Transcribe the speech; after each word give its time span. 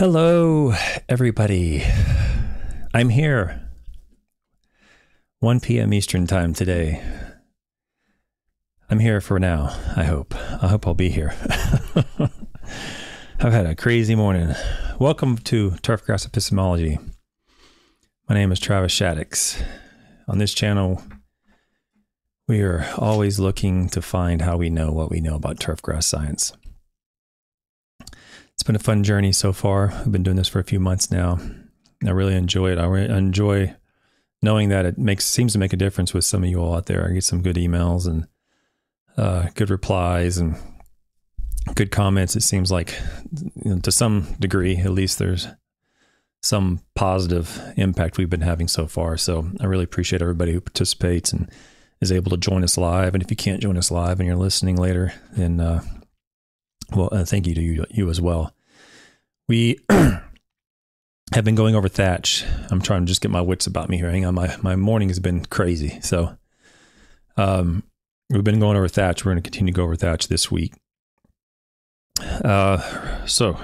Hello, 0.00 0.72
everybody. 1.10 1.82
I'm 2.94 3.10
here. 3.10 3.68
1 5.40 5.60
p.m. 5.60 5.92
Eastern 5.92 6.26
Time 6.26 6.54
today. 6.54 7.04
I'm 8.88 9.00
here 9.00 9.20
for 9.20 9.38
now, 9.38 9.78
I 9.94 10.04
hope. 10.04 10.34
I 10.34 10.68
hope 10.68 10.86
I'll 10.86 10.94
be 10.94 11.10
here. 11.10 11.34
I've 13.40 13.52
had 13.52 13.66
a 13.66 13.74
crazy 13.74 14.14
morning. 14.14 14.54
Welcome 14.98 15.36
to 15.36 15.72
Turfgrass 15.82 16.24
Epistemology. 16.24 16.98
My 18.26 18.34
name 18.34 18.52
is 18.52 18.58
Travis 18.58 18.98
Shaddox. 18.98 19.62
On 20.28 20.38
this 20.38 20.54
channel, 20.54 21.02
we 22.48 22.62
are 22.62 22.88
always 22.96 23.38
looking 23.38 23.90
to 23.90 24.00
find 24.00 24.40
how 24.40 24.56
we 24.56 24.70
know 24.70 24.92
what 24.92 25.10
we 25.10 25.20
know 25.20 25.34
about 25.34 25.58
turfgrass 25.58 26.04
science. 26.04 26.54
It's 28.60 28.66
been 28.66 28.76
a 28.76 28.78
fun 28.78 29.04
journey 29.04 29.32
so 29.32 29.54
far. 29.54 29.90
I've 29.90 30.12
been 30.12 30.22
doing 30.22 30.36
this 30.36 30.48
for 30.48 30.58
a 30.58 30.64
few 30.64 30.78
months 30.78 31.10
now. 31.10 31.38
I 32.06 32.10
really 32.10 32.34
enjoy 32.34 32.72
it. 32.72 32.78
I 32.78 32.84
re- 32.84 33.08
enjoy 33.08 33.74
knowing 34.42 34.68
that 34.68 34.84
it 34.84 34.98
makes 34.98 35.24
seems 35.24 35.54
to 35.54 35.58
make 35.58 35.72
a 35.72 35.78
difference 35.78 36.12
with 36.12 36.26
some 36.26 36.42
of 36.42 36.50
you 36.50 36.60
all 36.60 36.76
out 36.76 36.84
there. 36.84 37.08
I 37.08 37.14
get 37.14 37.24
some 37.24 37.40
good 37.40 37.56
emails 37.56 38.06
and 38.06 38.26
uh, 39.16 39.48
good 39.54 39.70
replies 39.70 40.36
and 40.36 40.56
good 41.74 41.90
comments. 41.90 42.36
It 42.36 42.42
seems 42.42 42.70
like, 42.70 43.00
you 43.64 43.76
know, 43.76 43.78
to 43.78 43.90
some 43.90 44.36
degree, 44.38 44.76
at 44.76 44.90
least, 44.90 45.18
there's 45.18 45.48
some 46.42 46.82
positive 46.94 47.58
impact 47.78 48.18
we've 48.18 48.28
been 48.28 48.42
having 48.42 48.68
so 48.68 48.86
far. 48.86 49.16
So 49.16 49.48
I 49.58 49.64
really 49.64 49.84
appreciate 49.84 50.20
everybody 50.20 50.52
who 50.52 50.60
participates 50.60 51.32
and 51.32 51.50
is 52.02 52.12
able 52.12 52.30
to 52.32 52.36
join 52.36 52.62
us 52.62 52.76
live. 52.76 53.14
And 53.14 53.22
if 53.22 53.30
you 53.30 53.38
can't 53.38 53.62
join 53.62 53.78
us 53.78 53.90
live 53.90 54.20
and 54.20 54.26
you're 54.26 54.36
listening 54.36 54.76
later, 54.76 55.14
then 55.32 55.60
uh, 55.60 55.82
well, 56.94 57.08
uh, 57.12 57.24
thank 57.24 57.46
you 57.46 57.54
to 57.54 57.60
you, 57.60 57.84
you 57.90 58.10
as 58.10 58.20
well. 58.20 58.54
We 59.48 59.78
have 59.90 61.44
been 61.44 61.54
going 61.54 61.74
over 61.74 61.88
Thatch. 61.88 62.44
I'm 62.70 62.82
trying 62.82 63.02
to 63.02 63.06
just 63.06 63.20
get 63.20 63.30
my 63.30 63.40
wits 63.40 63.66
about 63.66 63.88
me 63.88 63.96
here. 63.96 64.10
Hang 64.10 64.24
on, 64.24 64.34
my 64.34 64.56
my 64.62 64.76
morning 64.76 65.08
has 65.08 65.18
been 65.18 65.44
crazy. 65.44 66.00
So, 66.00 66.36
um, 67.36 67.82
we've 68.28 68.44
been 68.44 68.60
going 68.60 68.76
over 68.76 68.88
Thatch. 68.88 69.24
We're 69.24 69.32
going 69.32 69.42
to 69.42 69.48
continue 69.50 69.72
to 69.72 69.76
go 69.76 69.84
over 69.84 69.96
Thatch 69.96 70.28
this 70.28 70.50
week. 70.50 70.74
Uh, 72.44 73.26
so 73.26 73.58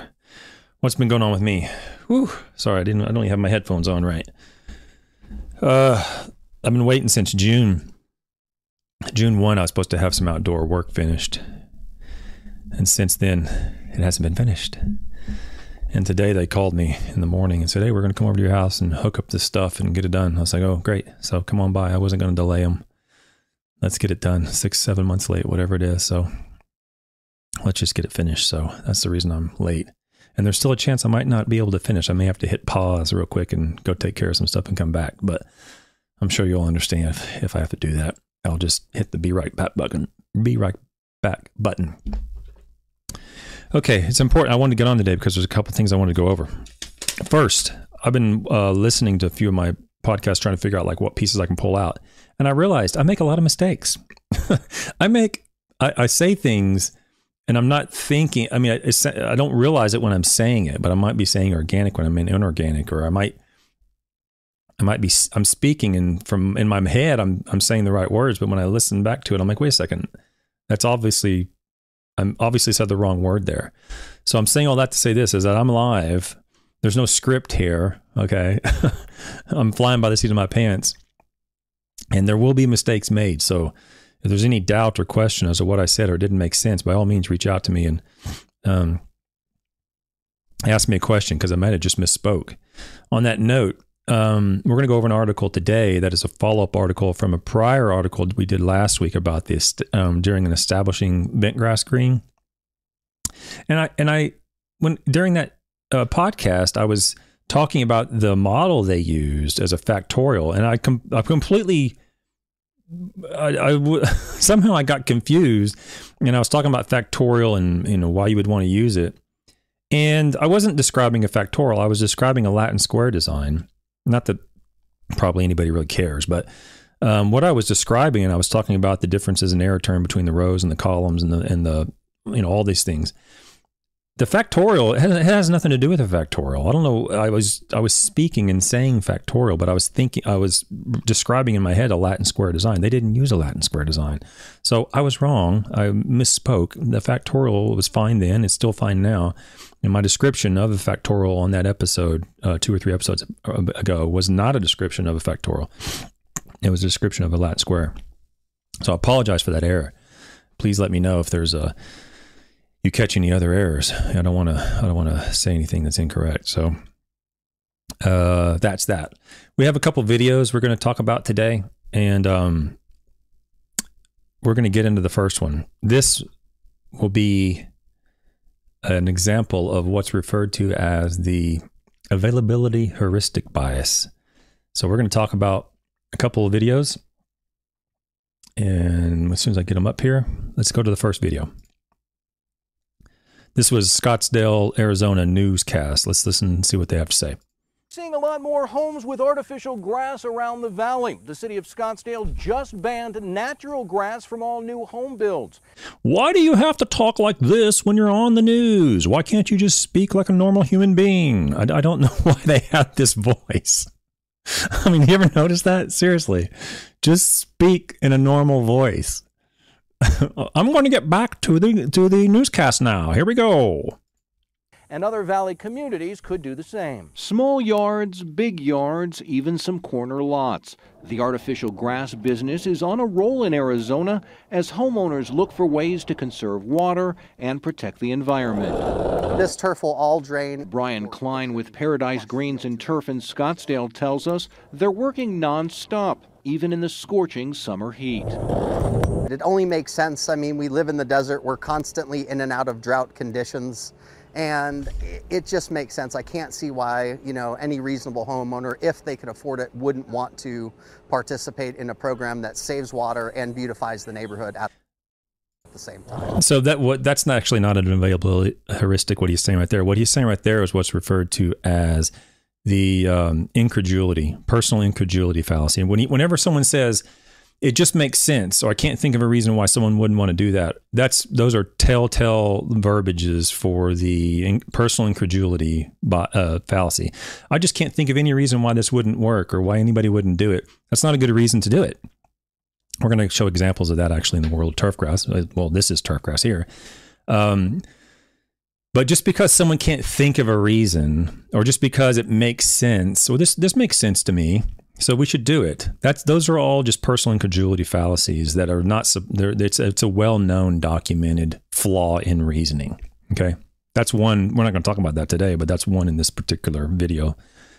what's 0.81 0.95
been 0.95 1.09
going 1.09 1.23
on 1.23 1.33
with 1.33 1.43
me? 1.43 1.69
Whew, 2.07 2.31
sorry, 2.55 2.81
I 2.81 2.85
didn't. 2.85 3.03
I 3.03 3.07
don't 3.07 3.19
even 3.19 3.31
have 3.31 3.39
my 3.39 3.49
headphones 3.49 3.89
on 3.89 4.05
right. 4.05 4.29
Uh, 5.61 6.03
I've 6.65 6.73
been 6.73 6.85
waiting 6.85 7.09
since 7.09 7.33
June. 7.33 7.93
June 9.13 9.39
one, 9.39 9.59
I 9.59 9.63
was 9.63 9.71
supposed 9.71 9.91
to 9.91 9.99
have 9.99 10.15
some 10.15 10.29
outdoor 10.29 10.65
work 10.65 10.91
finished, 10.91 11.41
and 12.77 12.89
since 12.89 13.17
then, 13.17 13.45
it 13.93 14.01
hasn't 14.01 14.23
been 14.23 14.35
finished. 14.35 14.79
And 15.93 16.05
today 16.05 16.33
they 16.33 16.47
called 16.47 16.75
me 16.75 16.99
in 17.15 17.21
the 17.21 17.27
morning 17.27 17.63
and 17.63 17.71
said, 17.71 17.83
"Hey, 17.83 17.91
we're 17.91 18.03
going 18.03 18.13
to 18.13 18.19
come 18.19 18.27
over 18.27 18.37
to 18.37 18.43
your 18.43 18.53
house 18.53 18.81
and 18.81 18.93
hook 18.93 19.19
up 19.19 19.29
this 19.29 19.43
stuff 19.43 19.81
and 19.81 19.95
get 19.95 20.05
it 20.05 20.11
done." 20.11 20.37
I 20.37 20.41
was 20.41 20.53
like, 20.53 20.63
"Oh, 20.63 20.77
great! 20.77 21.07
So 21.21 21.41
come 21.41 21.61
on 21.61 21.73
by." 21.73 21.93
I 21.93 21.99
wasn't 21.99 22.21
going 22.21 22.35
to 22.35 22.41
delay 22.41 22.63
them. 22.63 22.85
Let's 23.81 23.99
get 23.99 24.11
it 24.11 24.21
done. 24.21 24.47
Six, 24.47 24.79
seven 24.79 25.07
months 25.07 25.31
late, 25.31 25.47
whatever 25.47 25.75
it 25.75 25.83
is. 25.83 26.05
So 26.05 26.31
let's 27.65 27.81
just 27.81 27.95
get 27.95 28.05
it 28.05 28.13
finished. 28.13 28.47
So 28.47 28.73
that's 28.87 29.03
the 29.03 29.11
reason 29.11 29.33
I'm 29.33 29.53
late. 29.59 29.89
And 30.37 30.45
there's 30.45 30.59
still 30.59 30.73
a 30.73 30.77
chance 30.77 31.05
I 31.05 31.09
might 31.09 31.27
not 31.27 31.49
be 31.49 31.59
able 31.59 31.73
to 31.73 31.79
finish. 31.79 32.11
I 32.11 32.15
may 32.15 32.27
have 32.27 32.39
to 32.39 32.47
hit 32.47 32.67
pause 32.67 33.13
real 33.13 33.27
quick 33.27 33.53
and 33.53 33.83
go 33.85 33.95
take 33.95 34.17
care 34.17 34.29
of 34.29 34.37
some 34.37 34.47
stuff 34.47 34.69
and 34.69 34.77
come 34.77 34.93
back. 34.93 35.15
But 35.23 35.47
I'm 36.21 36.29
sure 36.29 36.47
you'll 36.47 36.65
understand 36.65 37.09
if, 37.09 37.43
if 37.43 37.57
I 37.57 37.61
have 37.61 37.71
to 37.71 37.77
do 37.77 37.93
that. 37.93 38.17
I'll 38.45 38.59
just 38.59 38.87
hit 38.93 39.13
the 39.13 39.19
be 39.19 39.33
right 39.33 39.55
back 39.55 39.75
button. 39.77 40.09
Be 40.41 40.57
right 40.57 40.77
back 41.23 41.51
button. 41.59 41.97
Okay, 43.75 43.99
it's 44.01 44.21
important. 44.21 44.53
I 44.53 44.57
wanted 44.57 44.77
to 44.77 44.83
get 44.83 44.89
on 44.89 44.99
today 44.99 45.15
because 45.15 45.35
there's 45.35 45.45
a 45.45 45.49
couple 45.49 45.71
of 45.71 45.75
things 45.75 45.93
I 45.93 45.97
wanted 45.97 46.15
to 46.15 46.21
go 46.21 46.29
over. 46.29 46.49
First, 47.25 47.73
I've 48.05 48.13
been 48.13 48.45
uh, 48.51 48.73
listening 48.73 49.19
to 49.19 49.27
a 49.27 49.31
few 49.31 49.49
of 49.49 49.55
my 49.55 49.75
podcasts 50.05 50.41
trying 50.41 50.55
to 50.55 50.61
figure 50.61 50.79
out 50.79 50.87
like 50.87 51.01
what 51.01 51.17
pieces 51.17 51.41
I 51.41 51.47
can 51.47 51.57
pull 51.57 51.77
out, 51.77 51.99
and 52.39 52.47
I 52.47 52.53
realized 52.53 52.97
I 52.97 53.03
make 53.03 53.21
a 53.21 53.25
lot 53.25 53.39
of 53.39 53.43
mistakes. 53.43 53.99
I 55.01 55.09
make 55.09 55.45
I, 55.81 55.93
I, 55.97 56.07
say 56.07 56.35
things, 56.35 56.93
and 57.49 57.59
I'm 57.59 57.69
not 57.69 57.93
thinking. 57.93 58.49
I 58.53 58.59
mean, 58.59 58.73
I, 58.73 59.33
I 59.33 59.35
don't 59.35 59.53
realize 59.53 59.95
it 59.95 60.03
when 60.03 60.13
I'm 60.13 60.25
saying 60.25 60.67
it, 60.67 60.81
but 60.81 60.93
I 60.93 60.95
might 60.95 61.17
be 61.17 61.25
saying 61.25 61.53
organic 61.53 61.99
when 61.99 62.07
I'm 62.07 62.19
in 62.19 62.29
inorganic, 62.29 62.93
or 62.93 63.05
I 63.05 63.11
might 63.11 63.37
I 64.79 64.85
might 64.85 65.01
be 65.01 65.11
I'm 65.33 65.45
speaking 65.45 65.97
and 65.97 66.27
from 66.27 66.57
in 66.57 66.69
my 66.69 66.87
head 66.89 67.19
I'm 67.19 67.43
I'm 67.49 67.61
saying 67.61 67.85
the 67.85 67.93
right 67.93 68.11
words, 68.11 68.39
but 68.39 68.49
when 68.49 68.59
I 68.59 68.67
listen 68.67 69.03
back 69.03 69.25
to 69.25 69.35
it, 69.35 69.41
I'm 69.41 69.49
like, 69.49 69.61
wait 69.61 69.69
a 69.69 69.73
second, 69.73 70.09
that's 70.69 70.85
obviously 70.85 71.49
I'm 72.19 72.37
obviously 72.41 72.73
said 72.73 72.89
the 72.89 72.97
wrong 72.97 73.23
word 73.23 73.47
there. 73.47 73.73
So 74.25 74.39
I'm 74.39 74.47
saying 74.47 74.67
all 74.67 74.77
that 74.77 74.93
to 74.93 74.99
say 74.99 75.13
this 75.13 75.35
is 75.35 75.45
that 75.45 75.57
I'm 75.57 75.69
live. 75.69 76.37
There's 76.83 76.97
no 76.97 77.07
script 77.07 77.55
here. 77.55 78.01
Okay. 78.17 78.59
I'm 79.49 79.73
flying 79.73 80.01
by 80.01 80.11
the 80.11 80.17
seat 80.17 80.31
of 80.31 80.37
my 80.37 80.47
pants. 80.47 80.95
And 82.11 82.29
there 82.29 82.37
will 82.37 82.55
be 82.55 82.67
mistakes 82.67 83.11
made. 83.11 83.43
So 83.43 83.73
if 84.23 84.29
there's 84.29 84.45
any 84.45 84.61
doubt 84.61 84.99
or 84.99 85.05
question 85.05 85.49
as 85.49 85.59
to 85.59 85.65
what 85.65 85.81
I 85.81 85.87
said 85.87 86.11
or 86.11 86.19
didn't 86.19 86.39
make 86.39 86.55
sense, 86.55 86.83
by 86.83 86.95
all 86.95 87.07
means 87.07 87.31
reach 87.31 87.47
out 87.47 87.65
to 87.65 87.73
me 87.73 87.85
and 87.85 88.03
um, 88.65 89.01
ask 90.65 90.89
me 90.89 90.97
a 90.97 91.01
question 91.01 91.37
because 91.37 91.53
I 91.53 91.57
might 91.57 91.73
have 91.73 91.81
just 91.81 92.01
misspoke. 92.01 92.57
On 93.11 93.23
that 93.25 93.41
note, 93.41 93.81
um, 94.09 94.63
we're 94.65 94.77
going 94.77 94.85
to 94.85 94.89
go 94.89 94.97
over 94.97 95.07
an 95.07 95.13
article 95.13 95.51
today 95.51 95.99
that 95.99 96.13
is 96.13 96.23
a 96.23 96.29
follow 96.29 96.63
up 96.63 96.77
article 96.77 97.13
from 97.13 97.35
a 97.35 97.39
prior 97.39 97.93
article 97.93 98.27
we 98.37 98.47
did 98.47 98.61
last 98.61 99.01
week 99.01 99.15
about 99.15 99.47
this 99.47 99.75
um, 99.93 100.21
during 100.21 100.47
an 100.47 100.53
establishing 100.53 101.29
bentgrass 101.29 101.85
green. 101.85 102.23
And 103.69 103.81
I 103.81 103.91
and 103.99 104.11
I 104.11 104.33
when 104.79 104.99
during 105.07 105.35
that 105.35 105.57
uh, 105.93 106.05
podcast 106.05 106.77
I 106.77 106.85
was 106.85 107.17
talking 107.49 107.83
about 107.83 108.19
the 108.19 108.37
model 108.37 108.83
they 108.83 108.99
used 108.99 109.61
as 109.61 109.73
a 109.73 109.79
factorial, 109.79 110.55
and 110.55 110.67
I, 110.67 110.77
com- 110.77 111.03
I 111.13 111.23
completely. 111.23 111.97
I, 113.37 113.49
I 113.49 113.73
w- 113.73 114.05
somehow 114.39 114.75
I 114.75 114.85
got 114.85 115.07
confused, 115.07 115.77
and 116.21 116.37
I 116.37 116.39
was 116.39 116.49
talking 116.49 116.71
about 116.71 116.89
factorial 116.89 117.57
and 117.57 117.87
you 117.89 117.97
know 117.97 118.09
why 118.09 118.29
you 118.29 118.37
would 118.37 118.47
want 118.47 118.63
to 118.63 118.69
use 118.69 118.97
it, 118.97 119.19
and 119.91 120.37
I 120.37 120.47
wasn't 120.47 120.77
describing 120.77 121.25
a 121.25 121.29
factorial. 121.29 121.79
I 121.79 121.87
was 121.87 121.99
describing 121.99 122.47
a 122.47 122.51
Latin 122.51 122.79
square 122.79 123.11
design, 123.11 123.69
not 124.07 124.27
that 124.27 124.39
probably 125.17 125.45
anybody 125.45 125.71
really 125.71 125.87
cares, 125.87 126.27
but 126.27 126.47
um, 127.03 127.31
what 127.31 127.45
I 127.45 127.53
was 127.53 127.67
describing, 127.67 128.25
and 128.25 128.33
I 128.33 128.37
was 128.37 128.49
talking 128.49 128.75
about 128.75 129.01
the 129.01 129.07
differences 129.07 129.53
in 129.53 129.61
error 129.61 129.79
term 129.79 130.03
between 130.03 130.25
the 130.25 130.33
rows 130.33 130.63
and 130.63 130.73
the 130.73 130.77
columns 130.77 131.23
and 131.23 131.33
the 131.33 131.41
and 131.41 131.67
the 131.67 131.93
you 132.27 132.43
know 132.43 132.49
all 132.49 132.65
these 132.65 132.83
things. 132.83 133.13
The 134.19 134.25
factorial 134.25 134.97
it 134.97 135.01
has, 135.01 135.11
it 135.15 135.25
has 135.25 135.51
nothing 135.51 135.71
to 135.71 135.77
do 135.77 135.91
with 135.91 136.01
a 136.01 136.05
factorial. 136.05 136.67
I 136.67 136.73
don't 136.73 136.83
know. 136.83 137.09
I 137.11 137.29
was 137.29 137.63
I 137.75 137.81
was 137.81 137.93
speaking 137.93 138.49
and 138.49 138.65
saying 138.65 139.03
factorial, 139.03 139.59
but 139.59 139.69
I 139.69 139.75
was 139.75 139.89
thinking 139.89 140.23
I 140.25 140.37
was 140.37 140.63
describing 141.05 141.55
in 141.55 141.61
my 141.61 141.75
head 141.75 141.91
a 141.91 141.97
Latin 141.97 142.25
square 142.25 142.51
design. 142.51 142.81
They 142.81 142.89
didn't 142.89 143.15
use 143.15 143.31
a 143.31 143.37
Latin 143.37 143.61
square 143.61 143.85
design, 143.85 144.21
so 144.63 144.89
I 144.95 145.03
was 145.03 145.21
wrong. 145.21 145.67
I 145.75 145.89
misspoke. 145.89 146.73
The 146.77 147.01
factorial 147.01 147.77
was 147.77 147.89
fine 147.89 148.21
then. 148.21 148.43
It's 148.43 148.55
still 148.55 148.73
fine 148.73 149.03
now. 149.03 149.35
And 149.83 149.93
my 149.93 150.01
description 150.01 150.57
of 150.57 150.73
a 150.73 150.77
factorial 150.77 151.37
on 151.37 151.51
that 151.51 151.67
episode, 151.67 152.25
uh, 152.43 152.57
two 152.59 152.73
or 152.73 152.79
three 152.79 152.95
episodes 152.95 153.23
ago, 153.45 154.09
was 154.09 154.31
not 154.31 154.57
a 154.57 154.61
description 154.61 155.07
of 155.07 155.15
a 155.15 155.21
factorial. 155.21 155.69
It 156.63 156.71
was 156.71 156.83
a 156.83 156.87
description 156.87 157.27
of 157.27 157.35
a 157.35 157.37
Latin 157.37 157.59
square. 157.59 157.95
So 158.83 158.93
I 158.93 158.95
apologize 158.95 159.43
for 159.43 159.51
that 159.51 159.63
error. 159.63 159.93
Please 160.59 160.81
let 160.81 160.91
me 160.91 161.01
know 161.01 161.21
if 161.21 161.29
there's 161.29 161.53
a 161.53 161.75
you 162.87 162.91
catch 162.93 163.17
any 163.17 163.33
other 163.33 163.53
errors. 163.53 163.93
I 163.93 164.23
don't 164.23 164.35
want 164.35 164.49
to. 164.49 164.79
I 164.79 164.83
don't 164.83 164.95
want 164.95 165.11
to 165.11 165.35
say 165.35 165.53
anything 165.53 165.83
that's 165.83 165.99
incorrect. 165.99 166.49
So 166.49 166.75
uh, 168.05 168.59
that's 168.59 168.87
that. 168.87 169.15
We 169.59 169.65
have 169.65 169.77
a 169.77 169.81
couple 169.81 170.03
videos 170.05 170.55
we're 170.55 170.61
going 170.61 170.77
to 170.77 170.83
talk 170.83 171.01
about 171.01 171.25
today, 171.25 171.65
and 171.93 172.27
um, 172.27 172.79
we're 174.43 174.55
going 174.55 174.65
to 174.65 174.71
get 174.71 174.87
into 174.87 175.03
the 175.03 175.09
first 175.09 175.43
one. 175.43 175.67
This 175.83 176.23
will 176.93 177.09
be 177.09 177.67
an 178.85 179.09
example 179.09 179.73
of 179.73 179.87
what's 179.87 180.15
referred 180.15 180.53
to 180.55 180.73
as 180.73 181.19
the 181.19 181.61
availability 182.11 182.87
heuristic 182.87 183.53
bias. 183.53 184.07
So 184.75 184.87
we're 184.87 184.97
going 184.97 185.11
to 185.11 185.15
talk 185.15 185.33
about 185.33 185.73
a 186.13 186.17
couple 186.17 186.47
of 186.47 186.53
videos. 186.53 186.99
And 188.57 189.33
as 189.33 189.41
soon 189.41 189.51
as 189.51 189.59
I 189.59 189.65
get 189.65 189.75
them 189.75 189.89
up 189.89 190.01
here, 190.01 190.25
let's 190.57 190.71
go 190.71 190.83
to 190.85 190.91
the 190.91 190.97
first 190.97 191.21
video. 191.21 191.51
This 193.57 193.73
was 193.73 193.89
Scottsdale, 193.89 194.79
Arizona 194.79 195.25
newscast. 195.25 196.07
Let's 196.07 196.27
listen 196.27 196.49
and 196.49 196.67
see 196.67 196.77
what 196.77 196.91
they 196.91 196.99
have 196.99 197.09
to 197.09 197.17
say. 197.17 197.37
Seeing 197.89 198.13
a 198.13 198.19
lot 198.19 198.43
more 198.43 198.67
homes 198.67 199.07
with 199.07 199.19
artificial 199.19 199.79
grass 199.79 200.27
around 200.27 200.61
the 200.61 200.69
valley. 200.69 201.19
The 201.25 201.35
city 201.35 201.57
of 201.57 201.65
Scottsdale 201.65 202.35
just 202.35 202.83
banned 202.83 203.19
natural 203.23 203.87
grass 203.87 204.27
from 204.27 204.43
all 204.43 204.61
new 204.61 204.85
home 204.85 205.17
builds. 205.17 205.63
Why 206.03 206.35
do 206.35 206.41
you 206.41 206.57
have 206.57 206.77
to 206.77 206.85
talk 206.85 207.19
like 207.19 207.39
this 207.39 207.83
when 207.83 207.97
you're 207.97 208.11
on 208.11 208.35
the 208.35 208.43
news? 208.43 209.09
Why 209.09 209.23
can't 209.23 209.51
you 209.51 209.57
just 209.57 209.81
speak 209.81 210.15
like 210.15 210.29
a 210.29 210.35
normal 210.35 210.61
human 210.61 210.95
being? 210.95 211.55
I, 211.55 211.63
I 211.63 211.81
don't 211.81 212.01
know 212.03 212.15
why 212.25 212.39
they 212.45 212.59
have 212.73 212.95
this 212.97 213.15
voice. 213.15 213.87
I 214.71 214.91
mean, 214.91 215.09
you 215.09 215.15
ever 215.15 215.31
notice 215.35 215.63
that? 215.63 215.93
Seriously, 215.93 216.51
just 217.01 217.35
speak 217.35 217.97
in 218.03 218.13
a 218.13 218.19
normal 218.19 218.65
voice. 218.65 219.23
I'm 220.55 220.73
going 220.73 220.85
to 220.85 220.91
get 220.91 221.09
back 221.09 221.41
to 221.43 221.59
the 221.59 221.89
to 221.91 222.09
the 222.09 222.29
newscast 222.29 222.81
now. 222.83 223.13
Here 223.13 223.25
we 223.25 223.35
go. 223.35 223.99
and 224.89 225.03
other 225.03 225.23
valley 225.25 225.55
communities 225.55 226.21
could 226.21 226.43
do 226.43 226.55
the 226.55 226.63
same. 226.63 227.11
Small 227.15 227.61
yards, 227.61 228.23
big 228.23 228.61
yards, 228.61 229.21
even 229.25 229.59
some 229.59 229.81
corner 229.81 230.23
lots. 230.23 230.77
The 231.03 231.19
artificial 231.21 231.71
grass 231.71 232.15
business 232.15 232.67
is 232.67 232.83
on 232.83 233.01
a 233.01 233.07
roll 233.07 233.43
in 233.45 233.53
Arizona 233.55 234.21
as 234.51 234.71
homeowners 234.73 235.33
look 235.33 235.51
for 235.51 235.67
ways 235.67 236.05
to 236.05 236.15
conserve 236.15 236.63
water 236.65 237.17
and 237.39 237.63
protect 237.63 237.99
the 237.99 238.13
environment. 238.13 238.77
This 239.39 239.57
turf 239.57 239.83
will 239.83 239.95
all 239.95 240.21
drain. 240.21 240.65
Brian 240.65 241.09
Klein 241.09 241.53
with 241.53 241.73
Paradise 241.73 242.25
Greens 242.25 242.65
and 242.65 242.81
Turf 242.81 243.09
in 243.09 243.19
Scottsdale 243.21 243.93
tells 243.93 244.27
us 244.27 244.49
they're 244.73 244.91
working 244.91 245.41
nonstop, 245.41 246.19
even 246.47 246.73
in 246.73 246.81
the 246.81 246.89
scorching 246.89 247.53
summer 247.53 247.91
heat. 247.91 248.25
It 249.29 249.43
only 249.43 249.65
makes 249.65 249.93
sense. 249.93 250.29
I 250.29 250.37
mean, 250.37 250.57
we 250.57 250.69
live 250.69 250.89
in 250.89 250.97
the 250.97 251.05
desert, 251.05 251.45
we're 251.45 251.57
constantly 251.57 252.29
in 252.29 252.41
and 252.41 252.53
out 252.53 252.69
of 252.69 252.81
drought 252.81 253.13
conditions 253.15 253.93
and 254.37 254.91
it 255.31 255.47
just 255.47 255.71
makes 255.71 255.95
sense. 255.95 256.15
I 256.15 256.21
can't 256.21 256.53
see 256.53 256.71
why, 256.71 257.19
you 257.25 257.33
know, 257.33 257.55
any 257.55 257.81
reasonable 257.81 258.27
homeowner, 258.27 258.75
if 258.83 259.03
they 259.03 259.17
could 259.17 259.31
afford 259.31 259.61
it, 259.61 259.75
wouldn't 259.75 260.07
want 260.09 260.37
to 260.39 260.73
participate 261.09 261.77
in 261.77 261.89
a 261.89 261.95
program 261.95 262.43
that 262.43 262.59
saves 262.59 262.93
water 262.93 263.31
and 263.31 263.55
beautifies 263.55 264.05
the 264.05 264.13
neighborhood 264.13 264.55
at 264.57 264.71
the 265.73 265.79
same 265.79 266.03
time. 266.03 266.43
So 266.43 266.61
that 266.61 266.81
what 266.81 267.03
that's 267.03 267.25
not 267.25 267.39
actually 267.39 267.61
not 267.61 267.79
an 267.79 267.91
availability 267.91 268.59
heuristic. 268.79 269.23
What 269.23 269.31
he's 269.31 269.41
saying 269.41 269.59
right 269.59 269.71
there. 269.71 269.83
What 269.85 269.97
he's 269.97 270.11
saying 270.11 270.27
right 270.27 270.43
there 270.43 270.63
is 270.63 270.75
what's 270.75 270.93
referred 270.93 271.33
to 271.33 271.55
as 271.65 272.13
the 272.67 273.09
um, 273.09 273.49
incredulity, 273.55 274.37
personal 274.47 274.83
incredulity 274.83 275.41
fallacy. 275.41 275.81
And 275.81 275.89
when 275.89 276.01
he, 276.01 276.07
whenever 276.07 276.37
someone 276.37 276.65
says 276.65 277.03
it 277.63 277.73
just 277.73 277.95
makes 277.95 278.19
sense 278.19 278.63
or 278.63 278.71
i 278.71 278.75
can't 278.75 278.99
think 278.99 279.15
of 279.15 279.23
a 279.23 279.27
reason 279.27 279.57
why 279.57 279.65
someone 279.65 279.97
wouldn't 279.97 280.19
want 280.19 280.29
to 280.29 280.35
do 280.35 280.53
that 280.53 280.77
that's 280.93 281.23
those 281.25 281.55
are 281.55 281.65
telltale 281.65 282.67
verbiages 282.71 283.51
for 283.51 283.95
the 283.95 284.45
in, 284.45 284.61
personal 284.73 285.09
incredulity 285.09 285.91
uh, 286.13 286.59
fallacy. 286.69 287.13
I 287.51 287.59
just 287.59 287.75
can't 287.75 287.95
think 287.95 288.11
of 288.11 288.17
any 288.17 288.33
reason 288.33 288.63
why 288.63 288.73
this 288.75 288.93
wouldn't 288.93 289.19
work 289.19 289.53
or 289.53 289.61
why 289.63 289.79
anybody 289.79 290.09
wouldn't 290.09 290.37
do 290.37 290.51
it. 290.51 290.69
That's 290.91 291.03
not 291.03 291.15
a 291.15 291.19
good 291.19 291.31
reason 291.31 291.61
to 291.63 291.71
do 291.71 291.83
it. 291.83 291.99
We're 293.01 293.11
going 293.11 293.27
to 293.27 293.29
show 293.29 293.47
examples 293.47 293.91
of 293.91 293.97
that 293.97 294.13
actually 294.13 294.39
in 294.39 294.49
the 294.49 294.55
world 294.55 294.73
of 294.73 294.77
turf 294.77 294.97
grass. 294.97 295.29
Uh, 295.29 295.45
well 295.55 295.71
this 295.71 295.91
is 295.91 296.01
turf 296.01 296.23
grass 296.23 296.43
here. 296.43 296.67
Um, 297.29 297.81
but 298.97 299.07
just 299.07 299.27
because 299.27 299.53
someone 299.53 299.77
can't 299.77 300.03
think 300.03 300.39
of 300.39 300.49
a 300.49 300.59
reason 300.59 301.45
or 301.53 301.63
just 301.65 301.83
because 301.83 302.17
it 302.17 302.31
makes 302.31 302.65
sense 302.65 303.29
well 303.29 303.37
this 303.37 303.55
this 303.55 303.77
makes 303.77 303.99
sense 303.99 304.23
to 304.23 304.33
me 304.33 304.63
so 304.99 305.15
we 305.15 305.27
should 305.27 305.45
do 305.45 305.63
it. 305.63 305.91
That's 306.01 306.23
those 306.23 306.49
are 306.49 306.59
all 306.59 306.83
just 306.83 307.03
personal 307.03 307.35
incredulity 307.35 307.85
fallacies 307.85 308.55
that 308.55 308.71
are 308.71 308.83
not. 308.83 309.15
It's 309.31 309.79
it's 309.79 310.03
a 310.03 310.09
well 310.09 310.39
known 310.39 310.81
documented 310.81 311.61
flaw 311.71 312.19
in 312.19 312.43
reasoning. 312.43 312.99
Okay, 313.33 313.57
that's 313.95 314.15
one. 314.15 314.55
We're 314.55 314.65
not 314.65 314.73
going 314.73 314.83
to 314.83 314.89
talk 314.89 314.99
about 314.99 315.15
that 315.17 315.29
today, 315.29 315.55
but 315.55 315.69
that's 315.69 315.87
one 315.87 316.09
in 316.09 316.17
this 316.17 316.31
particular 316.31 316.87
video. 316.87 317.37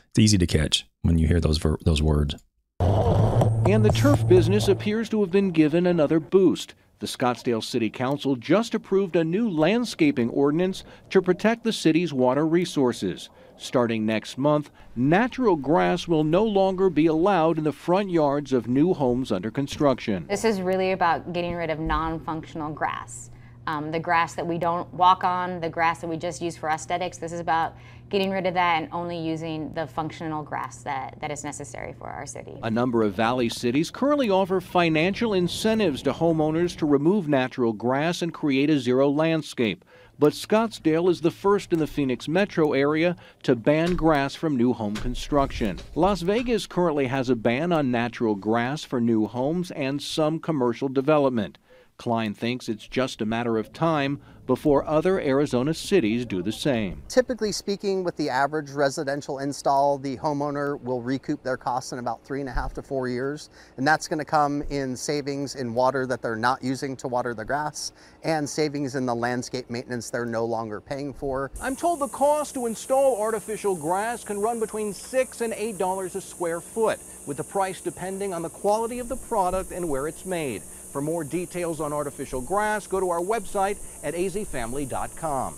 It's 0.09 0.19
easy 0.19 0.37
to 0.37 0.47
catch 0.47 0.85
when 1.01 1.17
you 1.17 1.27
hear 1.27 1.39
those 1.39 1.59
those 1.83 2.01
words. 2.01 2.35
And 2.79 3.83
the 3.83 3.91
turf 3.93 4.27
business 4.27 4.67
appears 4.67 5.09
to 5.09 5.21
have 5.21 5.31
been 5.31 5.51
given 5.51 5.87
another 5.87 6.19
boost. 6.19 6.73
The 6.99 7.05
Scottsdale 7.05 7.63
City 7.63 7.91
Council 7.91 8.35
just 8.35 8.73
approved 8.73 9.15
a 9.15 9.23
new 9.23 9.47
landscaping 9.47 10.31
ordinance 10.31 10.83
to 11.11 11.21
protect 11.21 11.63
the 11.63 11.71
city's 11.71 12.11
water 12.11 12.47
resources. 12.47 13.29
Starting 13.55 14.03
next 14.03 14.39
month, 14.39 14.71
natural 14.95 15.55
grass 15.55 16.07
will 16.07 16.23
no 16.23 16.44
longer 16.44 16.89
be 16.89 17.05
allowed 17.05 17.59
in 17.59 17.63
the 17.63 17.71
front 17.71 18.09
yards 18.09 18.51
of 18.51 18.67
new 18.67 18.95
homes 18.95 19.31
under 19.31 19.51
construction. 19.51 20.25
This 20.27 20.44
is 20.44 20.59
really 20.59 20.94
about 20.94 21.33
getting 21.33 21.53
rid 21.53 21.69
of 21.69 21.79
non 21.79 22.19
functional 22.19 22.73
grass. 22.73 23.29
Um, 23.67 23.91
the 23.91 23.99
grass 23.99 24.33
that 24.33 24.47
we 24.47 24.57
don't 24.57 24.91
walk 24.91 25.23
on, 25.23 25.59
the 25.59 25.69
grass 25.69 26.01
that 26.01 26.07
we 26.07 26.17
just 26.17 26.41
use 26.41 26.57
for 26.57 26.69
aesthetics. 26.69 27.19
This 27.19 27.31
is 27.31 27.39
about 27.39 27.75
getting 28.09 28.31
rid 28.31 28.45
of 28.45 28.54
that 28.54 28.81
and 28.81 28.89
only 28.92 29.19
using 29.19 29.74
the 29.74 29.88
functional 29.88 30.44
grass 30.44 30.83
that, 30.83 31.18
that 31.19 31.31
is 31.31 31.44
necessary 31.44 31.94
for 31.94 32.07
our 32.07 32.25
city. 32.25 32.57
A 32.63 32.71
number 32.71 33.04
of 33.04 33.13
valley 33.13 33.50
cities 33.50 33.92
currently 33.92 34.30
offer 34.30 34.62
financial 34.62 35.33
incentives 35.33 36.01
to 36.04 36.13
homeowners 36.13 36.77
to 36.77 36.86
remove 36.86 37.27
natural 37.27 37.74
grass 37.74 38.21
and 38.21 38.33
create 38.33 38.69
a 38.69 38.80
zero 38.80 39.09
landscape 39.09 39.83
but 40.19 40.33
Scottsdale 40.33 41.12
is 41.12 41.21
the 41.21 41.31
first 41.31 41.71
in 41.71 41.80
the 41.80 41.88
Phoenix 41.88 42.27
metro 42.27 42.74
area 42.74 43.15
to 43.44 43.56
ban 43.56 43.95
grass 43.95 44.33
from 44.33 44.57
new 44.57 44.74
home 44.74 44.95
construction. 44.95 45.77
Las 45.94 46.21
Vegas 46.21 46.65
currently 46.65 47.07
has 47.07 47.30
a 47.30 47.36
ban 47.36 47.71
on 47.71 47.92
natural 47.92 48.36
grass 48.36 48.83
for 48.83 49.00
new 49.00 49.27
homes 49.27 49.69
and 49.71 50.01
some 50.01 50.39
commercial 50.39 50.89
development. 50.89 51.57
Klein 51.97 52.35
thinks 52.35 52.69
it's 52.69 52.88
just 52.88 53.21
a 53.21 53.25
matter 53.25 53.57
of 53.57 53.73
time 53.73 54.21
before 54.45 54.88
other 54.88 55.19
Arizona 55.19 55.73
cities 55.73 56.25
do 56.25 56.44
the 56.44 56.51
same. 56.51 57.01
Typically 57.09 57.51
speaking, 57.51 58.03
with 58.03 58.15
the 58.15 58.29
average 58.29 58.69
residential 58.69 59.39
install, 59.39 59.97
the 59.97 60.15
homeowner 60.17 60.79
will 60.81 61.01
recoup 61.01 61.41
their 61.44 61.57
costs 61.57 61.91
in 61.91 61.99
about 61.99 62.23
three 62.23 62.39
and 62.39 62.47
a 62.47 62.51
half 62.51 62.71
to 62.75 62.83
four 62.83 63.07
years. 63.09 63.49
And 63.77 63.85
that's 63.85 64.07
going 64.07 64.19
to 64.19 64.25
come 64.25 64.61
in 64.69 64.95
savings 64.95 65.55
in 65.55 65.73
water 65.73 66.05
that 66.05 66.21
they're 66.21 66.35
not 66.35 66.63
using 66.63 66.95
to 66.97 67.07
water 67.07 67.33
the 67.33 67.44
grass 67.44 67.91
and 68.23 68.47
savings 68.47 68.95
in 68.95 69.05
the 69.05 69.15
landscape 69.15 69.69
maintenance 69.69 70.11
they're 70.11 70.25
no 70.25 70.45
longer 70.45 70.79
paying 70.79 71.13
for. 71.13 71.51
I'm 71.59 71.75
told 71.75 71.99
the 71.99 72.07
cost 72.07 72.53
to 72.53 72.67
install 72.67 73.19
artificial 73.19 73.75
grass 73.75 74.23
can 74.23 74.38
run 74.39 74.59
between 74.59 74.94
six 74.94 75.41
and 75.41 75.51
eight 75.53 75.79
dollars 75.79 76.15
a 76.15 76.21
square 76.21 76.61
foot, 76.61 76.99
with 77.25 77.38
the 77.38 77.44
price 77.44 77.81
depending 77.81 78.33
on 78.33 78.44
the 78.44 78.49
quality 78.49 78.99
of 78.99 79.09
the 79.09 79.17
product 79.17 79.71
and 79.71 79.89
where 79.89 80.07
it's 80.07 80.25
made. 80.25 80.61
For 80.91 81.01
more 81.01 81.23
details 81.23 81.79
on 81.79 81.93
artificial 81.93 82.41
grass, 82.41 82.87
go 82.87 82.99
to 82.99 83.09
our 83.09 83.19
website 83.19 83.77
at 84.03 84.13
azfamily.com. 84.13 85.55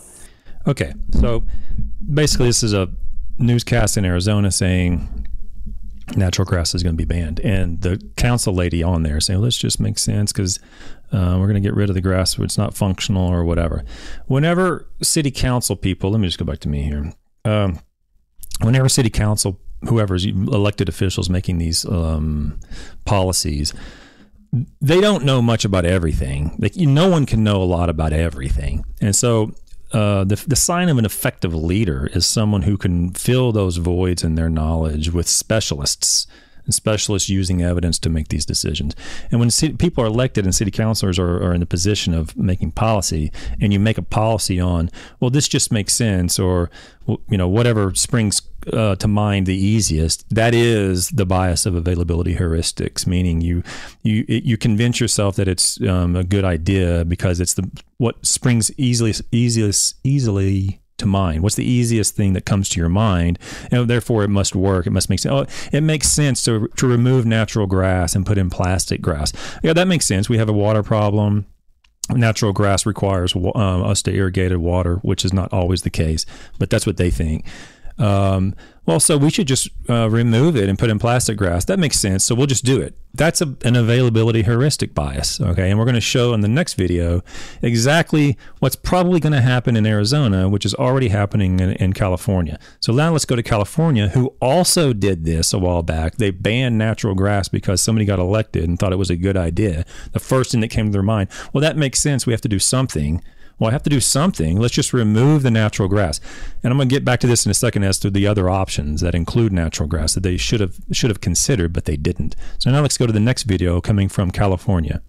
Okay, 0.68 0.94
so 1.12 1.44
basically, 2.14 2.48
this 2.48 2.64
is 2.64 2.74
a 2.74 2.90
newscast 3.38 3.98
in 3.98 4.06
Arizona 4.06 4.52
saying 4.52 5.28
natural 6.16 6.46
grass 6.46 6.76
is 6.76 6.84
going 6.84 6.96
to 6.96 6.98
be 6.98 7.06
banned, 7.06 7.40
and 7.42 7.82
the 7.82 8.02
council 8.18 8.54
lady 8.54 8.84
on 8.84 9.04
there 9.04 9.20
saying, 9.20 9.42
"This 9.42 9.58
just 9.58 9.80
makes 9.80 10.02
sense 10.02 10.32
because 10.32 10.60
uh, 11.12 11.38
we're 11.40 11.48
going 11.48 11.56
to 11.56 11.68
get 11.68 11.74
rid 11.74 11.90
of 11.90 11.96
the 11.96 12.02
grass; 12.02 12.38
it's 12.38 12.58
not 12.58 12.74
functional 12.74 13.28
or 13.28 13.44
whatever." 13.44 13.84
Whenever 14.28 14.88
city 15.02 15.32
council 15.32 15.76
people, 15.76 16.12
let 16.12 16.20
me 16.20 16.28
just 16.28 16.40
go 16.40 16.46
back 16.46 16.60
to 16.60 16.70
me 16.70 16.84
here. 16.84 17.14
Um, 17.46 17.80
whenever 18.62 18.90
city 18.90 19.10
council, 19.10 19.60
whoever's 19.88 20.26
elected 20.26 20.90
officials 20.90 21.30
making 21.30 21.58
these 21.58 21.86
um, 21.86 22.60
policies 23.06 23.74
they 24.82 25.00
don't 25.00 25.26
know 25.26 25.42
much 25.42 25.66
about 25.66 25.86
everything. 25.86 26.56
Like 26.60 26.76
no 26.76 27.10
one 27.10 27.26
can 27.26 27.44
know 27.44 27.62
a 27.62 27.66
lot 27.66 27.90
about 27.90 28.14
everything, 28.14 28.84
and 29.02 29.16
so 29.16 29.54
uh, 29.92 30.24
the 30.24 30.44
the 30.48 30.56
sign 30.56 30.90
of 30.90 30.98
an 30.98 31.06
effective 31.06 31.54
leader 31.54 32.10
is 32.14 32.26
someone 32.26 32.64
who 32.64 32.78
can 32.78 33.12
fill 33.12 33.52
those 33.52 33.78
voids 33.78 34.24
in 34.24 34.36
their 34.36 34.50
knowledge 34.50 35.12
with 35.12 35.28
specialists 35.28 36.28
and 36.70 36.76
specialists 36.76 37.30
using 37.30 37.64
evidence 37.64 37.98
to 37.98 38.10
make 38.12 38.28
these 38.28 38.46
decisions. 38.46 38.96
And 39.32 39.40
when 39.40 39.50
city, 39.50 39.74
people 39.74 40.04
are 40.04 40.08
elected 40.08 40.46
and 40.46 40.54
city 40.54 40.70
councilors 40.70 41.18
are, 41.18 41.38
are 41.44 41.52
in 41.52 41.62
the 41.62 41.66
position 41.66 42.14
of 42.14 42.38
making 42.38 42.74
policy, 42.74 43.32
and 43.60 43.74
you 43.74 43.80
make 43.80 43.98
a 43.98 44.04
policy 44.04 44.60
on, 44.60 44.92
well, 45.20 45.32
this 45.32 45.48
just 45.48 45.72
makes 45.72 45.94
sense, 45.94 46.38
or 46.38 46.70
you 47.08 47.38
know, 47.40 47.48
whatever 47.48 47.96
springs 47.96 48.44
uh, 48.72 48.96
to 48.98 49.08
mind 49.08 49.48
the 49.48 49.56
easiest, 49.56 50.30
that 50.30 50.54
is 50.54 51.10
the 51.10 51.26
bias 51.26 51.66
of 51.66 51.74
availability 51.74 52.36
heuristics. 52.36 53.08
Meaning, 53.08 53.42
you 53.42 53.64
you 54.04 54.26
you 54.28 54.58
convince 54.58 55.00
yourself 55.00 55.36
that 55.38 55.48
it's 55.48 55.82
um, 55.82 56.16
a 56.16 56.24
good 56.24 56.46
idea 56.46 57.04
because 57.04 57.40
it's 57.40 57.56
the 57.56 57.68
what 57.98 58.24
springs 58.24 58.70
easily 58.78 59.16
easiest 59.32 59.96
easily 60.04 60.82
to 61.00 61.06
mind? 61.06 61.44
What's 61.44 61.56
the 61.56 61.66
easiest 61.66 62.16
thing 62.16 62.34
that 62.34 62.46
comes 62.46 62.70
to 62.70 62.80
your 62.80 62.90
mind? 62.90 63.40
And 63.72 63.90
therefore, 63.90 64.24
it 64.24 64.30
must 64.30 64.56
work. 64.56 64.88
It 64.88 64.92
must 64.92 65.10
make 65.10 65.20
sense. 65.20 65.34
Oh, 65.34 65.70
it 65.72 65.82
makes 65.82 66.08
sense 66.10 66.44
to, 66.44 66.68
to 66.78 66.88
remove 66.88 67.26
natural 67.26 67.68
grass 67.68 68.16
and 68.16 68.26
put 68.26 68.38
in 68.38 68.50
plastic 68.50 69.02
grass. 69.02 69.34
Yeah, 69.64 69.74
that 69.74 69.88
makes 69.88 70.06
sense. 70.06 70.30
We 70.30 70.38
have 70.38 70.50
a 70.50 70.54
water 70.54 70.84
problem. 70.84 71.46
Natural 72.12 72.54
grass 72.54 72.86
requires 72.86 73.36
um, 73.36 73.84
us 73.84 74.02
to 74.04 74.14
irrigate 74.14 74.58
water, 74.58 74.96
which 74.98 75.24
is 75.24 75.32
not 75.32 75.54
always 75.54 75.84
the 75.84 75.92
case, 75.92 76.26
but 76.58 76.70
that's 76.70 76.88
what 76.88 76.98
they 76.98 77.12
think. 77.12 77.46
Um, 78.00 78.56
well, 78.90 79.00
so 79.00 79.20
we 79.20 79.30
should 79.30 79.48
just 79.48 79.70
uh, 79.88 80.10
remove 80.10 80.56
it 80.56 80.68
and 80.68 80.80
put 80.80 80.90
in 80.90 80.98
plastic 80.98 81.38
grass. 81.38 81.64
That 81.66 81.78
makes 81.78 82.00
sense. 82.00 82.26
So 82.26 82.34
we'll 82.34 82.48
just 82.48 82.66
do 82.66 82.82
it. 82.82 82.96
That's 83.14 83.40
a, 83.40 83.56
an 83.64 83.76
availability 83.76 84.42
heuristic 84.42 84.96
bias. 84.96 85.40
Okay. 85.40 85.70
And 85.70 85.78
we're 85.78 85.86
going 85.86 85.94
to 85.94 86.02
show 86.02 86.34
in 86.34 86.42
the 86.42 86.48
next 86.48 86.74
video 86.74 87.22
exactly 87.62 88.36
what's 88.58 88.76
probably 88.76 89.20
going 89.20 89.34
to 89.34 89.42
happen 89.42 89.76
in 89.76 89.86
Arizona, 89.86 90.50
which 90.50 90.66
is 90.66 90.74
already 90.74 91.10
happening 91.10 91.60
in, 91.60 91.74
in 91.74 91.94
California. 91.94 92.58
So 92.80 92.92
now 92.92 93.12
let's 93.12 93.26
go 93.26 93.36
to 93.36 93.44
California, 93.44 94.10
who 94.10 94.34
also 94.42 94.92
did 94.92 95.24
this 95.24 95.54
a 95.54 95.60
while 95.60 95.84
back. 95.84 96.16
They 96.16 96.32
banned 96.32 96.80
natural 96.80 97.14
grass 97.14 97.48
because 97.48 97.84
somebody 97.84 98.06
got 98.06 98.18
elected 98.18 98.68
and 98.68 98.80
thought 98.80 98.92
it 98.92 98.96
was 98.96 99.12
a 99.12 99.16
good 99.16 99.38
idea. 99.38 99.86
The 100.14 100.20
first 100.20 100.50
thing 100.50 100.62
that 100.62 100.70
came 100.70 100.88
to 100.88 100.92
their 100.92 101.04
mind, 101.04 101.30
well, 101.54 101.62
that 101.62 101.78
makes 101.78 102.00
sense. 102.02 102.26
We 102.26 102.34
have 102.34 102.42
to 102.42 102.50
do 102.50 102.58
something 102.58 103.22
Well, 103.60 103.70
I 103.70 103.74
have 103.74 103.84
to 103.84 103.90
do 103.90 104.00
something. 104.00 104.58
Let's 104.58 104.74
just 104.74 104.94
remove 104.94 105.44
the 105.44 105.52
natural 105.52 105.90
grass. 105.90 106.22
And 106.64 106.72
I'm 106.72 106.78
going 106.78 106.90
to 106.90 106.96
get 106.96 107.04
back 107.04 107.20
to 107.20 107.28
this 107.28 107.46
in 107.46 107.52
a 107.52 107.54
second 107.56 107.84
as 107.84 108.00
to 108.00 108.10
the 108.10 108.26
other 108.26 108.50
options 108.50 109.02
that 109.02 109.14
include 109.14 109.52
natural 109.52 109.88
grass 109.88 110.14
that 110.14 110.24
they 110.24 110.38
should 110.38 110.62
have 110.62 110.78
should 110.92 111.10
have 111.10 111.22
considered, 111.22 111.74
but 111.74 111.86
they 111.86 111.98
didn't. 111.98 112.36
So 112.58 112.72
now 112.72 112.82
let's 112.82 112.98
go 112.98 113.06
to 113.06 113.14
the 113.14 113.20
next 113.20 113.44
video 113.44 113.82
coming 113.82 114.08
from 114.08 114.32
California. 114.32 115.02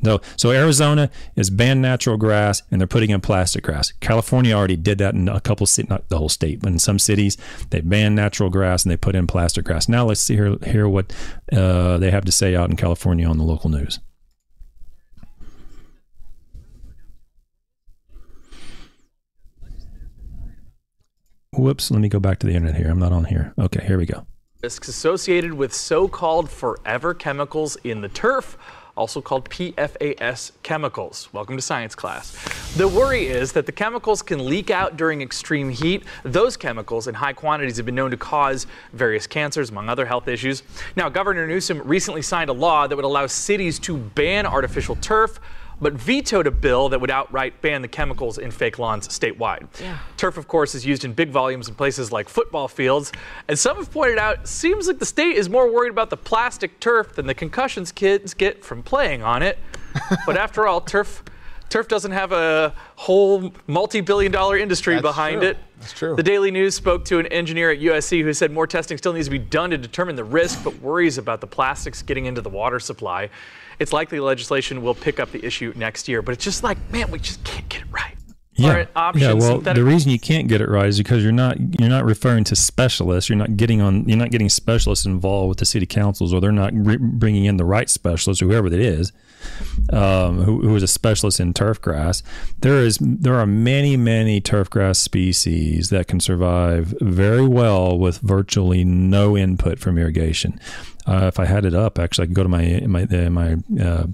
No, 0.00 0.20
so 0.36 0.52
Arizona 0.52 1.10
is 1.34 1.50
banned 1.50 1.82
natural 1.82 2.16
grass 2.16 2.62
and 2.70 2.80
they're 2.80 2.86
putting 2.86 3.10
in 3.10 3.20
plastic 3.20 3.64
grass. 3.64 3.92
California 4.00 4.54
already 4.54 4.76
did 4.76 4.98
that 4.98 5.14
in 5.14 5.28
a 5.28 5.40
couple 5.40 5.66
cities, 5.66 5.90
not 5.90 6.08
the 6.08 6.18
whole 6.18 6.28
state, 6.28 6.60
but 6.60 6.70
in 6.70 6.78
some 6.78 6.98
cities 6.98 7.36
they 7.70 7.80
banned 7.80 8.14
natural 8.14 8.50
grass 8.50 8.84
and 8.84 8.92
they 8.92 8.96
put 8.96 9.16
in 9.16 9.26
plastic 9.26 9.64
grass. 9.64 9.88
Now 9.88 10.06
let's 10.06 10.20
see 10.20 10.34
hear, 10.34 10.56
hear 10.64 10.88
what 10.88 11.12
uh, 11.52 11.98
they 11.98 12.10
have 12.10 12.24
to 12.26 12.32
say 12.32 12.54
out 12.54 12.70
in 12.70 12.76
California 12.76 13.26
on 13.26 13.38
the 13.38 13.44
local 13.44 13.70
news. 13.70 13.98
Whoops, 21.56 21.90
let 21.90 22.00
me 22.00 22.08
go 22.08 22.20
back 22.20 22.38
to 22.40 22.46
the 22.46 22.54
internet 22.54 22.76
here. 22.76 22.90
I'm 22.90 22.98
not 22.98 23.12
on 23.12 23.24
here. 23.24 23.54
Okay, 23.58 23.84
here 23.84 23.98
we 23.98 24.06
go. 24.06 24.26
Risks 24.62 24.88
associated 24.88 25.54
with 25.54 25.72
so 25.72 26.06
called 26.06 26.50
forever 26.50 27.14
chemicals 27.14 27.76
in 27.84 28.00
the 28.00 28.08
turf 28.08 28.58
also 28.96 29.20
called 29.20 29.48
PFAS 29.50 30.52
chemicals. 30.62 31.28
Welcome 31.32 31.56
to 31.56 31.62
science 31.62 31.94
class. 31.94 32.34
The 32.76 32.88
worry 32.88 33.26
is 33.26 33.52
that 33.52 33.66
the 33.66 33.72
chemicals 33.72 34.22
can 34.22 34.46
leak 34.46 34.70
out 34.70 34.96
during 34.96 35.20
extreme 35.20 35.68
heat. 35.68 36.04
Those 36.24 36.56
chemicals 36.56 37.06
in 37.06 37.14
high 37.14 37.34
quantities 37.34 37.76
have 37.76 37.84
been 37.86 37.94
known 37.94 38.10
to 38.10 38.16
cause 38.16 38.66
various 38.94 39.26
cancers, 39.26 39.70
among 39.70 39.88
other 39.88 40.06
health 40.06 40.28
issues. 40.28 40.62
Now, 40.96 41.08
Governor 41.08 41.46
Newsom 41.46 41.82
recently 41.82 42.22
signed 42.22 42.48
a 42.48 42.54
law 42.54 42.86
that 42.86 42.96
would 42.96 43.04
allow 43.04 43.26
cities 43.26 43.78
to 43.80 43.98
ban 43.98 44.46
artificial 44.46 44.96
turf 44.96 45.40
but 45.80 45.92
vetoed 45.92 46.46
a 46.46 46.50
bill 46.50 46.88
that 46.88 47.00
would 47.00 47.10
outright 47.10 47.60
ban 47.60 47.82
the 47.82 47.88
chemicals 47.88 48.38
in 48.38 48.50
fake 48.50 48.78
lawns 48.78 49.08
statewide. 49.08 49.66
Yeah. 49.80 49.98
Turf, 50.16 50.36
of 50.36 50.48
course, 50.48 50.74
is 50.74 50.86
used 50.86 51.04
in 51.04 51.12
big 51.12 51.30
volumes 51.30 51.68
in 51.68 51.74
places 51.74 52.12
like 52.12 52.28
football 52.28 52.68
fields, 52.68 53.12
and 53.48 53.58
some 53.58 53.76
have 53.76 53.90
pointed 53.90 54.18
out 54.18 54.48
seems 54.48 54.88
like 54.88 54.98
the 54.98 55.06
state 55.06 55.36
is 55.36 55.48
more 55.48 55.70
worried 55.70 55.90
about 55.90 56.10
the 56.10 56.16
plastic 56.16 56.80
turf 56.80 57.14
than 57.14 57.26
the 57.26 57.34
concussions 57.34 57.92
kids 57.92 58.34
get 58.34 58.64
from 58.64 58.82
playing 58.82 59.22
on 59.22 59.42
it. 59.42 59.58
but 60.26 60.36
after 60.36 60.66
all, 60.66 60.80
turf 60.80 61.22
turf 61.68 61.88
doesn't 61.88 62.12
have 62.12 62.32
a 62.32 62.74
whole 62.96 63.52
multi-billion 63.66 64.32
dollar 64.32 64.56
industry 64.56 64.94
That's 64.94 65.02
behind 65.02 65.40
true. 65.40 65.50
it. 65.50 65.58
That's 65.80 65.92
true. 65.92 66.16
The 66.16 66.22
Daily 66.22 66.50
News 66.50 66.74
spoke 66.74 67.04
to 67.06 67.18
an 67.18 67.26
engineer 67.26 67.70
at 67.70 67.78
USC 67.78 68.22
who 68.22 68.32
said 68.32 68.50
more 68.50 68.66
testing 68.66 68.96
still 68.98 69.12
needs 69.12 69.26
to 69.26 69.30
be 69.30 69.38
done 69.38 69.70
to 69.70 69.78
determine 69.78 70.16
the 70.16 70.24
risk, 70.24 70.64
but 70.64 70.78
worries 70.80 71.18
about 71.18 71.40
the 71.40 71.46
plastics 71.46 72.02
getting 72.02 72.26
into 72.26 72.40
the 72.40 72.48
water 72.48 72.80
supply. 72.80 73.28
It's 73.78 73.92
likely 73.92 74.20
legislation 74.20 74.82
will 74.82 74.94
pick 74.94 75.20
up 75.20 75.32
the 75.32 75.44
issue 75.44 75.72
next 75.76 76.08
year, 76.08 76.22
but 76.22 76.32
it's 76.32 76.44
just 76.44 76.62
like, 76.62 76.78
man, 76.90 77.10
we 77.10 77.18
just 77.18 77.44
can't 77.44 77.68
get 77.68 77.82
it 77.82 77.88
right. 77.90 78.16
Yeah, 78.58 78.86
yeah. 79.14 79.34
Well, 79.34 79.60
the 79.60 79.84
reason 79.84 80.10
you 80.10 80.18
can't 80.18 80.48
get 80.48 80.62
it 80.62 80.68
right 80.70 80.86
is 80.86 80.96
because 80.96 81.22
you're 81.22 81.30
not 81.30 81.58
you're 81.78 81.90
not 81.90 82.06
referring 82.06 82.44
to 82.44 82.56
specialists. 82.56 83.28
You're 83.28 83.36
not 83.36 83.58
getting 83.58 83.82
on. 83.82 84.08
You're 84.08 84.16
not 84.16 84.30
getting 84.30 84.48
specialists 84.48 85.04
involved 85.04 85.50
with 85.50 85.58
the 85.58 85.66
city 85.66 85.84
councils, 85.84 86.32
or 86.32 86.40
they're 86.40 86.52
not 86.52 86.72
re- 86.74 86.96
bringing 86.96 87.44
in 87.44 87.58
the 87.58 87.66
right 87.66 87.90
specialist, 87.90 88.40
whoever 88.40 88.66
it 88.68 88.72
is, 88.72 89.12
um, 89.92 90.42
who, 90.42 90.60
who 90.62 90.74
is 90.74 90.82
a 90.82 90.88
specialist 90.88 91.40
in 91.40 91.54
turf 91.54 91.80
grass. 91.80 92.22
There 92.60 92.78
is 92.78 92.98
there 93.00 93.34
are 93.36 93.46
many 93.46 93.96
many 93.96 94.40
turf 94.40 94.70
grass 94.70 94.98
species 94.98 95.90
that 95.90 96.08
can 96.08 96.20
survive 96.20 96.94
very 97.00 97.46
well 97.46 97.98
with 97.98 98.18
virtually 98.18 98.84
no 98.84 99.36
input 99.36 99.78
from 99.78 99.98
irrigation. 99.98 100.60
Uh, 101.06 101.26
if 101.26 101.38
I 101.38 101.44
had 101.44 101.64
it 101.64 101.74
up, 101.74 101.98
actually, 101.98 102.24
I 102.24 102.26
could 102.26 102.36
go 102.36 102.42
to 102.42 102.48
my 102.48 102.82
my 102.86 103.02
uh, 103.04 103.30
my 103.30 103.56
uh, 103.80 104.06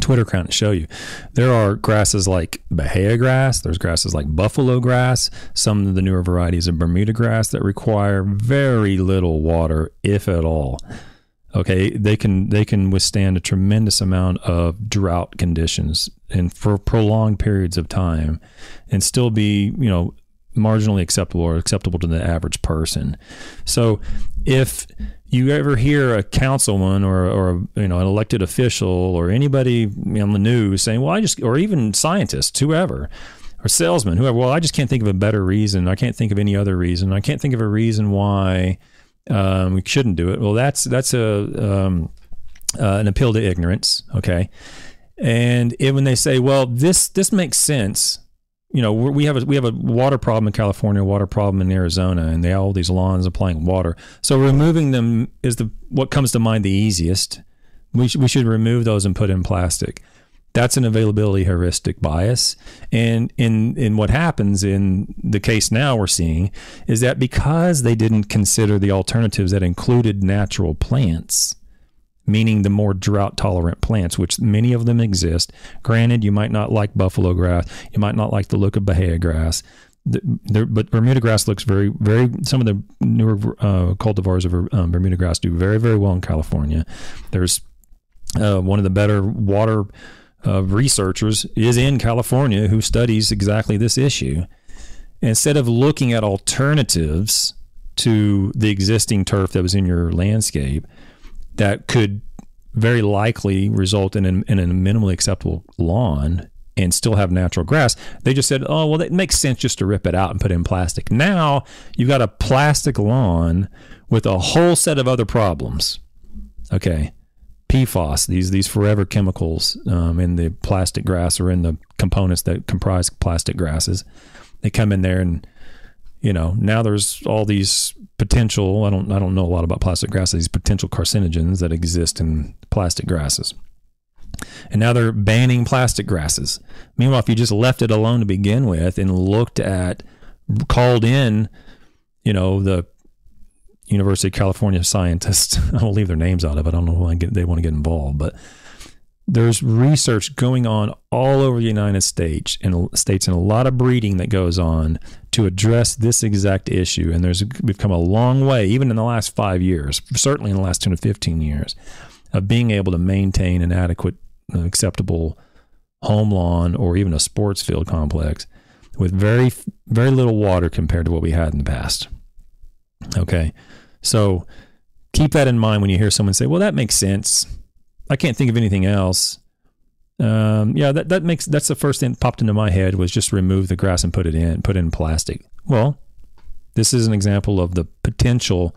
Twitter 0.00 0.22
account 0.22 0.46
and 0.46 0.54
show 0.54 0.72
you. 0.72 0.86
There 1.34 1.52
are 1.52 1.74
grasses 1.74 2.26
like 2.26 2.62
Bahia 2.70 3.16
grass. 3.16 3.60
There's 3.60 3.78
grasses 3.78 4.14
like 4.14 4.34
buffalo 4.34 4.80
grass. 4.80 5.30
Some 5.54 5.86
of 5.86 5.94
the 5.94 6.02
newer 6.02 6.22
varieties 6.22 6.66
of 6.66 6.78
Bermuda 6.78 7.12
grass 7.12 7.48
that 7.50 7.62
require 7.62 8.22
very 8.24 8.98
little 8.98 9.40
water, 9.42 9.92
if 10.02 10.28
at 10.28 10.44
all. 10.44 10.80
Okay, 11.54 11.90
they 11.90 12.16
can 12.16 12.48
they 12.48 12.64
can 12.64 12.90
withstand 12.90 13.36
a 13.36 13.40
tremendous 13.40 14.00
amount 14.00 14.38
of 14.38 14.88
drought 14.88 15.38
conditions 15.38 16.10
and 16.30 16.52
for 16.52 16.78
prolonged 16.78 17.38
periods 17.38 17.78
of 17.78 17.88
time, 17.88 18.40
and 18.90 19.02
still 19.02 19.30
be 19.30 19.72
you 19.78 19.88
know 19.88 20.14
marginally 20.56 21.02
acceptable 21.02 21.44
or 21.44 21.56
acceptable 21.56 21.98
to 21.98 22.06
the 22.06 22.22
average 22.22 22.62
person. 22.62 23.16
So 23.64 24.00
if 24.44 24.86
you 25.26 25.50
ever 25.50 25.76
hear 25.76 26.14
a 26.16 26.22
councilman 26.22 27.02
or, 27.04 27.28
or 27.28 27.62
you 27.74 27.88
know 27.88 27.98
an 27.98 28.06
elected 28.06 28.42
official 28.42 28.88
or 28.88 29.30
anybody 29.30 29.86
on 29.86 30.32
the 30.32 30.38
news 30.38 30.82
saying, 30.82 31.00
"Well, 31.00 31.14
I 31.14 31.20
just," 31.20 31.42
or 31.42 31.58
even 31.58 31.94
scientists, 31.94 32.58
whoever, 32.58 33.08
or 33.62 33.68
salesmen, 33.68 34.16
whoever, 34.16 34.36
well, 34.38 34.50
I 34.50 34.60
just 34.60 34.74
can't 34.74 34.90
think 34.90 35.02
of 35.02 35.08
a 35.08 35.14
better 35.14 35.44
reason. 35.44 35.88
I 35.88 35.94
can't 35.94 36.16
think 36.16 36.32
of 36.32 36.38
any 36.38 36.56
other 36.56 36.76
reason. 36.76 37.12
I 37.12 37.20
can't 37.20 37.40
think 37.40 37.54
of 37.54 37.60
a 37.60 37.68
reason 37.68 38.10
why 38.10 38.78
um, 39.30 39.74
we 39.74 39.82
shouldn't 39.84 40.16
do 40.16 40.30
it. 40.30 40.40
Well, 40.40 40.52
that's 40.52 40.84
that's 40.84 41.14
a 41.14 41.86
um, 41.86 42.10
uh, 42.78 42.96
an 42.96 43.08
appeal 43.08 43.32
to 43.32 43.42
ignorance. 43.42 44.02
Okay, 44.14 44.50
and 45.18 45.74
it, 45.78 45.92
when 45.92 46.04
they 46.04 46.14
say, 46.14 46.38
"Well, 46.38 46.66
this 46.66 47.08
this 47.08 47.32
makes 47.32 47.56
sense," 47.56 48.18
you 48.74 48.82
know, 48.82 48.92
we 48.92 49.24
have 49.26 49.36
a 49.36 49.44
we 49.44 49.54
have 49.54 49.64
a 49.64 49.70
water 49.70 50.18
problem 50.18 50.48
in 50.48 50.52
California, 50.52 51.00
a 51.00 51.04
water 51.04 51.26
problem 51.26 51.60
in 51.60 51.70
Arizona, 51.70 52.26
and 52.26 52.42
they 52.42 52.50
have 52.50 52.60
all 52.60 52.72
these 52.72 52.90
lawns 52.90 53.24
applying 53.24 53.64
water. 53.64 53.96
So 54.20 54.36
removing 54.36 54.90
them 54.90 55.28
is 55.44 55.56
the 55.56 55.70
what 55.88 56.10
comes 56.10 56.32
to 56.32 56.40
mind 56.40 56.64
the 56.64 56.70
easiest. 56.70 57.40
We 57.92 58.08
sh- 58.08 58.16
we 58.16 58.26
should 58.26 58.46
remove 58.46 58.84
those 58.84 59.06
and 59.06 59.14
put 59.14 59.30
in 59.30 59.44
plastic. 59.44 60.02
That's 60.54 60.76
an 60.76 60.84
availability 60.84 61.44
heuristic 61.44 62.00
bias, 62.00 62.54
and 62.92 63.32
in 63.36 63.76
in 63.76 63.96
what 63.96 64.10
happens 64.10 64.62
in 64.62 65.12
the 65.20 65.40
case 65.40 65.72
now 65.72 65.96
we're 65.96 66.06
seeing 66.06 66.52
is 66.86 67.00
that 67.00 67.18
because 67.18 67.82
they 67.82 67.96
didn't 67.96 68.24
consider 68.24 68.78
the 68.78 68.92
alternatives 68.92 69.50
that 69.50 69.64
included 69.64 70.22
natural 70.22 70.76
plants, 70.76 71.56
meaning 72.24 72.62
the 72.62 72.70
more 72.70 72.94
drought 72.94 73.36
tolerant 73.36 73.80
plants, 73.80 74.16
which 74.16 74.40
many 74.40 74.72
of 74.72 74.86
them 74.86 75.00
exist. 75.00 75.52
Granted, 75.82 76.22
you 76.22 76.30
might 76.30 76.52
not 76.52 76.70
like 76.70 76.94
buffalo 76.94 77.34
grass, 77.34 77.66
you 77.90 77.98
might 77.98 78.14
not 78.14 78.32
like 78.32 78.46
the 78.48 78.56
look 78.56 78.76
of 78.76 78.84
Bahia 78.86 79.18
grass. 79.18 79.64
The, 80.06 80.20
the, 80.44 80.66
but 80.66 80.90
Bermuda 80.90 81.18
grass 81.18 81.48
looks 81.48 81.64
very, 81.64 81.90
very. 81.98 82.30
Some 82.42 82.60
of 82.60 82.66
the 82.66 82.80
newer 83.00 83.34
uh, 83.58 83.94
cultivars 83.94 84.44
of 84.44 84.72
um, 84.72 84.92
Bermuda 84.92 85.16
grass 85.16 85.40
do 85.40 85.50
very, 85.50 85.80
very 85.80 85.96
well 85.96 86.12
in 86.12 86.20
California. 86.20 86.86
There's 87.32 87.60
uh, 88.38 88.60
one 88.60 88.78
of 88.78 88.84
the 88.84 88.90
better 88.90 89.22
water 89.22 89.86
uh, 90.46 90.62
researchers 90.62 91.46
is 91.56 91.76
in 91.76 91.98
California 91.98 92.68
who 92.68 92.80
studies 92.80 93.32
exactly 93.32 93.76
this 93.76 93.98
issue. 93.98 94.44
Instead 95.20 95.56
of 95.56 95.68
looking 95.68 96.12
at 96.12 96.22
alternatives 96.24 97.54
to 97.96 98.52
the 98.54 98.70
existing 98.70 99.24
turf 99.24 99.52
that 99.52 99.62
was 99.62 99.74
in 99.74 99.86
your 99.86 100.12
landscape, 100.12 100.86
that 101.54 101.86
could 101.86 102.20
very 102.74 103.02
likely 103.02 103.68
result 103.68 104.16
in, 104.16 104.26
an, 104.26 104.44
in 104.48 104.58
a 104.58 104.66
minimally 104.66 105.12
acceptable 105.12 105.64
lawn 105.78 106.50
and 106.76 106.92
still 106.92 107.14
have 107.14 107.30
natural 107.30 107.64
grass. 107.64 107.94
They 108.24 108.34
just 108.34 108.48
said, 108.48 108.64
oh, 108.66 108.86
well, 108.86 109.00
it 109.00 109.12
makes 109.12 109.38
sense 109.38 109.60
just 109.60 109.78
to 109.78 109.86
rip 109.86 110.06
it 110.06 110.14
out 110.14 110.30
and 110.30 110.40
put 110.40 110.50
in 110.50 110.64
plastic. 110.64 111.10
Now 111.10 111.62
you've 111.96 112.08
got 112.08 112.20
a 112.22 112.28
plastic 112.28 112.98
lawn 112.98 113.68
with 114.10 114.26
a 114.26 114.38
whole 114.38 114.76
set 114.76 114.98
of 114.98 115.06
other 115.06 115.24
problems. 115.24 116.00
Okay. 116.72 117.12
PFAS, 117.74 118.28
these 118.28 118.52
these 118.52 118.68
forever 118.68 119.04
chemicals 119.04 119.76
um, 119.88 120.20
in 120.20 120.36
the 120.36 120.50
plastic 120.62 121.04
grass 121.04 121.40
or 121.40 121.50
in 121.50 121.62
the 121.62 121.76
components 121.98 122.42
that 122.42 122.68
comprise 122.68 123.10
plastic 123.10 123.56
grasses, 123.56 124.04
they 124.60 124.70
come 124.70 124.92
in 124.92 125.02
there 125.02 125.20
and 125.20 125.44
you 126.20 126.32
know 126.32 126.54
now 126.56 126.82
there's 126.82 127.20
all 127.26 127.44
these 127.44 127.92
potential 128.16 128.84
i 128.84 128.90
don't 128.90 129.10
i 129.10 129.18
don't 129.18 129.34
know 129.34 129.44
a 129.44 129.46
lot 129.46 129.64
about 129.64 129.80
plastic 129.80 130.08
grasses 130.08 130.38
these 130.38 130.48
potential 130.48 130.88
carcinogens 130.88 131.58
that 131.60 131.72
exist 131.72 132.20
in 132.20 132.54
plastic 132.70 133.06
grasses. 133.06 133.54
And 134.70 134.78
now 134.80 134.92
they're 134.92 135.12
banning 135.12 135.64
plastic 135.64 136.06
grasses. 136.06 136.60
Meanwhile 136.96 137.20
if 137.20 137.28
you 137.28 137.34
just 137.34 137.52
left 137.52 137.82
it 137.82 137.90
alone 137.90 138.20
to 138.20 138.26
begin 138.26 138.66
with 138.66 138.98
and 138.98 139.18
looked 139.18 139.58
at 139.58 140.04
called 140.68 141.04
in 141.04 141.48
you 142.22 142.32
know 142.32 142.62
the 142.62 142.86
university 143.86 144.28
of 144.28 144.34
california 144.34 144.82
scientists 144.82 145.58
i 145.72 145.82
won't 145.82 145.94
leave 145.94 146.08
their 146.08 146.16
names 146.16 146.44
out 146.44 146.58
of 146.58 146.66
it 146.66 146.70
i 146.70 146.72
don't 146.72 146.84
know 146.84 146.92
why 146.92 147.14
they 147.14 147.44
want 147.44 147.58
to 147.58 147.62
get 147.62 147.74
involved 147.74 148.18
but 148.18 148.34
there's 149.26 149.62
research 149.62 150.36
going 150.36 150.66
on 150.66 150.92
all 151.10 151.40
over 151.40 151.58
the 151.58 151.64
United 151.64 152.02
States 152.02 152.58
and 152.60 152.88
states 152.96 153.26
and 153.26 153.36
a 153.36 153.40
lot 153.40 153.66
of 153.66 153.78
breeding 153.78 154.18
that 154.18 154.28
goes 154.28 154.58
on 154.58 154.98
to 155.30 155.46
address 155.46 155.94
this 155.94 156.22
exact 156.22 156.68
issue. 156.68 157.10
And 157.12 157.24
there's 157.24 157.42
we've 157.62 157.78
come 157.78 157.90
a 157.90 157.98
long 157.98 158.46
way, 158.46 158.66
even 158.66 158.90
in 158.90 158.96
the 158.96 159.04
last 159.04 159.34
five 159.34 159.62
years, 159.62 160.02
certainly 160.14 160.50
in 160.50 160.56
the 160.56 160.62
last 160.62 160.82
10 160.82 160.90
to 160.90 160.96
15 160.96 161.40
years, 161.40 161.74
of 162.32 162.46
being 162.46 162.70
able 162.70 162.92
to 162.92 162.98
maintain 162.98 163.62
an 163.62 163.72
adequate, 163.72 164.16
uh, 164.54 164.60
acceptable 164.60 165.38
home 166.02 166.30
lawn 166.30 166.74
or 166.74 166.96
even 166.96 167.14
a 167.14 167.20
sports 167.20 167.62
field 167.62 167.86
complex 167.86 168.46
with 168.98 169.12
very, 169.12 169.50
very 169.86 170.10
little 170.10 170.36
water 170.36 170.68
compared 170.68 171.06
to 171.06 171.12
what 171.12 171.22
we 171.22 171.30
had 171.30 171.52
in 171.52 171.58
the 171.58 171.64
past. 171.64 172.08
Okay. 173.16 173.52
So 174.02 174.46
keep 175.12 175.32
that 175.32 175.48
in 175.48 175.58
mind 175.58 175.80
when 175.80 175.90
you 175.90 175.98
hear 175.98 176.10
someone 176.10 176.34
say, 176.34 176.46
well, 176.46 176.60
that 176.60 176.74
makes 176.74 176.94
sense 176.94 177.46
I 178.10 178.16
can't 178.16 178.36
think 178.36 178.50
of 178.50 178.56
anything 178.56 178.84
else. 178.84 179.38
Um, 180.20 180.76
yeah, 180.76 180.92
that, 180.92 181.08
that 181.08 181.22
makes 181.22 181.46
that's 181.46 181.68
the 181.68 181.74
first 181.74 182.00
thing 182.00 182.12
that 182.12 182.20
popped 182.20 182.40
into 182.40 182.54
my 182.54 182.70
head 182.70 182.94
was 182.94 183.10
just 183.10 183.32
remove 183.32 183.68
the 183.68 183.76
grass 183.76 184.04
and 184.04 184.12
put 184.12 184.26
it 184.26 184.34
in, 184.34 184.62
put 184.62 184.76
in 184.76 184.90
plastic. 184.90 185.44
Well, 185.64 185.98
this 186.74 186.94
is 186.94 187.06
an 187.06 187.12
example 187.12 187.60
of 187.60 187.74
the 187.74 187.84
potential 188.02 188.76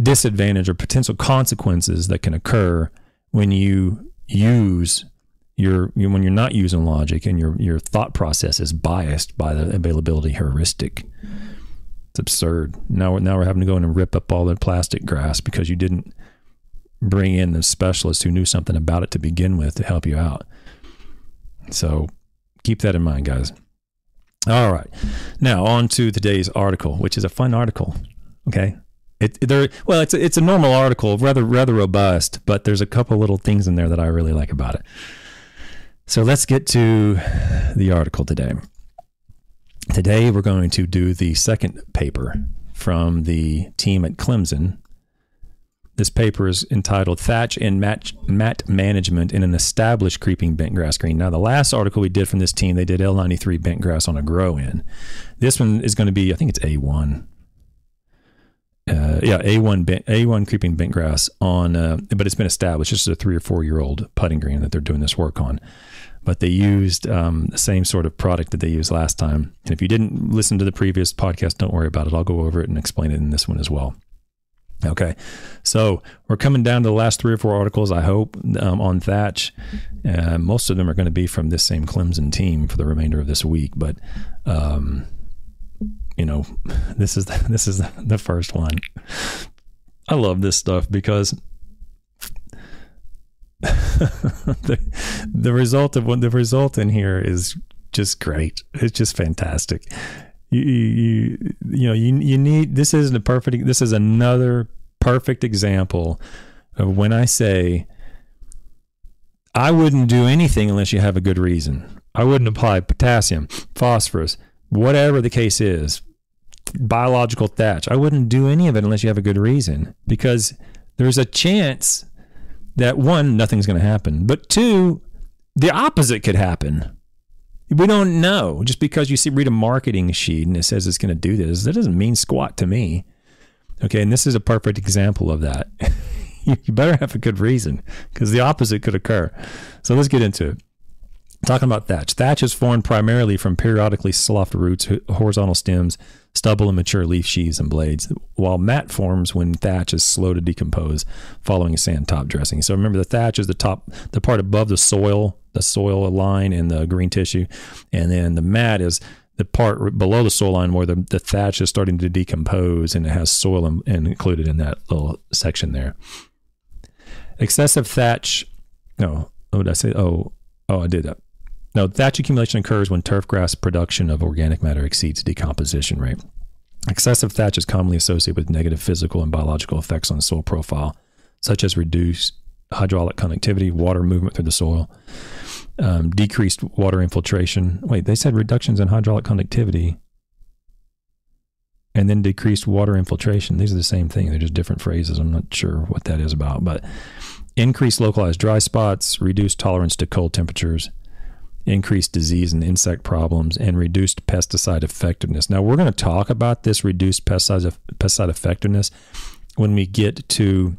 disadvantage 0.00 0.68
or 0.68 0.74
potential 0.74 1.14
consequences 1.14 2.08
that 2.08 2.20
can 2.20 2.34
occur 2.34 2.90
when 3.30 3.50
you 3.50 4.12
use 4.28 5.04
your 5.56 5.86
when 5.94 6.22
you're 6.22 6.30
not 6.30 6.54
using 6.54 6.84
logic 6.84 7.24
and 7.26 7.40
your 7.40 7.56
your 7.56 7.78
thought 7.78 8.12
process 8.12 8.60
is 8.60 8.72
biased 8.72 9.36
by 9.38 9.54
the 9.54 9.74
availability 9.74 10.32
heuristic. 10.32 11.04
It's 12.16 12.18
absurd. 12.18 12.76
Now 12.88 13.12
we're 13.12 13.20
now 13.20 13.36
we're 13.36 13.44
having 13.44 13.60
to 13.60 13.66
go 13.66 13.76
in 13.76 13.84
and 13.84 13.94
rip 13.94 14.16
up 14.16 14.32
all 14.32 14.46
the 14.46 14.56
plastic 14.56 15.04
grass 15.04 15.42
because 15.42 15.68
you 15.68 15.76
didn't 15.76 16.14
bring 17.02 17.34
in 17.34 17.52
the 17.52 17.62
specialist 17.62 18.22
who 18.22 18.30
knew 18.30 18.46
something 18.46 18.74
about 18.74 19.02
it 19.02 19.10
to 19.10 19.18
begin 19.18 19.58
with 19.58 19.74
to 19.74 19.82
help 19.82 20.06
you 20.06 20.16
out. 20.16 20.46
So 21.70 22.08
keep 22.64 22.80
that 22.80 22.94
in 22.94 23.02
mind, 23.02 23.26
guys. 23.26 23.52
All 24.48 24.72
right. 24.72 24.86
Now 25.42 25.66
on 25.66 25.88
to 25.88 26.10
today's 26.10 26.48
article, 26.48 26.96
which 26.96 27.18
is 27.18 27.24
a 27.24 27.28
fun 27.28 27.52
article. 27.52 27.94
Okay. 28.48 28.76
It 29.20 29.38
there 29.46 29.68
well, 29.84 30.00
it's 30.00 30.14
a, 30.14 30.24
it's 30.24 30.38
a 30.38 30.40
normal 30.40 30.72
article, 30.72 31.18
rather 31.18 31.44
rather 31.44 31.74
robust, 31.74 32.40
but 32.46 32.64
there's 32.64 32.80
a 32.80 32.86
couple 32.86 33.18
little 33.18 33.36
things 33.36 33.68
in 33.68 33.74
there 33.74 33.90
that 33.90 34.00
I 34.00 34.06
really 34.06 34.32
like 34.32 34.50
about 34.50 34.74
it. 34.74 34.86
So 36.06 36.22
let's 36.22 36.46
get 36.46 36.66
to 36.68 37.20
the 37.76 37.90
article 37.92 38.24
today. 38.24 38.54
Today 39.92 40.30
we're 40.30 40.42
going 40.42 40.70
to 40.70 40.86
do 40.86 41.14
the 41.14 41.34
second 41.34 41.80
paper 41.92 42.34
from 42.74 43.22
the 43.22 43.70
team 43.76 44.04
at 44.04 44.16
Clemson. 44.16 44.78
This 45.96 46.10
paper 46.10 46.46
is 46.46 46.66
entitled 46.70 47.18
Thatch 47.18 47.56
and 47.56 47.80
Mat, 47.80 48.12
Mat 48.28 48.68
Management 48.68 49.32
in 49.32 49.42
an 49.42 49.54
Established 49.54 50.20
Creeping 50.20 50.56
Bentgrass 50.56 50.98
Green. 50.98 51.16
Now, 51.16 51.30
the 51.30 51.38
last 51.38 51.72
article 51.72 52.02
we 52.02 52.10
did 52.10 52.28
from 52.28 52.40
this 52.40 52.52
team, 52.52 52.76
they 52.76 52.84
did 52.84 53.00
L93 53.00 53.58
bentgrass 53.58 54.06
on 54.06 54.16
a 54.16 54.22
grow 54.22 54.58
in. 54.58 54.84
This 55.38 55.58
one 55.58 55.80
is 55.80 55.94
going 55.94 56.06
to 56.06 56.12
be, 56.12 56.32
I 56.32 56.36
think 56.36 56.50
it's 56.50 56.58
A1 56.58 57.24
uh, 58.88 59.18
yeah, 59.22 59.38
A1 59.42 59.84
bent, 59.84 60.06
A1 60.06 60.46
creeping 60.46 60.76
bentgrass 60.76 61.28
on, 61.40 61.74
uh, 61.74 61.98
but 62.14 62.24
it's 62.24 62.36
been 62.36 62.46
established. 62.46 62.92
This 62.92 63.00
is 63.00 63.08
a 63.08 63.16
three 63.16 63.34
or 63.34 63.40
four 63.40 63.64
year 63.64 63.80
old 63.80 64.08
putting 64.14 64.38
green 64.38 64.60
that 64.60 64.70
they're 64.70 64.80
doing 64.80 65.00
this 65.00 65.18
work 65.18 65.40
on. 65.40 65.60
But 66.26 66.40
they 66.40 66.48
used 66.48 67.08
um, 67.08 67.46
the 67.46 67.56
same 67.56 67.86
sort 67.86 68.04
of 68.04 68.18
product 68.18 68.50
that 68.50 68.58
they 68.58 68.68
used 68.68 68.90
last 68.90 69.18
time. 69.18 69.54
And 69.64 69.72
if 69.72 69.80
you 69.80 69.88
didn't 69.88 70.30
listen 70.30 70.58
to 70.58 70.64
the 70.64 70.72
previous 70.72 71.12
podcast, 71.14 71.56
don't 71.56 71.72
worry 71.72 71.86
about 71.86 72.08
it. 72.08 72.12
I'll 72.12 72.24
go 72.24 72.40
over 72.40 72.60
it 72.60 72.68
and 72.68 72.76
explain 72.76 73.12
it 73.12 73.16
in 73.16 73.30
this 73.30 73.48
one 73.48 73.58
as 73.58 73.70
well. 73.70 73.96
Okay, 74.84 75.16
so 75.62 76.02
we're 76.28 76.36
coming 76.36 76.62
down 76.62 76.82
to 76.82 76.90
the 76.90 76.94
last 76.94 77.18
three 77.18 77.32
or 77.32 77.38
four 77.38 77.54
articles, 77.54 77.90
I 77.90 78.02
hope, 78.02 78.36
um, 78.60 78.78
on 78.78 79.00
Thatch. 79.00 79.54
Uh, 80.04 80.36
most 80.36 80.68
of 80.68 80.76
them 80.76 80.90
are 80.90 80.94
going 80.94 81.06
to 81.06 81.10
be 81.10 81.26
from 81.26 81.48
this 81.48 81.64
same 81.64 81.86
Clemson 81.86 82.30
team 82.30 82.68
for 82.68 82.76
the 82.76 82.84
remainder 82.84 83.18
of 83.18 83.26
this 83.26 83.42
week. 83.42 83.72
But 83.74 83.96
um, 84.44 85.06
you 86.16 86.26
know, 86.26 86.44
this 86.96 87.16
is 87.16 87.26
the, 87.26 87.42
this 87.48 87.66
is 87.66 87.80
the 87.96 88.18
first 88.18 88.54
one. 88.54 88.72
I 90.08 90.14
love 90.14 90.40
this 90.40 90.56
stuff 90.56 90.90
because 90.90 91.34
the 93.60 94.78
the 95.32 95.52
result 95.52 95.96
of 95.96 96.06
what 96.06 96.20
the 96.20 96.30
result 96.30 96.76
in 96.76 96.90
here 96.90 97.18
is 97.18 97.56
just 97.92 98.20
great. 98.20 98.62
It's 98.74 98.92
just 98.92 99.16
fantastic. 99.16 99.90
You 100.50 100.60
you 100.60 101.54
you 101.70 101.88
know 101.88 101.94
you 101.94 102.16
you 102.16 102.38
need 102.38 102.76
this 102.76 102.92
isn't 102.92 103.16
a 103.16 103.20
perfect 103.20 103.66
this 103.66 103.80
is 103.80 103.92
another 103.92 104.68
perfect 105.00 105.42
example 105.42 106.20
of 106.76 106.96
when 106.96 107.12
I 107.12 107.24
say 107.24 107.86
I 109.54 109.70
wouldn't 109.70 110.08
do 110.08 110.26
anything 110.26 110.68
unless 110.68 110.92
you 110.92 111.00
have 111.00 111.16
a 111.16 111.22
good 111.22 111.38
reason. 111.38 112.00
I 112.14 112.24
wouldn't 112.24 112.48
apply 112.48 112.80
potassium, 112.80 113.48
phosphorus, 113.74 114.36
whatever 114.68 115.22
the 115.22 115.30
case 115.30 115.60
is, 115.60 116.02
biological 116.78 117.46
thatch. 117.46 117.88
I 117.88 117.96
wouldn't 117.96 118.28
do 118.28 118.48
any 118.48 118.68
of 118.68 118.76
it 118.76 118.84
unless 118.84 119.02
you 119.02 119.08
have 119.08 119.18
a 119.18 119.22
good 119.22 119.38
reason 119.38 119.94
because 120.06 120.52
there's 120.98 121.18
a 121.18 121.24
chance 121.24 122.04
that 122.76 122.98
one, 122.98 123.36
nothing's 123.36 123.66
going 123.66 123.78
to 123.78 123.86
happen, 123.86 124.26
but 124.26 124.48
two, 124.48 125.02
the 125.54 125.70
opposite 125.70 126.22
could 126.22 126.34
happen. 126.34 126.96
We 127.70 127.86
don't 127.86 128.20
know. 128.20 128.62
Just 128.62 128.78
because 128.78 129.10
you 129.10 129.16
see 129.16 129.30
read 129.30 129.48
a 129.48 129.50
marketing 129.50 130.12
sheet 130.12 130.46
and 130.46 130.56
it 130.56 130.62
says 130.62 130.86
it's 130.86 130.98
going 130.98 131.08
to 131.08 131.14
do 131.14 131.36
this, 131.36 131.64
that 131.64 131.74
doesn't 131.74 131.98
mean 131.98 132.14
squat 132.14 132.56
to 132.58 132.66
me. 132.66 133.04
Okay, 133.82 134.00
and 134.02 134.12
this 134.12 134.26
is 134.26 134.34
a 134.34 134.40
perfect 134.40 134.78
example 134.78 135.30
of 135.30 135.40
that. 135.40 135.68
you 136.44 136.72
better 136.72 136.96
have 136.98 137.14
a 137.14 137.18
good 137.18 137.40
reason 137.40 137.82
because 138.12 138.30
the 138.30 138.40
opposite 138.40 138.82
could 138.82 138.94
occur. 138.94 139.32
So 139.82 139.94
let's 139.94 140.08
get 140.08 140.22
into 140.22 140.50
it. 140.50 140.62
Talking 141.46 141.68
about 141.68 141.86
thatch. 141.86 142.14
Thatch 142.14 142.42
is 142.42 142.52
formed 142.52 142.82
primarily 142.84 143.36
from 143.36 143.54
periodically 143.54 144.10
sloughed 144.10 144.52
roots, 144.52 144.88
horizontal 145.08 145.54
stems, 145.54 145.96
stubble, 146.34 146.68
and 146.68 146.74
mature 146.74 147.06
leaf 147.06 147.24
sheaths 147.24 147.60
and 147.60 147.70
blades, 147.70 148.12
while 148.34 148.58
mat 148.58 148.90
forms 148.90 149.32
when 149.32 149.54
thatch 149.54 149.94
is 149.94 150.02
slow 150.02 150.34
to 150.34 150.40
decompose 150.40 151.04
following 151.42 151.72
a 151.72 151.78
sand 151.78 152.08
top 152.08 152.26
dressing. 152.26 152.62
So 152.62 152.74
remember, 152.74 152.98
the 152.98 153.04
thatch 153.04 153.38
is 153.38 153.46
the 153.46 153.54
top, 153.54 153.88
the 154.10 154.20
part 154.20 154.40
above 154.40 154.66
the 154.66 154.76
soil, 154.76 155.38
the 155.52 155.62
soil 155.62 156.10
line 156.10 156.52
and 156.52 156.68
the 156.68 156.84
green 156.84 157.10
tissue, 157.10 157.46
and 157.92 158.10
then 158.10 158.34
the 158.34 158.42
mat 158.42 158.80
is 158.80 159.00
the 159.36 159.44
part 159.44 159.96
below 159.96 160.24
the 160.24 160.30
soil 160.30 160.50
line 160.50 160.72
where 160.72 160.84
the, 160.84 161.06
the 161.10 161.20
thatch 161.20 161.60
is 161.60 161.68
starting 161.68 161.96
to 161.98 162.08
decompose 162.08 162.96
and 162.96 163.06
it 163.06 163.10
has 163.10 163.30
soil 163.30 163.64
in, 163.66 163.82
in 163.86 164.08
included 164.08 164.48
in 164.48 164.56
that 164.56 164.78
little 164.90 165.20
section 165.32 165.70
there. 165.70 165.94
Excessive 167.38 167.86
thatch, 167.86 168.44
no, 168.98 169.30
what 169.50 169.62
did 169.62 169.70
I 169.70 169.74
say? 169.74 169.92
Oh, 169.94 170.32
oh, 170.68 170.80
I 170.80 170.88
did 170.88 171.04
that. 171.04 171.18
No, 171.76 171.86
thatch 171.86 172.18
accumulation 172.18 172.60
occurs 172.60 172.88
when 172.88 173.02
turf 173.02 173.28
grass 173.28 173.54
production 173.54 174.08
of 174.08 174.22
organic 174.22 174.62
matter 174.62 174.82
exceeds 174.82 175.22
decomposition 175.22 176.00
rate. 176.00 176.24
Excessive 176.88 177.32
thatch 177.32 177.58
is 177.58 177.66
commonly 177.66 177.98
associated 177.98 178.38
with 178.38 178.48
negative 178.48 178.80
physical 178.80 179.22
and 179.22 179.30
biological 179.30 179.78
effects 179.78 180.10
on 180.10 180.22
soil 180.22 180.42
profile, 180.42 180.96
such 181.42 181.62
as 181.62 181.76
reduced 181.76 182.32
hydraulic 182.72 183.16
conductivity, 183.16 183.70
water 183.70 184.02
movement 184.02 184.34
through 184.34 184.46
the 184.46 184.52
soil, 184.52 184.90
um, 185.78 186.08
decreased 186.08 186.64
water 186.64 187.02
infiltration. 187.02 187.80
Wait, 187.82 188.06
they 188.06 188.14
said 188.14 188.34
reductions 188.34 188.80
in 188.80 188.88
hydraulic 188.88 189.26
conductivity 189.26 189.98
and 191.94 192.08
then 192.08 192.22
decreased 192.22 192.66
water 192.66 192.96
infiltration. 192.96 193.58
These 193.58 193.72
are 193.72 193.76
the 193.76 193.82
same 193.82 194.08
thing. 194.08 194.30
They're 194.30 194.38
just 194.38 194.54
different 194.54 194.80
phrases. 194.80 195.18
I'm 195.18 195.30
not 195.30 195.52
sure 195.52 195.80
what 195.88 196.04
that 196.04 196.20
is 196.20 196.32
about, 196.32 196.64
but 196.64 196.82
increased 197.54 198.00
localized 198.00 198.40
dry 198.40 198.60
spots, 198.60 199.20
reduced 199.20 199.58
tolerance 199.58 199.94
to 199.96 200.06
cold 200.06 200.32
temperatures, 200.32 200.88
increased 201.66 202.12
disease 202.12 202.52
and 202.52 202.64
insect 202.64 203.02
problems, 203.02 203.56
and 203.56 203.76
reduced 203.76 204.26
pesticide 204.26 204.84
effectiveness. 204.84 205.50
Now, 205.50 205.60
we're 205.60 205.76
going 205.76 205.92
to 205.92 206.04
talk 206.04 206.30
about 206.30 206.62
this 206.62 206.84
reduced 206.84 207.26
pesticide, 207.26 207.76
pesticide 207.98 208.30
effectiveness 208.30 208.90
when 209.56 209.74
we 209.74 209.86
get 209.86 210.28
to 210.30 210.76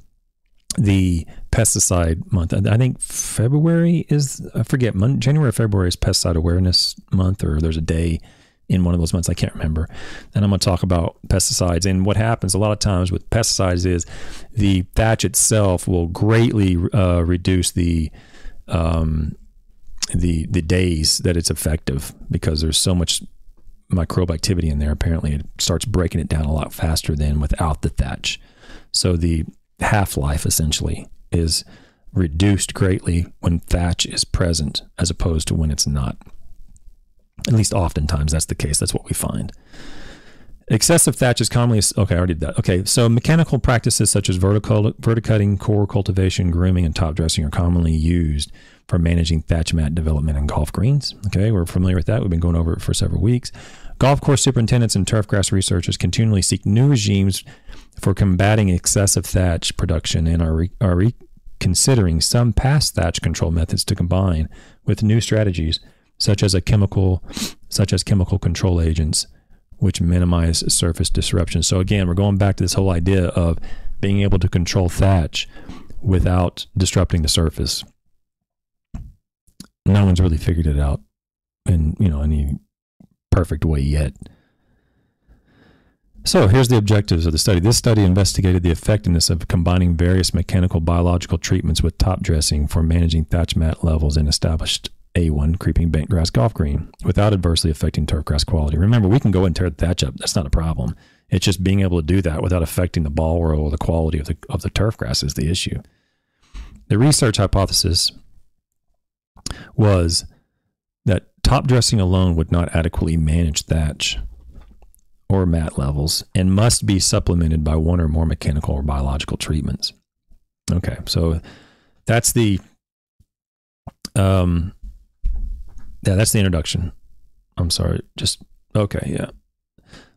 the 0.77 1.27
pesticide 1.51 2.31
month. 2.31 2.53
I 2.53 2.77
think 2.77 3.01
February 3.01 4.05
is, 4.09 4.47
I 4.55 4.63
forget, 4.63 4.95
January 5.19 5.49
or 5.49 5.51
February 5.51 5.89
is 5.89 5.95
pesticide 5.95 6.35
awareness 6.35 6.95
month, 7.11 7.43
or 7.43 7.59
there's 7.59 7.77
a 7.77 7.81
day 7.81 8.21
in 8.69 8.83
one 8.83 8.93
of 8.93 8.99
those 8.99 9.13
months. 9.13 9.29
I 9.29 9.33
can't 9.33 9.53
remember. 9.53 9.87
And 10.35 10.43
I'm 10.43 10.51
going 10.51 10.59
to 10.59 10.65
talk 10.65 10.83
about 10.83 11.17
pesticides. 11.27 11.85
And 11.85 12.05
what 12.05 12.17
happens 12.17 12.53
a 12.53 12.57
lot 12.57 12.71
of 12.71 12.79
times 12.79 13.11
with 13.11 13.29
pesticides 13.29 13.85
is 13.85 14.05
the 14.53 14.83
thatch 14.95 15.25
itself 15.25 15.87
will 15.87 16.07
greatly 16.07 16.77
uh, 16.93 17.21
reduce 17.21 17.71
the 17.71 18.11
um, 18.67 19.35
the 20.13 20.45
the 20.47 20.61
days 20.61 21.19
that 21.19 21.37
it's 21.37 21.51
effective 21.51 22.13
because 22.29 22.61
there's 22.61 22.77
so 22.77 22.95
much 22.95 23.21
microbe 23.89 24.31
activity 24.31 24.69
in 24.69 24.79
there. 24.79 24.91
Apparently, 24.91 25.33
it 25.33 25.45
starts 25.59 25.85
breaking 25.85 26.21
it 26.21 26.27
down 26.29 26.45
a 26.45 26.53
lot 26.53 26.73
faster 26.73 27.15
than 27.15 27.39
without 27.39 27.81
the 27.81 27.89
thatch. 27.89 28.39
So 28.91 29.15
the 29.15 29.45
half 29.79 30.17
life 30.17 30.45
essentially 30.45 31.07
is 31.31 31.63
reduced 32.13 32.73
greatly 32.73 33.25
when 33.39 33.59
thatch 33.59 34.05
is 34.05 34.23
present 34.23 34.81
as 34.97 35.09
opposed 35.09 35.47
to 35.49 35.55
when 35.55 35.71
it's 35.71 35.87
not. 35.87 36.17
At 37.47 37.53
least 37.53 37.73
oftentimes 37.73 38.31
that's 38.31 38.45
the 38.45 38.55
case. 38.55 38.79
That's 38.79 38.93
what 38.93 39.05
we 39.05 39.13
find. 39.13 39.51
Excessive 40.69 41.15
thatch 41.15 41.39
is 41.39 41.47
commonly 41.47 41.81
okay. 41.97 42.13
I 42.13 42.17
already 42.17 42.33
did 42.33 42.41
that. 42.41 42.59
Okay, 42.59 42.83
so 42.83 43.07
mechanical 43.07 43.57
practices 43.57 44.09
such 44.09 44.27
as 44.29 44.35
vertical 44.35 44.91
verticutting, 44.99 45.57
core 45.57 45.87
cultivation, 45.87 46.51
grooming, 46.51 46.85
and 46.85 46.93
top 46.93 47.15
dressing 47.15 47.45
are 47.45 47.49
commonly 47.49 47.93
used 47.93 48.51
for 48.85 48.99
managing 48.99 49.43
thatch 49.43 49.73
mat 49.73 49.95
development 49.95 50.37
in 50.37 50.45
golf 50.45 50.73
greens. 50.73 51.15
Okay, 51.27 51.51
we're 51.51 51.65
familiar 51.65 51.95
with 51.95 52.05
that. 52.07 52.19
We've 52.19 52.29
been 52.29 52.41
going 52.41 52.57
over 52.57 52.73
it 52.73 52.81
for 52.81 52.93
several 52.93 53.21
weeks. 53.21 53.49
Golf 53.97 54.19
course 54.19 54.41
superintendents 54.41 54.95
and 54.95 55.05
turfgrass 55.05 55.53
researchers 55.53 55.95
continually 55.95 56.41
seek 56.41 56.65
new 56.65 56.89
regimes 56.89 57.45
for 57.99 58.13
combating 58.13 58.67
excessive 58.67 59.25
thatch 59.25 59.75
production 59.77 60.27
and 60.27 60.41
are, 60.41 60.53
re- 60.53 60.71
are 60.81 60.95
reconsidering 60.97 62.19
some 62.19 62.51
past 62.51 62.93
thatch 62.93 63.21
control 63.21 63.51
methods 63.51 63.85
to 63.85 63.95
combine 63.95 64.49
with 64.85 65.01
new 65.01 65.21
strategies 65.21 65.79
such 66.19 66.43
as 66.43 66.53
a 66.53 66.61
chemical 66.61 67.23
such 67.69 67.93
as 67.93 68.03
chemical 68.03 68.37
control 68.37 68.81
agents 68.81 69.27
which 69.77 70.01
minimize 70.01 70.63
surface 70.73 71.09
disruption. 71.09 71.63
So 71.63 71.79
again, 71.79 72.07
we're 72.07 72.13
going 72.13 72.37
back 72.37 72.55
to 72.57 72.63
this 72.63 72.73
whole 72.73 72.89
idea 72.89 73.27
of 73.27 73.59
being 73.99 74.21
able 74.21 74.39
to 74.39 74.49
control 74.49 74.89
thatch 74.89 75.47
without 76.01 76.65
disrupting 76.75 77.21
the 77.21 77.27
surface. 77.27 77.83
no 79.85 80.05
one's 80.05 80.19
really 80.19 80.37
figured 80.37 80.67
it 80.67 80.79
out 80.79 81.01
in 81.65 81.95
you 81.99 82.09
know 82.09 82.21
any 82.21 82.53
perfect 83.31 83.65
way 83.65 83.79
yet. 83.79 84.13
So 86.25 86.49
here's 86.49 86.67
the 86.67 86.77
objectives 86.77 87.25
of 87.25 87.31
the 87.31 87.37
study. 87.37 87.61
This 87.61 87.77
study 87.77 88.03
investigated 88.03 88.61
the 88.61 88.69
effectiveness 88.69 89.29
of 89.29 89.47
combining 89.47 89.95
various 89.95 90.33
mechanical 90.33 90.81
biological 90.81 91.37
treatments 91.37 91.81
with 91.81 91.97
top 91.97 92.21
dressing 92.21 92.67
for 92.67 92.83
managing 92.83 93.25
thatch 93.25 93.55
mat 93.55 93.81
levels 93.81 94.17
in 94.17 94.27
established 94.27 94.89
A1 95.17 95.59
creeping 95.59 95.89
bent 95.89 96.09
grass 96.09 96.29
golf 96.29 96.53
green 96.53 96.91
without 97.03 97.33
adversely 97.33 97.71
affecting 97.71 98.05
turf 98.05 98.25
grass 98.25 98.43
quality. 98.43 98.77
Remember, 98.77 99.07
we 99.07 99.19
can 99.19 99.31
go 99.31 99.45
and 99.45 99.55
tear 99.55 99.69
the 99.69 99.75
thatch 99.75 100.03
up. 100.03 100.15
That's 100.17 100.35
not 100.35 100.45
a 100.45 100.51
problem. 100.51 100.95
It's 101.29 101.45
just 101.45 101.63
being 101.63 101.81
able 101.81 101.99
to 101.99 102.05
do 102.05 102.21
that 102.21 102.41
without 102.41 102.61
affecting 102.61 103.03
the 103.03 103.09
ball 103.09 103.43
roll 103.43 103.65
or 103.65 103.71
the 103.71 103.77
quality 103.77 104.19
of 104.19 104.27
the 104.27 104.37
of 104.49 104.61
the 104.61 104.69
turf 104.69 104.95
grass 104.95 105.23
is 105.23 105.33
the 105.33 105.49
issue. 105.49 105.81
The 106.87 106.97
research 106.97 107.37
hypothesis 107.37 108.11
was 109.75 110.25
that 111.05 111.25
top 111.43 111.67
dressing 111.67 111.99
alone 111.99 112.35
would 112.35 112.51
not 112.51 112.73
adequately 112.75 113.17
manage 113.17 113.63
thatch 113.63 114.19
or 115.29 115.45
mat 115.45 115.77
levels 115.77 116.23
and 116.35 116.53
must 116.53 116.85
be 116.85 116.99
supplemented 116.99 117.63
by 117.63 117.75
one 117.75 117.99
or 117.99 118.07
more 118.07 118.25
mechanical 118.25 118.75
or 118.75 118.83
biological 118.83 119.35
treatments. 119.35 119.93
Okay, 120.71 120.97
so 121.05 121.41
that's 122.05 122.31
the 122.33 122.59
um 124.15 124.73
yeah, 126.07 126.15
that's 126.15 126.31
the 126.31 126.39
introduction. 126.39 126.93
I'm 127.57 127.69
sorry, 127.69 128.01
just 128.15 128.41
okay, 128.75 129.05
yeah. 129.05 129.29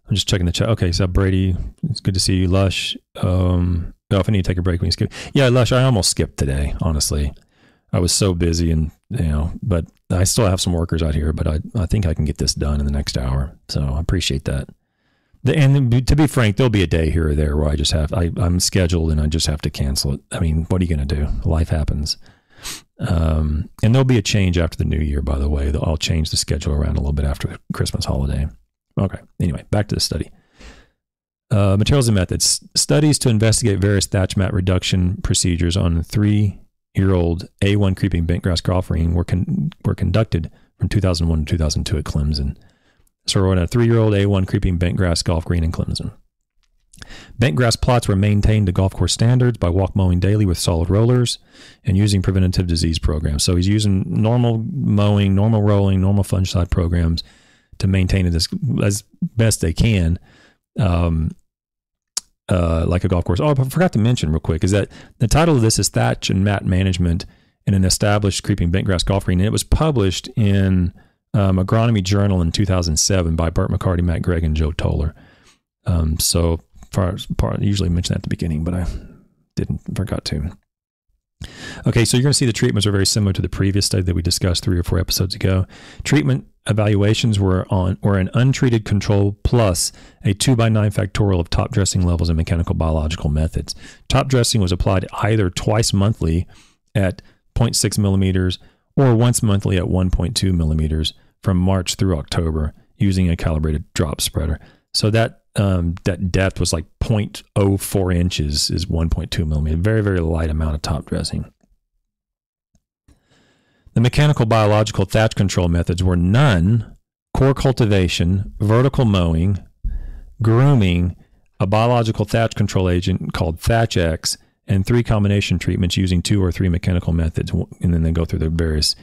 I'm 0.08 0.14
just 0.14 0.28
checking 0.28 0.46
the 0.46 0.52
chat. 0.52 0.68
Okay, 0.70 0.92
so 0.92 1.06
Brady, 1.06 1.56
it's 1.88 2.00
good 2.00 2.14
to 2.14 2.20
see 2.20 2.36
you. 2.36 2.48
Lush, 2.48 2.96
um, 3.16 3.94
oh, 4.10 4.18
if 4.18 4.28
I 4.28 4.32
need 4.32 4.44
to 4.44 4.50
take 4.50 4.58
a 4.58 4.62
break, 4.62 4.80
we 4.80 4.86
can 4.86 4.92
skip. 4.92 5.12
Yeah, 5.32 5.48
Lush, 5.48 5.72
I 5.72 5.82
almost 5.82 6.10
skipped 6.10 6.36
today. 6.36 6.74
Honestly, 6.80 7.32
I 7.92 7.98
was 7.98 8.12
so 8.12 8.34
busy, 8.34 8.70
and 8.70 8.90
you 9.10 9.24
know, 9.24 9.52
but 9.62 9.86
I 10.10 10.24
still 10.24 10.46
have 10.46 10.60
some 10.60 10.72
workers 10.72 11.02
out 11.02 11.14
here. 11.14 11.32
But 11.32 11.46
I, 11.48 11.60
I 11.74 11.86
think 11.86 12.06
I 12.06 12.14
can 12.14 12.24
get 12.24 12.38
this 12.38 12.54
done 12.54 12.80
in 12.80 12.86
the 12.86 12.92
next 12.92 13.18
hour. 13.18 13.56
So 13.68 13.82
I 13.82 14.00
appreciate 14.00 14.44
that. 14.44 14.68
The, 15.42 15.56
and 15.56 16.06
to 16.06 16.16
be 16.16 16.26
frank, 16.26 16.56
there'll 16.56 16.70
be 16.70 16.82
a 16.82 16.88
day 16.88 17.10
here 17.10 17.28
or 17.30 17.34
there 17.34 17.56
where 17.56 17.68
I 17.68 17.74
just 17.74 17.92
have 17.92 18.12
I, 18.12 18.30
I'm 18.36 18.60
scheduled 18.60 19.10
and 19.10 19.20
I 19.20 19.26
just 19.26 19.46
have 19.46 19.62
to 19.62 19.70
cancel 19.70 20.14
it. 20.14 20.20
I 20.30 20.38
mean, 20.38 20.66
what 20.68 20.80
are 20.80 20.84
you 20.84 20.94
going 20.94 21.06
to 21.06 21.14
do? 21.16 21.28
Life 21.44 21.70
happens. 21.70 22.16
Um, 22.98 23.70
and 23.82 23.94
there'll 23.94 24.04
be 24.04 24.18
a 24.18 24.22
change 24.22 24.58
after 24.58 24.76
the 24.76 24.84
new 24.84 24.98
year, 24.98 25.22
by 25.22 25.38
the 25.38 25.48
way. 25.48 25.72
I'll 25.82 25.96
change 25.96 26.30
the 26.30 26.36
schedule 26.36 26.74
around 26.74 26.96
a 26.96 27.00
little 27.00 27.12
bit 27.12 27.24
after 27.24 27.48
the 27.48 27.60
Christmas 27.72 28.04
holiday. 28.04 28.48
Okay. 28.98 29.18
Anyway, 29.40 29.64
back 29.70 29.88
to 29.88 29.94
the 29.94 30.00
study. 30.00 30.30
Uh, 31.50 31.76
materials 31.76 32.08
and 32.08 32.14
methods. 32.14 32.62
Studies 32.76 33.18
to 33.20 33.28
investigate 33.28 33.78
various 33.80 34.06
thatch 34.06 34.36
mat 34.36 34.52
reduction 34.52 35.16
procedures 35.22 35.76
on 35.76 36.02
three 36.02 36.60
year 36.94 37.14
old 37.14 37.48
A1 37.62 37.96
creeping 37.96 38.26
bentgrass 38.26 38.62
golf 38.62 38.88
green 38.88 39.14
were, 39.14 39.24
con- 39.24 39.72
were 39.84 39.94
conducted 39.94 40.50
from 40.78 40.88
2001 40.88 41.44
to 41.44 41.52
2002 41.52 41.98
at 41.98 42.04
Clemson. 42.04 42.56
So 43.26 43.40
we're 43.40 43.50
on 43.50 43.58
a 43.58 43.66
three 43.66 43.86
year 43.86 43.98
old 43.98 44.12
A1 44.12 44.46
creeping 44.46 44.78
bentgrass 44.78 45.24
golf 45.24 45.44
green 45.44 45.64
in 45.64 45.72
Clemson. 45.72 46.12
Bentgrass 47.38 47.80
plots 47.80 48.08
were 48.08 48.16
maintained 48.16 48.66
to 48.66 48.72
golf 48.72 48.92
course 48.92 49.12
standards 49.12 49.58
by 49.58 49.68
walk 49.68 49.94
mowing 49.96 50.20
daily 50.20 50.46
with 50.46 50.58
solid 50.58 50.90
rollers 50.90 51.38
and 51.84 51.96
using 51.96 52.22
preventative 52.22 52.66
disease 52.66 52.98
programs. 52.98 53.42
So 53.44 53.56
he's 53.56 53.68
using 53.68 54.04
normal 54.06 54.64
mowing, 54.72 55.34
normal 55.34 55.62
rolling, 55.62 56.00
normal 56.00 56.24
fungicide 56.24 56.70
programs 56.70 57.22
to 57.78 57.86
maintain 57.86 58.26
it 58.26 58.34
as, 58.34 58.48
as 58.82 59.04
best 59.22 59.60
they 59.60 59.72
can. 59.72 60.18
Um, 60.78 61.32
uh, 62.48 62.84
like 62.86 63.04
a 63.04 63.08
golf 63.08 63.24
course. 63.24 63.38
Oh, 63.40 63.48
I 63.48 63.54
forgot 63.54 63.92
to 63.92 63.98
mention 64.00 64.30
real 64.30 64.40
quick 64.40 64.64
is 64.64 64.72
that 64.72 64.88
the 65.18 65.28
title 65.28 65.54
of 65.54 65.62
this 65.62 65.78
is 65.78 65.88
Thatch 65.88 66.30
and 66.30 66.44
Mat 66.44 66.64
Management 66.64 67.24
in 67.66 67.74
an 67.74 67.84
established 67.84 68.42
creeping 68.42 68.72
bentgrass 68.72 69.04
golf 69.04 69.24
green. 69.24 69.38
And 69.38 69.46
it 69.46 69.52
was 69.52 69.62
published 69.62 70.28
in 70.36 70.92
um, 71.32 71.58
Agronomy 71.58 72.02
Journal 72.02 72.42
in 72.42 72.50
2007 72.50 73.36
by 73.36 73.50
Bert 73.50 73.70
McCarty, 73.70 74.02
Matt 74.02 74.22
Gregg, 74.22 74.42
and 74.42 74.56
Joe 74.56 74.72
Toler. 74.72 75.14
Um, 75.86 76.18
so 76.18 76.60
far, 76.92 77.16
I 77.42 77.56
usually 77.60 77.88
mention 77.88 78.14
that 78.14 78.18
at 78.18 78.22
the 78.22 78.28
beginning, 78.28 78.64
but 78.64 78.74
I 78.74 78.86
didn't 79.56 79.80
forgot 79.96 80.24
to. 80.26 80.52
Okay, 81.86 82.04
so 82.04 82.16
you're 82.16 82.22
going 82.22 82.32
to 82.32 82.34
see 82.34 82.46
the 82.46 82.52
treatments 82.52 82.86
are 82.86 82.92
very 82.92 83.06
similar 83.06 83.32
to 83.32 83.40
the 83.40 83.48
previous 83.48 83.86
study 83.86 84.02
that 84.02 84.14
we 84.14 84.22
discussed 84.22 84.62
three 84.62 84.78
or 84.78 84.82
four 84.82 84.98
episodes 84.98 85.34
ago. 85.34 85.66
Treatment 86.04 86.46
evaluations 86.66 87.40
were 87.40 87.66
on 87.70 87.96
were 88.02 88.18
an 88.18 88.28
untreated 88.34 88.84
control 88.84 89.38
plus 89.44 89.92
a 90.24 90.34
two 90.34 90.54
by 90.54 90.68
nine 90.68 90.90
factorial 90.90 91.40
of 91.40 91.48
top 91.48 91.70
dressing 91.70 92.04
levels 92.04 92.28
and 92.28 92.36
mechanical 92.36 92.74
biological 92.74 93.30
methods. 93.30 93.74
Top 94.08 94.28
dressing 94.28 94.60
was 94.60 94.72
applied 94.72 95.06
either 95.22 95.48
twice 95.48 95.92
monthly 95.92 96.46
at 96.94 97.22
0.6 97.54 97.98
millimeters 97.98 98.58
or 98.96 99.14
once 99.14 99.42
monthly 99.42 99.78
at 99.78 99.84
1.2 99.84 100.52
millimeters 100.52 101.14
from 101.42 101.56
March 101.56 101.94
through 101.94 102.16
October 102.16 102.74
using 102.98 103.30
a 103.30 103.36
calibrated 103.36 103.84
drop 103.94 104.20
spreader. 104.20 104.60
So 104.92 105.08
that 105.10 105.39
um, 105.56 105.96
that 106.04 106.30
depth 106.30 106.60
was 106.60 106.72
like 106.72 106.84
0.04 107.02 108.14
inches 108.14 108.70
is 108.70 108.86
1.2 108.86 109.46
millimeter. 109.46 109.76
Very 109.76 110.02
very 110.02 110.20
light 110.20 110.50
amount 110.50 110.74
of 110.74 110.82
top 110.82 111.06
dressing. 111.06 111.52
The 113.94 114.00
mechanical 114.00 114.46
biological 114.46 115.04
thatch 115.04 115.34
control 115.34 115.68
methods 115.68 116.02
were 116.02 116.16
none, 116.16 116.96
core 117.34 117.54
cultivation, 117.54 118.54
vertical 118.60 119.04
mowing, 119.04 119.58
grooming, 120.40 121.16
a 121.58 121.66
biological 121.66 122.24
thatch 122.24 122.54
control 122.54 122.88
agent 122.88 123.32
called 123.32 123.58
Thatch 123.58 123.96
X, 123.96 124.38
and 124.66 124.86
three 124.86 125.02
combination 125.02 125.58
treatments 125.58 125.96
using 125.96 126.22
two 126.22 126.42
or 126.42 126.52
three 126.52 126.68
mechanical 126.68 127.12
methods, 127.12 127.50
and 127.50 127.92
then 127.92 128.04
they 128.04 128.12
go 128.12 128.24
through 128.24 128.38
the 128.38 128.48
various 128.48 128.94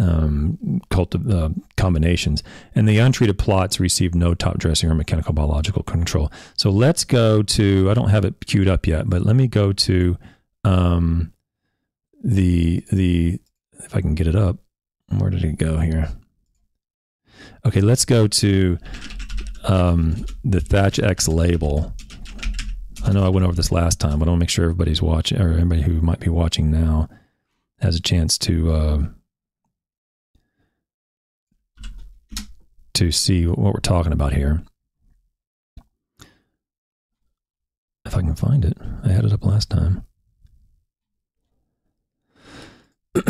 um, 0.00 0.80
culti- 0.90 1.30
uh, 1.30 1.50
combinations. 1.76 2.42
And 2.74 2.88
the 2.88 2.98
untreated 2.98 3.38
plots 3.38 3.78
received 3.80 4.14
no 4.14 4.34
top 4.34 4.58
dressing 4.58 4.90
or 4.90 4.94
mechanical 4.94 5.34
biological 5.34 5.82
control. 5.82 6.30
So 6.56 6.70
let's 6.70 7.04
go 7.04 7.42
to, 7.42 7.90
I 7.90 7.94
don't 7.94 8.10
have 8.10 8.24
it 8.24 8.46
queued 8.46 8.68
up 8.68 8.86
yet, 8.86 9.08
but 9.08 9.22
let 9.22 9.36
me 9.36 9.46
go 9.46 9.72
to 9.72 10.16
um, 10.64 11.32
the, 12.22 12.84
the, 12.92 13.40
if 13.84 13.94
I 13.94 14.00
can 14.00 14.14
get 14.14 14.26
it 14.26 14.36
up, 14.36 14.58
where 15.18 15.30
did 15.30 15.44
it 15.44 15.58
go 15.58 15.78
here? 15.78 16.08
Okay, 17.66 17.80
let's 17.80 18.04
go 18.04 18.26
to 18.26 18.78
um, 19.64 20.24
the 20.44 20.60
Thatch 20.60 20.98
X 20.98 21.28
label 21.28 21.92
I 23.04 23.12
know 23.12 23.24
I 23.24 23.30
went 23.30 23.44
over 23.44 23.54
this 23.54 23.72
last 23.72 23.98
time, 23.98 24.18
but 24.18 24.28
I 24.28 24.30
want 24.30 24.38
to 24.38 24.42
make 24.42 24.48
sure 24.48 24.64
everybody's 24.64 25.02
watching, 25.02 25.40
or 25.40 25.52
everybody 25.52 25.82
who 25.82 26.00
might 26.00 26.20
be 26.20 26.28
watching 26.28 26.70
now 26.70 27.08
has 27.80 27.96
a 27.96 28.00
chance 28.00 28.38
to 28.38 28.72
uh, 28.72 28.98
to 32.94 33.10
see 33.10 33.46
what 33.46 33.74
we're 33.74 33.80
talking 33.80 34.12
about 34.12 34.34
here. 34.34 34.62
If 38.04 38.16
I 38.16 38.20
can 38.20 38.34
find 38.34 38.64
it, 38.64 38.76
I 39.04 39.08
had 39.08 39.24
it 39.24 39.32
up 39.32 39.44
last 39.44 39.70
time. 39.70 40.04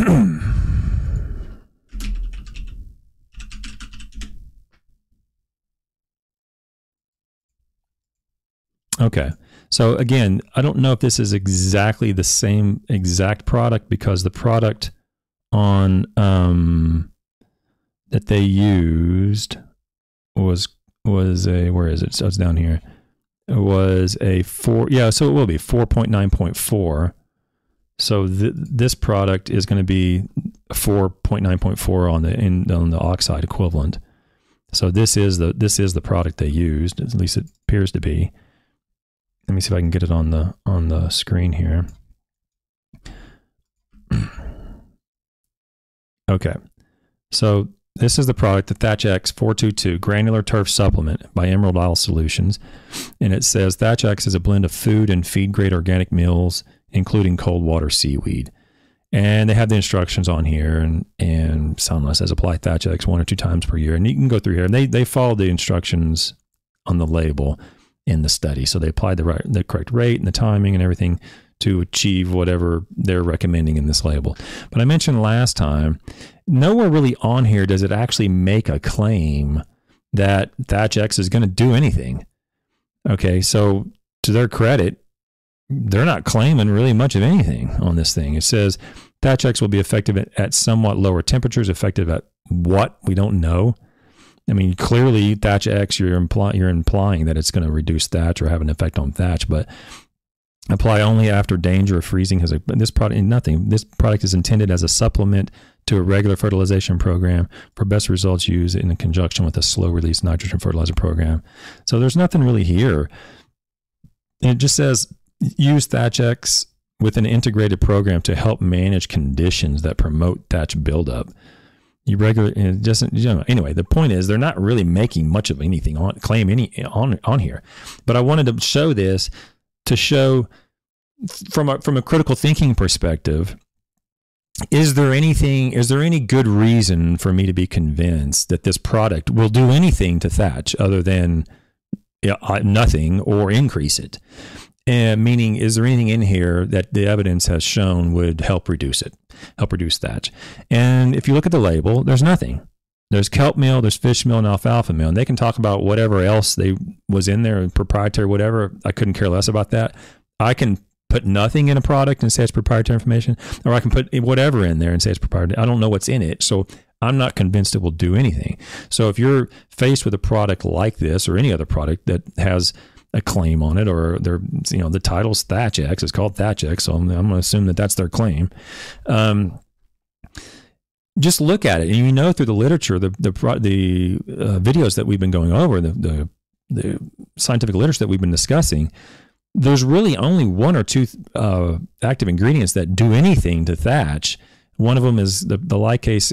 okay. 9.00 9.30
So 9.70 9.96
again, 9.96 10.40
I 10.54 10.62
don't 10.62 10.78
know 10.78 10.92
if 10.92 11.00
this 11.00 11.18
is 11.18 11.32
exactly 11.32 12.12
the 12.12 12.24
same 12.24 12.82
exact 12.88 13.44
product 13.46 13.88
because 13.88 14.22
the 14.22 14.30
product 14.30 14.90
on 15.52 16.06
um, 16.16 17.11
that 18.12 18.26
they 18.26 18.40
used 18.40 19.56
was 20.36 20.68
was 21.04 21.48
a 21.48 21.70
where 21.70 21.88
is 21.88 22.02
it? 22.02 22.14
So 22.14 22.26
it's 22.26 22.36
down 22.36 22.56
here. 22.56 22.80
It 23.48 23.58
was 23.58 24.16
a 24.20 24.42
four. 24.44 24.86
Yeah, 24.90 25.10
so 25.10 25.28
it 25.28 25.32
will 25.32 25.46
be 25.46 25.58
four 25.58 25.86
point 25.86 26.08
nine 26.08 26.30
point 26.30 26.56
four. 26.56 27.14
So 27.98 28.26
th- 28.26 28.54
this 28.54 28.94
product 28.94 29.50
is 29.50 29.66
going 29.66 29.78
to 29.78 29.84
be 29.84 30.24
four 30.72 31.10
point 31.10 31.42
nine 31.42 31.58
point 31.58 31.78
four 31.78 32.08
on 32.08 32.22
the 32.22 32.38
in, 32.38 32.70
on 32.70 32.90
the 32.90 32.98
oxide 32.98 33.42
equivalent. 33.44 33.98
So 34.72 34.90
this 34.90 35.16
is 35.16 35.38
the 35.38 35.52
this 35.54 35.80
is 35.80 35.94
the 35.94 36.00
product 36.00 36.38
they 36.38 36.46
used. 36.46 37.00
At 37.00 37.14
least 37.14 37.36
it 37.36 37.46
appears 37.66 37.90
to 37.92 38.00
be. 38.00 38.30
Let 39.48 39.54
me 39.54 39.60
see 39.60 39.68
if 39.68 39.72
I 39.72 39.80
can 39.80 39.90
get 39.90 40.04
it 40.04 40.10
on 40.10 40.30
the 40.30 40.54
on 40.64 40.88
the 40.88 41.08
screen 41.08 41.52
here. 41.54 41.86
okay. 46.30 46.54
So 47.32 47.68
this 47.96 48.18
is 48.18 48.26
the 48.26 48.34
product, 48.34 48.68
the 48.68 48.74
Thatch 48.74 49.04
X 49.04 49.30
422 49.30 49.98
Granular 49.98 50.42
Turf 50.42 50.68
Supplement 50.68 51.32
by 51.34 51.46
Emerald 51.48 51.76
Isle 51.76 51.96
Solutions. 51.96 52.58
And 53.20 53.32
it 53.32 53.44
says 53.44 53.76
Thatch 53.76 54.04
X 54.04 54.26
is 54.26 54.34
a 54.34 54.40
blend 54.40 54.64
of 54.64 54.72
food 54.72 55.10
and 55.10 55.26
feed 55.26 55.52
grade 55.52 55.72
organic 55.72 56.10
meals, 56.10 56.64
including 56.90 57.36
cold 57.36 57.62
water 57.62 57.90
seaweed. 57.90 58.50
And 59.12 59.50
they 59.50 59.54
have 59.54 59.68
the 59.68 59.76
instructions 59.76 60.26
on 60.26 60.46
here, 60.46 60.78
and 60.78 61.04
and 61.18 61.78
Sunless 61.78 62.18
says 62.18 62.30
apply 62.30 62.56
Thatch 62.56 62.86
X 62.86 63.06
one 63.06 63.20
or 63.20 63.24
two 63.24 63.36
times 63.36 63.66
per 63.66 63.76
year. 63.76 63.94
And 63.94 64.06
you 64.08 64.14
can 64.14 64.28
go 64.28 64.38
through 64.38 64.54
here, 64.54 64.64
and 64.64 64.72
they 64.72 64.86
they 64.86 65.04
follow 65.04 65.34
the 65.34 65.50
instructions 65.50 66.32
on 66.86 66.96
the 66.96 67.06
label 67.06 67.60
in 68.06 68.22
the 68.22 68.30
study. 68.30 68.64
So 68.64 68.78
they 68.78 68.88
applied 68.88 69.18
the 69.18 69.24
right, 69.24 69.42
the 69.44 69.64
correct 69.64 69.92
rate 69.92 70.18
and 70.18 70.26
the 70.26 70.32
timing 70.32 70.74
and 70.74 70.82
everything 70.82 71.20
to 71.60 71.80
achieve 71.80 72.32
whatever 72.32 72.84
they're 72.90 73.22
recommending 73.22 73.76
in 73.76 73.86
this 73.86 74.04
label. 74.04 74.36
But 74.70 74.80
I 74.80 74.84
mentioned 74.84 75.22
last 75.22 75.56
time, 75.56 76.00
nowhere 76.46 76.90
really 76.90 77.16
on 77.20 77.44
here 77.44 77.66
does 77.66 77.82
it 77.82 77.92
actually 77.92 78.28
make 78.28 78.68
a 78.68 78.80
claim 78.80 79.62
that 80.12 80.50
Thatch 80.66 80.96
X 80.96 81.18
is 81.18 81.28
going 81.28 81.42
to 81.42 81.48
do 81.48 81.74
anything. 81.74 82.26
Okay, 83.08 83.40
so 83.40 83.90
to 84.22 84.32
their 84.32 84.48
credit, 84.48 85.02
they're 85.68 86.04
not 86.04 86.24
claiming 86.24 86.68
really 86.68 86.92
much 86.92 87.14
of 87.14 87.22
anything 87.22 87.70
on 87.80 87.96
this 87.96 88.14
thing. 88.14 88.34
It 88.34 88.44
says 88.44 88.78
Thatch 89.22 89.44
X 89.44 89.60
will 89.60 89.68
be 89.68 89.80
effective 89.80 90.16
at, 90.16 90.28
at 90.36 90.54
somewhat 90.54 90.98
lower 90.98 91.22
temperatures, 91.22 91.68
effective 91.68 92.08
at 92.08 92.24
what 92.48 92.98
we 93.04 93.14
don't 93.14 93.40
know. 93.40 93.74
I 94.50 94.54
mean, 94.54 94.74
clearly 94.74 95.34
Thatch 95.34 95.66
X, 95.66 95.98
you're 95.98 96.14
implying 96.14 96.56
you're 96.56 96.68
implying 96.68 97.24
that 97.24 97.38
it's 97.38 97.50
going 97.50 97.64
to 97.64 97.72
reduce 97.72 98.08
thatch 98.08 98.42
or 98.42 98.48
have 98.48 98.60
an 98.60 98.70
effect 98.70 98.98
on 98.98 99.12
thatch, 99.12 99.48
but 99.48 99.68
apply 100.68 101.00
only 101.00 101.30
after 101.30 101.56
danger 101.56 101.98
of 101.98 102.04
freezing 102.04 102.40
has 102.40 102.52
a 102.52 102.60
this 102.66 102.90
product 102.90 103.20
nothing. 103.22 103.68
This 103.68 103.84
product 103.84 104.24
is 104.24 104.34
intended 104.34 104.70
as 104.70 104.82
a 104.82 104.88
supplement 104.88 105.50
to 105.86 105.96
a 105.96 106.02
regular 106.02 106.36
fertilization 106.36 106.98
program. 106.98 107.48
For 107.74 107.84
best 107.84 108.08
results, 108.08 108.48
use 108.48 108.74
in 108.74 108.94
conjunction 108.96 109.44
with 109.44 109.56
a 109.56 109.62
slow 109.62 109.88
release 109.88 110.22
nitrogen 110.22 110.58
fertilizer 110.58 110.94
program. 110.94 111.42
So 111.86 111.98
there's 111.98 112.16
nothing 112.16 112.42
really 112.44 112.64
here. 112.64 113.10
It 114.40 114.58
just 114.58 114.76
says 114.76 115.12
use 115.40 115.86
Thatch 115.86 116.20
X 116.20 116.66
with 117.02 117.16
an 117.16 117.26
integrated 117.26 117.80
program 117.80 118.22
to 118.22 118.34
help 118.34 118.60
manage 118.60 119.08
conditions 119.08 119.82
that 119.82 119.96
promote 119.96 120.44
thatch 120.48 120.82
buildup. 120.82 121.28
You 122.04 122.16
regular 122.16 122.52
it 122.54 122.82
doesn't 122.82 123.12
you 123.12 123.32
know 123.32 123.44
anyway. 123.46 123.72
The 123.72 123.84
point 123.84 124.12
is 124.12 124.26
they're 124.26 124.38
not 124.38 124.60
really 124.60 124.84
making 124.84 125.28
much 125.28 125.50
of 125.50 125.60
anything 125.60 125.96
on 125.96 126.18
claim 126.20 126.48
any 126.48 126.84
on 126.84 127.18
on 127.24 127.38
here, 127.38 127.62
but 128.06 128.16
I 128.16 128.20
wanted 128.20 128.46
to 128.46 128.60
show 128.60 128.92
this 128.92 129.30
to 129.86 129.96
show 129.96 130.48
from 131.50 131.68
a 131.68 131.80
from 131.80 131.96
a 131.96 132.02
critical 132.02 132.34
thinking 132.34 132.74
perspective. 132.74 133.56
Is 134.70 134.94
there 134.94 135.12
anything? 135.12 135.72
Is 135.72 135.88
there 135.88 136.02
any 136.02 136.20
good 136.20 136.46
reason 136.46 137.16
for 137.16 137.32
me 137.32 137.46
to 137.46 137.52
be 137.52 137.66
convinced 137.66 138.48
that 138.50 138.64
this 138.64 138.76
product 138.76 139.30
will 139.30 139.48
do 139.48 139.70
anything 139.70 140.18
to 140.20 140.30
thatch 140.30 140.76
other 140.78 141.02
than 141.02 141.46
yeah, 142.22 142.36
uh, 142.42 142.60
nothing 142.62 143.20
or 143.20 143.50
increase 143.50 143.98
it? 143.98 144.18
And 144.86 145.22
meaning, 145.22 145.56
is 145.56 145.76
there 145.76 145.86
anything 145.86 146.08
in 146.08 146.22
here 146.22 146.66
that 146.66 146.92
the 146.92 147.06
evidence 147.06 147.46
has 147.46 147.62
shown 147.62 148.12
would 148.12 148.40
help 148.40 148.68
reduce 148.68 149.00
it, 149.00 149.14
help 149.58 149.72
reduce 149.72 149.98
thatch? 149.98 150.32
And 150.70 151.14
if 151.14 151.28
you 151.28 151.34
look 151.34 151.46
at 151.46 151.52
the 151.52 151.58
label, 151.58 152.02
there's 152.02 152.22
nothing. 152.22 152.66
There's 153.10 153.28
kelp 153.28 153.56
meal, 153.56 153.80
there's 153.80 153.96
fish 153.96 154.26
meal, 154.26 154.38
and 154.38 154.46
alfalfa 154.46 154.92
meal. 154.92 155.08
And 155.08 155.16
they 155.16 155.24
can 155.24 155.36
talk 155.36 155.58
about 155.58 155.84
whatever 155.84 156.20
else 156.20 156.54
they 156.54 156.76
was 157.08 157.28
in 157.28 157.42
there, 157.42 157.68
proprietary, 157.68 158.26
whatever. 158.26 158.72
I 158.84 158.92
couldn't 158.92 159.14
care 159.14 159.28
less 159.28 159.48
about 159.48 159.70
that. 159.70 159.94
I 160.40 160.54
can 160.54 160.78
put 161.12 161.26
nothing 161.26 161.68
in 161.68 161.76
a 161.76 161.82
product 161.82 162.22
and 162.22 162.32
say 162.32 162.42
it's 162.42 162.50
proprietary 162.50 162.94
information, 162.94 163.36
or 163.64 163.74
I 163.74 163.80
can 163.80 163.90
put 163.90 164.12
whatever 164.22 164.64
in 164.64 164.78
there 164.78 164.92
and 164.92 165.02
say 165.02 165.10
it's 165.10 165.18
proprietary. 165.18 165.58
I 165.58 165.66
don't 165.66 165.78
know 165.78 165.90
what's 165.90 166.08
in 166.08 166.22
it, 166.22 166.42
so 166.42 166.66
I'm 167.02 167.18
not 167.18 167.34
convinced 167.34 167.74
it 167.74 167.82
will 167.82 167.90
do 167.90 168.14
anything. 168.14 168.56
So 168.88 169.08
if 169.08 169.18
you're 169.18 169.50
faced 169.70 170.04
with 170.04 170.14
a 170.14 170.18
product 170.18 170.64
like 170.64 170.96
this 170.96 171.28
or 171.28 171.36
any 171.36 171.52
other 171.52 171.66
product 171.66 172.06
that 172.06 172.22
has 172.38 172.72
a 173.12 173.20
claim 173.20 173.62
on 173.62 173.76
it, 173.76 173.88
or 173.88 174.18
they're 174.20 174.40
you 174.70 174.78
know 174.78 174.88
the 174.88 175.00
title's 175.00 175.42
Thatch 175.42 175.78
X. 175.78 176.02
It's 176.02 176.12
called 176.12 176.36
Thatch 176.36 176.64
X, 176.64 176.84
so 176.84 176.94
I'm, 176.94 177.10
I'm 177.10 177.28
going 177.28 177.28
to 177.28 177.36
assume 177.36 177.66
that 177.66 177.76
that's 177.76 177.94
their 177.94 178.08
claim. 178.08 178.48
Um, 179.04 179.60
just 181.18 181.40
look 181.40 181.66
at 181.66 181.82
it, 181.82 181.88
and 181.88 181.96
you 181.96 182.10
know 182.10 182.32
through 182.32 182.46
the 182.46 182.54
literature, 182.54 182.98
the 182.98 183.10
the 183.18 183.32
the 183.60 184.18
uh, 184.32 184.58
videos 184.60 184.96
that 184.96 185.06
we've 185.06 185.20
been 185.20 185.30
going 185.30 185.52
over, 185.52 185.82
the, 185.82 185.92
the 185.92 186.28
the 186.70 186.98
scientific 187.36 187.74
literature 187.74 187.98
that 187.98 188.08
we've 188.08 188.20
been 188.20 188.30
discussing. 188.30 188.90
There's 189.54 189.84
really 189.84 190.16
only 190.16 190.46
one 190.46 190.76
or 190.76 190.82
two 190.82 191.06
uh, 191.34 191.78
active 192.02 192.28
ingredients 192.28 192.72
that 192.72 192.96
do 192.96 193.12
anything 193.12 193.64
to 193.66 193.76
thatch. 193.76 194.38
One 194.76 194.96
of 194.96 195.02
them 195.02 195.18
is 195.18 195.40
the, 195.40 195.58
the 195.58 195.78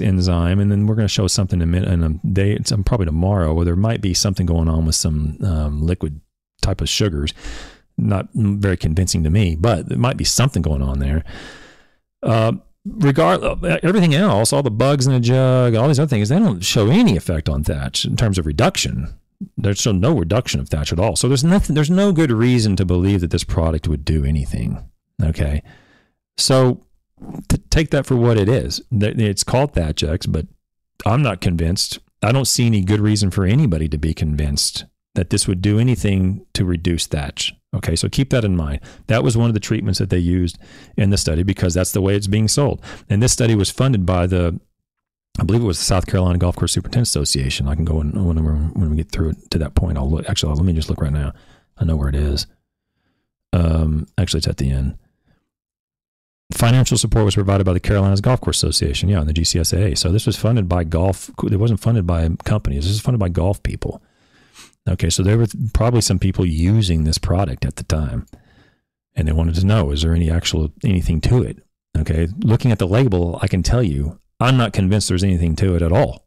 enzyme, 0.00 0.58
and 0.58 0.72
then 0.72 0.86
we're 0.86 0.94
going 0.94 1.06
to 1.06 1.12
show 1.12 1.26
something 1.26 1.60
in 1.60 1.74
a, 1.74 1.82
in 1.82 2.02
a 2.02 2.28
day, 2.32 2.58
probably 2.84 3.06
tomorrow, 3.06 3.52
where 3.52 3.66
there 3.66 3.76
might 3.76 4.00
be 4.00 4.14
something 4.14 4.46
going 4.46 4.68
on 4.68 4.86
with 4.86 4.94
some 4.94 5.36
um, 5.44 5.82
liquid 5.82 6.20
type 6.62 6.80
of 6.80 6.88
sugars. 6.88 7.34
Not 7.98 8.28
very 8.34 8.78
convincing 8.78 9.22
to 9.24 9.30
me, 9.30 9.56
but 9.56 9.88
there 9.88 9.98
might 9.98 10.16
be 10.16 10.24
something 10.24 10.62
going 10.62 10.82
on 10.82 10.98
there. 10.98 11.22
Uh, 12.22 12.52
regard 12.86 13.42
everything 13.84 14.14
else, 14.14 14.52
all 14.52 14.62
the 14.62 14.70
bugs 14.70 15.06
in 15.06 15.12
the 15.12 15.20
jug, 15.20 15.74
all 15.74 15.88
these 15.88 16.00
other 16.00 16.08
things, 16.08 16.30
they 16.30 16.38
don't 16.38 16.64
show 16.64 16.88
any 16.88 17.16
effect 17.16 17.48
on 17.48 17.62
thatch 17.62 18.04
in 18.04 18.16
terms 18.16 18.38
of 18.38 18.46
reduction. 18.46 19.14
There's 19.56 19.80
still 19.80 19.94
no 19.94 20.16
reduction 20.16 20.60
of 20.60 20.68
thatch 20.68 20.92
at 20.92 20.98
all. 20.98 21.16
So 21.16 21.28
there's 21.28 21.44
nothing. 21.44 21.74
There's 21.74 21.90
no 21.90 22.12
good 22.12 22.30
reason 22.30 22.76
to 22.76 22.84
believe 22.84 23.20
that 23.20 23.30
this 23.30 23.44
product 23.44 23.88
would 23.88 24.04
do 24.04 24.24
anything. 24.24 24.84
Okay, 25.22 25.62
so 26.36 26.84
take 27.70 27.90
that 27.90 28.06
for 28.06 28.16
what 28.16 28.38
it 28.38 28.48
is. 28.48 28.80
It's 28.90 29.44
called 29.44 29.74
Thatch 29.74 30.02
X, 30.02 30.26
but 30.26 30.46
I'm 31.06 31.22
not 31.22 31.40
convinced. 31.40 31.98
I 32.22 32.32
don't 32.32 32.46
see 32.46 32.66
any 32.66 32.82
good 32.82 33.00
reason 33.00 33.30
for 33.30 33.44
anybody 33.44 33.88
to 33.88 33.98
be 33.98 34.12
convinced 34.12 34.84
that 35.14 35.30
this 35.30 35.48
would 35.48 35.60
do 35.60 35.78
anything 35.78 36.46
to 36.54 36.64
reduce 36.64 37.06
thatch. 37.06 37.54
Okay, 37.74 37.96
so 37.96 38.08
keep 38.08 38.30
that 38.30 38.44
in 38.44 38.56
mind. 38.56 38.80
That 39.06 39.22
was 39.22 39.36
one 39.36 39.48
of 39.48 39.54
the 39.54 39.60
treatments 39.60 39.98
that 39.98 40.10
they 40.10 40.18
used 40.18 40.58
in 40.96 41.10
the 41.10 41.16
study 41.16 41.42
because 41.42 41.74
that's 41.74 41.92
the 41.92 42.00
way 42.00 42.14
it's 42.16 42.26
being 42.26 42.48
sold. 42.48 42.82
And 43.08 43.22
this 43.22 43.32
study 43.32 43.54
was 43.54 43.70
funded 43.70 44.04
by 44.04 44.26
the, 44.26 44.60
I 45.40 45.42
believe 45.42 45.62
it 45.62 45.66
was 45.66 45.78
the 45.78 45.84
South 45.84 46.06
Carolina 46.06 46.36
Golf 46.36 46.54
Course 46.54 46.72
Superintendent 46.72 47.08
Association. 47.08 47.66
I 47.66 47.74
can 47.74 47.86
go 47.86 48.02
in, 48.02 48.10
when, 48.26 48.44
when 48.44 48.90
we 48.90 48.96
get 48.96 49.10
through 49.10 49.32
to 49.48 49.58
that 49.58 49.74
point. 49.74 49.96
I'll 49.96 50.08
look. 50.08 50.28
Actually, 50.28 50.52
let 50.52 50.66
me 50.66 50.74
just 50.74 50.90
look 50.90 51.00
right 51.00 51.12
now. 51.12 51.32
I 51.78 51.86
know 51.86 51.96
where 51.96 52.10
it 52.10 52.14
is. 52.14 52.46
Um, 53.54 54.06
actually, 54.18 54.38
it's 54.38 54.48
at 54.48 54.58
the 54.58 54.70
end. 54.70 54.98
Financial 56.52 56.98
support 56.98 57.24
was 57.24 57.36
provided 57.36 57.64
by 57.64 57.72
the 57.72 57.80
Carolinas 57.80 58.20
Golf 58.20 58.42
Course 58.42 58.62
Association, 58.62 59.08
yeah, 59.08 59.20
and 59.20 59.28
the 59.28 59.32
GCSAA. 59.32 59.96
So 59.96 60.12
this 60.12 60.26
was 60.26 60.36
funded 60.36 60.68
by 60.68 60.84
golf. 60.84 61.30
It 61.50 61.56
wasn't 61.56 61.80
funded 61.80 62.06
by 62.06 62.28
companies. 62.44 62.84
This 62.84 62.92
was 62.92 63.00
funded 63.00 63.20
by 63.20 63.30
golf 63.30 63.62
people. 63.62 64.02
Okay, 64.86 65.08
so 65.08 65.22
there 65.22 65.38
were 65.38 65.46
probably 65.72 66.02
some 66.02 66.18
people 66.18 66.44
using 66.44 67.04
this 67.04 67.18
product 67.18 67.64
at 67.64 67.76
the 67.76 67.84
time, 67.84 68.26
and 69.14 69.26
they 69.26 69.32
wanted 69.32 69.54
to 69.54 69.64
know 69.64 69.90
is 69.90 70.02
there 70.02 70.12
any 70.12 70.30
actual 70.30 70.70
anything 70.84 71.22
to 71.22 71.42
it? 71.42 71.62
Okay, 71.96 72.28
looking 72.40 72.72
at 72.72 72.78
the 72.78 72.86
label, 72.86 73.38
I 73.40 73.48
can 73.48 73.62
tell 73.62 73.82
you 73.82 74.19
I'm 74.40 74.56
not 74.56 74.72
convinced 74.72 75.08
there's 75.08 75.24
anything 75.24 75.56
to 75.56 75.74
it 75.76 75.82
at 75.82 75.92
all, 75.92 76.26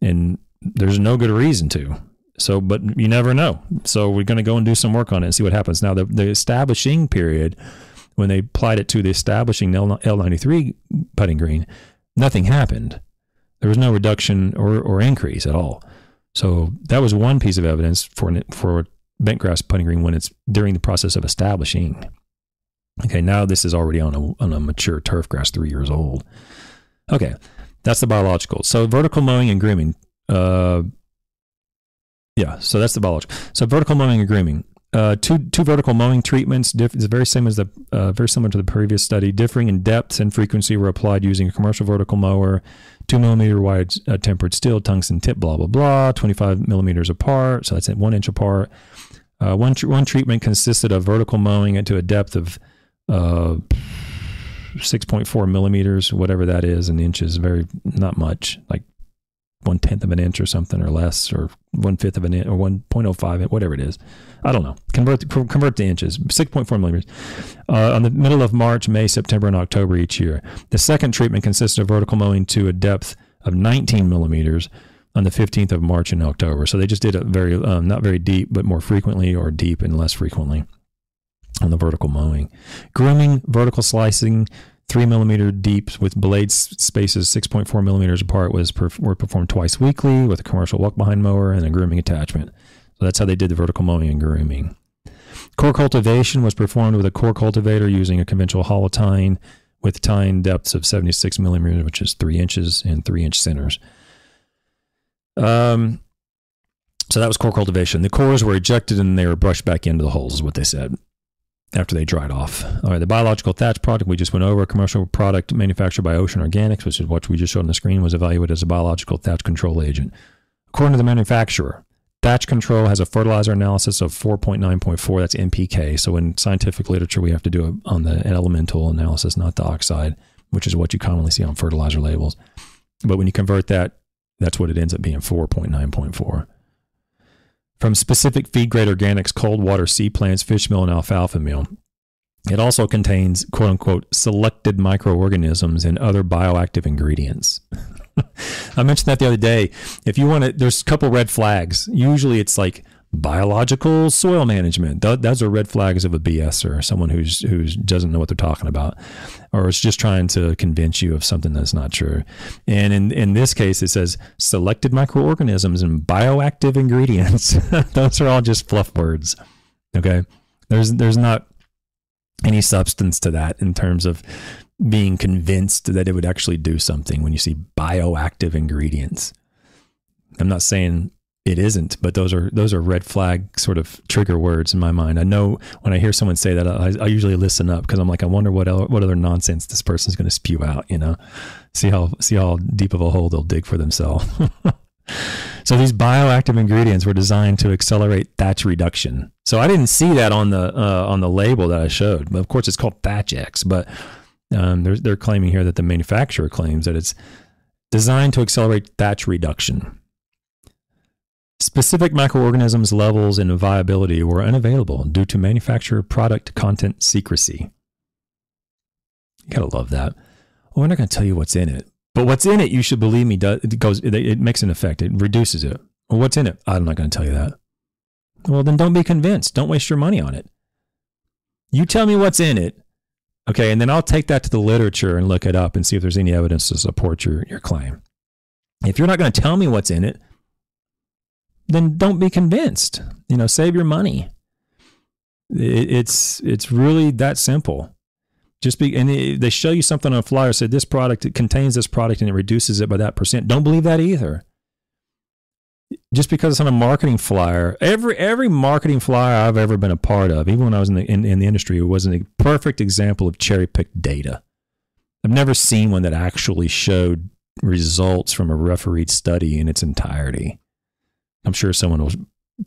and 0.00 0.38
there's 0.62 0.98
no 0.98 1.16
good 1.16 1.30
reason 1.30 1.68
to. 1.70 2.00
So, 2.38 2.60
but 2.60 2.98
you 2.98 3.08
never 3.08 3.32
know. 3.32 3.62
So 3.84 4.10
we're 4.10 4.24
going 4.24 4.36
to 4.36 4.42
go 4.42 4.56
and 4.56 4.66
do 4.66 4.74
some 4.74 4.92
work 4.92 5.12
on 5.12 5.22
it 5.22 5.26
and 5.26 5.34
see 5.34 5.42
what 5.42 5.52
happens. 5.52 5.82
Now, 5.82 5.94
the, 5.94 6.04
the 6.04 6.28
establishing 6.28 7.08
period, 7.08 7.56
when 8.14 8.28
they 8.28 8.38
applied 8.38 8.78
it 8.78 8.88
to 8.88 9.02
the 9.02 9.10
establishing 9.10 9.72
L93 9.72 10.74
putting 11.16 11.38
green, 11.38 11.66
nothing 12.14 12.44
happened. 12.44 13.00
There 13.60 13.68
was 13.68 13.78
no 13.78 13.92
reduction 13.92 14.54
or, 14.56 14.78
or 14.78 15.00
increase 15.00 15.46
at 15.46 15.54
all. 15.54 15.82
So 16.34 16.72
that 16.88 17.00
was 17.00 17.14
one 17.14 17.40
piece 17.40 17.56
of 17.56 17.64
evidence 17.64 18.04
for 18.04 18.42
for 18.50 18.86
bentgrass 19.22 19.66
putting 19.66 19.86
green 19.86 20.02
when 20.02 20.12
it's 20.12 20.30
during 20.50 20.74
the 20.74 20.80
process 20.80 21.16
of 21.16 21.24
establishing. 21.24 22.04
Okay, 23.06 23.22
now 23.22 23.46
this 23.46 23.64
is 23.64 23.74
already 23.74 24.00
on 24.00 24.14
a 24.14 24.42
on 24.42 24.52
a 24.52 24.60
mature 24.60 25.00
turf 25.00 25.28
grass, 25.30 25.50
three 25.50 25.70
years 25.70 25.90
old. 25.90 26.24
Okay, 27.12 27.34
that's 27.82 28.00
the 28.00 28.06
biological. 28.06 28.62
So 28.62 28.86
vertical 28.86 29.22
mowing 29.22 29.50
and 29.50 29.60
grooming. 29.60 29.94
Uh, 30.28 30.82
yeah, 32.34 32.58
so 32.58 32.80
that's 32.80 32.94
the 32.94 33.00
biological. 33.00 33.36
So 33.52 33.66
vertical 33.66 33.94
mowing 33.94 34.20
and 34.20 34.28
grooming. 34.28 34.64
Uh, 34.92 35.16
two 35.20 35.38
two 35.50 35.62
vertical 35.62 35.94
mowing 35.94 36.22
treatments 36.22 36.72
diff- 36.72 36.94
is 36.94 37.04
very 37.04 37.26
same 37.26 37.46
as 37.46 37.56
the 37.56 37.68
uh, 37.92 38.12
very 38.12 38.28
similar 38.28 38.50
to 38.50 38.58
the 38.58 38.64
previous 38.64 39.02
study. 39.02 39.30
Differing 39.30 39.68
in 39.68 39.82
depth 39.82 40.20
and 40.20 40.32
frequency 40.32 40.76
were 40.76 40.88
applied 40.88 41.24
using 41.24 41.48
a 41.48 41.52
commercial 41.52 41.84
vertical 41.84 42.16
mower 42.16 42.62
two 43.06 43.18
millimeter 43.18 43.60
wide 43.60 43.92
uh, 44.08 44.16
tempered 44.16 44.54
steel 44.54 44.80
tungsten 44.80 45.20
tip, 45.20 45.36
blah, 45.36 45.56
blah, 45.56 45.66
blah, 45.66 46.12
25 46.12 46.66
millimeters 46.66 47.10
apart. 47.10 47.66
So 47.66 47.74
that's 47.74 47.88
one 47.88 48.14
inch 48.14 48.28
apart. 48.28 48.70
Uh, 49.40 49.54
one, 49.54 49.74
tr- 49.74 49.88
one 49.88 50.04
treatment 50.04 50.42
consisted 50.42 50.92
of 50.92 51.04
vertical 51.04 51.38
mowing 51.38 51.74
into 51.74 51.96
a 51.96 52.02
depth 52.02 52.36
of 52.36 52.58
uh, 53.08 53.56
6.4 54.76 55.50
millimeters, 55.50 56.12
whatever 56.12 56.46
that 56.46 56.64
is 56.64 56.88
in 56.88 56.98
inches, 56.98 57.36
very, 57.36 57.66
not 57.84 58.16
much, 58.16 58.58
like 58.68 58.82
one 59.62 59.78
tenth 59.78 60.04
of 60.04 60.12
an 60.12 60.18
inch 60.18 60.40
or 60.40 60.46
something 60.46 60.80
or 60.80 60.90
less, 60.90 61.32
or 61.32 61.50
one 61.72 61.96
fifth 61.96 62.16
of 62.16 62.24
an 62.24 62.34
inch 62.34 62.46
or 62.46 62.56
1.05, 62.56 63.50
whatever 63.50 63.74
it 63.74 63.80
is. 63.80 63.98
I 64.44 64.52
don't 64.52 64.62
know. 64.62 64.76
Convert 64.92 65.28
convert 65.28 65.76
to 65.76 65.84
inches. 65.84 66.18
6.4 66.18 66.78
millimeters. 66.78 67.06
Uh, 67.68 67.94
on 67.94 68.02
the 68.02 68.10
middle 68.10 68.42
of 68.42 68.52
March, 68.52 68.88
May, 68.88 69.08
September, 69.08 69.46
and 69.46 69.56
October 69.56 69.96
each 69.96 70.20
year. 70.20 70.42
The 70.70 70.78
second 70.78 71.12
treatment 71.12 71.44
consisted 71.44 71.82
of 71.82 71.88
vertical 71.88 72.16
mowing 72.16 72.46
to 72.46 72.68
a 72.68 72.72
depth 72.72 73.16
of 73.42 73.54
19 73.54 74.08
millimeters 74.08 74.68
on 75.14 75.24
the 75.24 75.30
15th 75.30 75.72
of 75.72 75.82
March 75.82 76.12
and 76.12 76.22
October. 76.22 76.66
So 76.66 76.78
they 76.78 76.86
just 76.86 77.02
did 77.02 77.14
it 77.14 77.24
very, 77.24 77.54
um, 77.54 77.88
not 77.88 78.02
very 78.02 78.18
deep, 78.18 78.48
but 78.50 78.64
more 78.64 78.80
frequently, 78.80 79.34
or 79.34 79.50
deep 79.50 79.82
and 79.82 79.96
less 79.96 80.12
frequently 80.12 80.64
on 81.62 81.70
the 81.70 81.76
vertical 81.76 82.08
mowing. 82.08 82.50
Grooming, 82.94 83.42
vertical 83.46 83.82
slicing, 83.82 84.48
three 84.88 85.06
millimeter 85.06 85.50
deep 85.50 85.98
with 86.00 86.14
blade 86.16 86.52
spaces 86.52 87.28
6.4 87.28 87.82
millimeters 87.82 88.22
apart 88.22 88.52
was 88.52 88.72
perf- 88.72 89.00
were 89.00 89.14
performed 89.14 89.48
twice 89.48 89.80
weekly 89.80 90.26
with 90.26 90.40
a 90.40 90.44
commercial 90.44 90.78
walk 90.78 90.96
behind 90.96 91.22
mower 91.22 91.52
and 91.52 91.66
a 91.66 91.70
grooming 91.70 91.98
attachment. 91.98 92.50
So 92.98 93.04
that's 93.04 93.18
how 93.18 93.24
they 93.24 93.36
did 93.36 93.50
the 93.50 93.54
vertical 93.54 93.84
mowing 93.84 94.08
and 94.08 94.20
grooming. 94.20 94.76
Core 95.56 95.72
cultivation 95.72 96.42
was 96.42 96.54
performed 96.54 96.96
with 96.96 97.06
a 97.06 97.10
core 97.10 97.34
cultivator 97.34 97.88
using 97.88 98.20
a 98.20 98.24
conventional 98.24 98.64
hollow 98.64 98.88
tine 98.88 99.38
with 99.82 100.00
tine 100.00 100.42
depths 100.42 100.74
of 100.74 100.86
76 100.86 101.38
millimeters, 101.38 101.84
which 101.84 102.00
is 102.00 102.14
three 102.14 102.38
inches, 102.38 102.82
and 102.84 103.04
three 103.04 103.24
inch 103.24 103.38
centers. 103.38 103.78
Um, 105.36 106.00
so 107.10 107.20
that 107.20 107.28
was 107.28 107.36
core 107.36 107.52
cultivation. 107.52 108.02
The 108.02 108.10
cores 108.10 108.42
were 108.42 108.54
ejected 108.54 108.98
and 108.98 109.18
they 109.18 109.26
were 109.26 109.36
brushed 109.36 109.64
back 109.64 109.86
into 109.86 110.02
the 110.02 110.10
holes, 110.10 110.34
is 110.34 110.42
what 110.42 110.54
they 110.54 110.64
said 110.64 110.96
after 111.72 111.94
they 111.94 112.04
dried 112.04 112.30
off. 112.30 112.64
All 112.84 112.90
right, 112.90 112.98
the 112.98 113.06
biological 113.06 113.52
thatch 113.52 113.82
product 113.82 114.08
we 114.08 114.16
just 114.16 114.32
went 114.32 114.44
over, 114.44 114.62
a 114.62 114.66
commercial 114.66 115.06
product 115.06 115.52
manufactured 115.52 116.02
by 116.02 116.14
Ocean 116.14 116.42
Organics, 116.42 116.84
which 116.84 117.00
is 117.00 117.06
what 117.06 117.28
we 117.28 117.36
just 117.36 117.52
showed 117.52 117.60
on 117.60 117.66
the 117.66 117.74
screen, 117.74 118.02
was 118.02 118.14
evaluated 118.14 118.52
as 118.52 118.62
a 118.62 118.66
biological 118.66 119.18
thatch 119.18 119.44
control 119.44 119.82
agent. 119.82 120.12
According 120.68 120.92
to 120.92 120.98
the 120.98 121.04
manufacturer, 121.04 121.84
thatch 122.22 122.46
control 122.46 122.86
has 122.86 123.00
a 123.00 123.06
fertilizer 123.06 123.52
analysis 123.52 124.00
of 124.00 124.12
4.9.4, 124.12 125.20
that's 125.20 125.34
NPK. 125.34 125.98
So 125.98 126.16
in 126.16 126.36
scientific 126.36 126.88
literature, 126.88 127.20
we 127.20 127.30
have 127.30 127.42
to 127.42 127.50
do 127.50 127.66
it 127.66 127.74
on 127.84 128.04
the 128.04 128.26
elemental 128.26 128.88
analysis, 128.88 129.36
not 129.36 129.56
the 129.56 129.64
oxide, 129.64 130.16
which 130.50 130.66
is 130.66 130.76
what 130.76 130.92
you 130.92 130.98
commonly 130.98 131.30
see 131.30 131.44
on 131.44 131.54
fertilizer 131.54 132.00
labels. 132.00 132.36
But 133.04 133.18
when 133.18 133.26
you 133.26 133.32
convert 133.32 133.66
that, 133.66 133.98
that's 134.38 134.58
what 134.58 134.70
it 134.70 134.78
ends 134.78 134.94
up 134.94 135.02
being 135.02 135.18
4.9.4 135.18 136.46
from 137.80 137.94
specific 137.94 138.48
feed 138.48 138.70
grade 138.70 138.88
organics, 138.88 139.34
cold 139.34 139.62
water 139.62 139.86
seed 139.86 140.14
plants, 140.14 140.42
fish 140.42 140.70
meal, 140.70 140.82
and 140.82 140.92
alfalfa 140.92 141.38
meal. 141.40 141.66
It 142.50 142.60
also 142.60 142.86
contains 142.86 143.44
quote 143.50 143.70
unquote 143.70 144.06
selected 144.12 144.78
microorganisms 144.78 145.84
and 145.84 145.98
other 145.98 146.22
bioactive 146.22 146.86
ingredients. 146.86 147.60
I 148.76 148.82
mentioned 148.82 149.06
that 149.06 149.18
the 149.18 149.26
other 149.26 149.36
day. 149.36 149.70
If 150.04 150.16
you 150.16 150.26
want 150.26 150.44
to, 150.44 150.52
there's 150.52 150.80
a 150.80 150.84
couple 150.84 151.10
red 151.10 151.28
flags. 151.28 151.88
Usually 151.92 152.40
it's 152.40 152.56
like 152.56 152.84
biological 153.16 154.10
soil 154.10 154.44
management. 154.44 155.02
Th- 155.02 155.20
those 155.20 155.42
are 155.42 155.48
red 155.48 155.68
flags 155.68 156.04
of 156.04 156.14
a 156.14 156.18
BS 156.18 156.68
or 156.68 156.80
someone 156.82 157.10
who's 157.10 157.40
who's 157.40 157.76
doesn't 157.76 158.12
know 158.12 158.18
what 158.18 158.28
they're 158.28 158.36
talking 158.36 158.68
about, 158.68 158.96
or 159.52 159.68
is 159.68 159.80
just 159.80 160.00
trying 160.00 160.28
to 160.28 160.54
convince 160.56 161.02
you 161.02 161.14
of 161.14 161.24
something 161.24 161.52
that's 161.52 161.74
not 161.74 161.92
true. 161.92 162.22
And 162.66 162.92
in 162.92 163.12
in 163.12 163.32
this 163.32 163.54
case, 163.54 163.82
it 163.82 163.88
says 163.88 164.18
selected 164.38 164.92
microorganisms 164.92 165.82
and 165.82 166.00
bioactive 166.00 166.76
ingredients. 166.76 167.52
those 167.92 168.20
are 168.20 168.28
all 168.28 168.42
just 168.42 168.68
fluff 168.68 168.96
words. 168.96 169.36
Okay, 169.96 170.22
there's 170.68 170.94
there's 170.94 171.16
not 171.16 171.46
any 172.44 172.60
substance 172.60 173.18
to 173.20 173.30
that 173.30 173.60
in 173.60 173.74
terms 173.74 174.06
of 174.06 174.22
being 174.88 175.16
convinced 175.16 175.92
that 175.92 176.06
it 176.06 176.12
would 176.12 176.26
actually 176.26 176.58
do 176.58 176.78
something 176.78 177.22
when 177.22 177.32
you 177.32 177.38
see 177.38 177.56
bioactive 177.76 178.54
ingredients. 178.54 179.32
I'm 180.38 180.48
not 180.48 180.62
saying 180.62 181.12
it 181.46 181.58
isn't 181.58 181.96
but 182.02 182.14
those 182.14 182.34
are 182.34 182.50
those 182.52 182.74
are 182.74 182.82
red 182.82 183.04
flag 183.04 183.58
sort 183.58 183.78
of 183.78 184.00
trigger 184.08 184.38
words 184.38 184.74
in 184.74 184.80
my 184.80 184.92
mind. 184.92 185.18
I 185.18 185.22
know 185.22 185.58
when 185.80 185.94
i 185.94 185.98
hear 185.98 186.12
someone 186.12 186.36
say 186.36 186.52
that 186.52 186.66
i, 186.66 186.92
I 187.00 187.06
usually 187.06 187.36
listen 187.36 187.70
up 187.70 187.86
because 187.86 187.98
i'm 187.98 188.08
like 188.08 188.22
i 188.22 188.26
wonder 188.26 188.52
what 188.52 188.68
el- 188.68 188.86
what 188.88 189.02
other 189.02 189.16
nonsense 189.16 189.66
this 189.66 189.80
person's 189.80 190.16
going 190.16 190.26
to 190.26 190.30
spew 190.30 190.62
out 190.62 190.84
you 190.90 190.98
know? 190.98 191.16
See 191.74 191.90
how 191.90 192.12
see 192.20 192.36
how 192.36 192.56
deep 192.56 192.92
of 192.92 193.00
a 193.00 193.10
hole 193.10 193.28
they'll 193.28 193.42
dig 193.42 193.64
for 193.64 193.78
themselves. 193.78 194.26
So 195.62 195.76
these 195.76 195.92
bioactive 195.92 196.56
ingredients 196.58 197.06
were 197.06 197.12
designed 197.12 197.58
to 197.60 197.70
accelerate 197.70 198.28
thatch 198.38 198.64
reduction. 198.64 199.32
So 199.44 199.60
i 199.60 199.68
didn't 199.68 199.86
see 199.86 200.12
that 200.14 200.32
on 200.32 200.50
the 200.50 200.72
uh, 200.76 201.06
on 201.08 201.20
the 201.20 201.28
label 201.28 201.68
that 201.68 201.80
i 201.80 201.88
showed 201.88 202.30
but 202.30 202.38
of 202.38 202.48
course 202.48 202.66
it's 202.66 202.76
called 202.76 203.00
Thatch 203.02 203.32
X 203.32 203.62
but 203.62 203.88
um, 204.54 204.84
they're, 204.84 204.96
they're 204.96 205.16
claiming 205.16 205.50
here 205.50 205.64
that 205.64 205.76
the 205.76 205.82
manufacturer 205.82 206.48
claims 206.48 206.84
that 206.84 206.96
it's 206.96 207.14
designed 207.90 208.32
to 208.34 208.40
accelerate 208.40 208.90
thatch 208.98 209.26
reduction 209.26 209.98
Specific 211.58 212.12
microorganisms 212.12 212.92
levels 212.92 213.38
and 213.38 213.50
viability 213.58 214.22
were 214.22 214.42
unavailable 214.42 215.04
due 215.04 215.24
to 215.24 215.38
manufacturer 215.38 216.02
product 216.02 216.54
content 216.54 217.02
secrecy. 217.02 217.70
You 219.44 219.50
gotta 219.50 219.74
love 219.74 219.88
that. 219.90 220.14
Well, 220.14 220.82
we're 220.82 220.86
not 220.88 220.98
gonna 220.98 221.08
tell 221.08 221.24
you 221.24 221.34
what's 221.34 221.56
in 221.56 221.70
it, 221.70 221.90
but 222.14 222.26
what's 222.26 222.44
in 222.44 222.60
it, 222.60 222.70
you 222.70 222.82
should 222.82 223.00
believe 223.00 223.26
me, 223.26 223.38
does 223.38 223.60
it 223.62 223.78
goes 223.78 224.00
it 224.00 224.38
makes 224.38 224.62
an 224.62 224.70
effect. 224.70 225.00
It 225.00 225.12
reduces 225.14 225.64
it. 225.64 225.80
Well, 226.10 226.20
what's 226.20 226.36
in 226.36 226.46
it? 226.46 226.60
I'm 226.66 226.84
not 226.84 226.96
gonna 226.96 227.08
tell 227.08 227.24
you 227.24 227.32
that. 227.32 227.54
Well, 228.46 228.62
then 228.62 228.76
don't 228.76 228.92
be 228.92 229.02
convinced. 229.02 229.54
Don't 229.54 229.68
waste 229.68 229.88
your 229.88 229.96
money 229.96 230.20
on 230.20 230.34
it. 230.34 230.50
You 231.70 231.86
tell 231.86 232.06
me 232.06 232.16
what's 232.16 232.38
in 232.38 232.58
it, 232.58 232.78
okay, 233.48 233.72
and 233.72 233.80
then 233.80 233.90
I'll 233.90 234.02
take 234.02 234.26
that 234.26 234.42
to 234.44 234.50
the 234.50 234.60
literature 234.60 235.16
and 235.16 235.26
look 235.26 235.46
it 235.46 235.56
up 235.56 235.74
and 235.74 235.86
see 235.86 235.96
if 235.96 236.02
there's 236.02 236.18
any 236.18 236.32
evidence 236.32 236.68
to 236.68 236.76
support 236.76 237.24
your 237.24 237.44
your 237.48 237.60
claim. 237.60 238.02
If 238.84 238.98
you're 238.98 239.08
not 239.08 239.18
to 239.18 239.30
tell 239.30 239.56
me 239.56 239.66
what's 239.66 239.90
in 239.90 240.04
it, 240.04 240.20
then 241.68 241.96
don't 241.96 242.18
be 242.18 242.30
convinced. 242.30 243.02
You 243.28 243.36
know, 243.36 243.46
save 243.46 243.74
your 243.74 243.84
money. 243.84 244.28
It, 245.50 245.90
it's 245.90 246.40
it's 246.40 246.70
really 246.72 247.10
that 247.12 247.38
simple. 247.38 247.94
Just 248.62 248.78
be 248.78 248.96
and 248.96 249.08
they 249.40 249.50
show 249.50 249.70
you 249.70 249.82
something 249.82 250.12
on 250.12 250.18
a 250.18 250.22
flyer 250.22 250.52
said 250.52 250.70
this 250.70 250.84
product 250.84 251.24
it 251.24 251.34
contains 251.34 251.74
this 251.74 251.86
product 251.86 252.20
and 252.20 252.30
it 252.30 252.34
reduces 252.34 252.80
it 252.80 252.88
by 252.88 252.96
that 252.96 253.16
percent. 253.16 253.48
Don't 253.48 253.62
believe 253.62 253.82
that 253.84 254.00
either. 254.00 254.44
Just 256.12 256.30
because 256.30 256.54
it's 256.54 256.60
on 256.60 256.66
a 256.66 256.72
marketing 256.72 257.18
flyer, 257.18 257.76
every 257.80 258.16
every 258.16 258.48
marketing 258.48 258.98
flyer 258.98 259.46
I've 259.46 259.56
ever 259.56 259.76
been 259.76 259.90
a 259.90 259.96
part 259.96 260.30
of, 260.30 260.48
even 260.48 260.64
when 260.64 260.74
I 260.74 260.80
was 260.80 260.88
in 260.88 260.94
the 260.96 261.04
in, 261.04 261.24
in 261.24 261.38
the 261.38 261.46
industry, 261.46 261.78
it 261.78 261.82
was 261.82 262.06
a 262.06 262.22
perfect 262.38 262.80
example 262.80 263.28
of 263.28 263.38
cherry 263.38 263.66
picked 263.66 264.00
data. 264.00 264.42
I've 265.22 265.30
never 265.30 265.54
seen 265.54 265.90
one 265.90 266.02
that 266.02 266.12
actually 266.12 266.68
showed 266.68 267.30
results 267.62 268.32
from 268.32 268.50
a 268.50 268.56
refereed 268.56 269.10
study 269.10 269.58
in 269.58 269.68
its 269.68 269.82
entirety. 269.82 270.58
I'm 271.46 271.52
sure 271.52 271.72
someone 271.72 272.02
will 272.02 272.12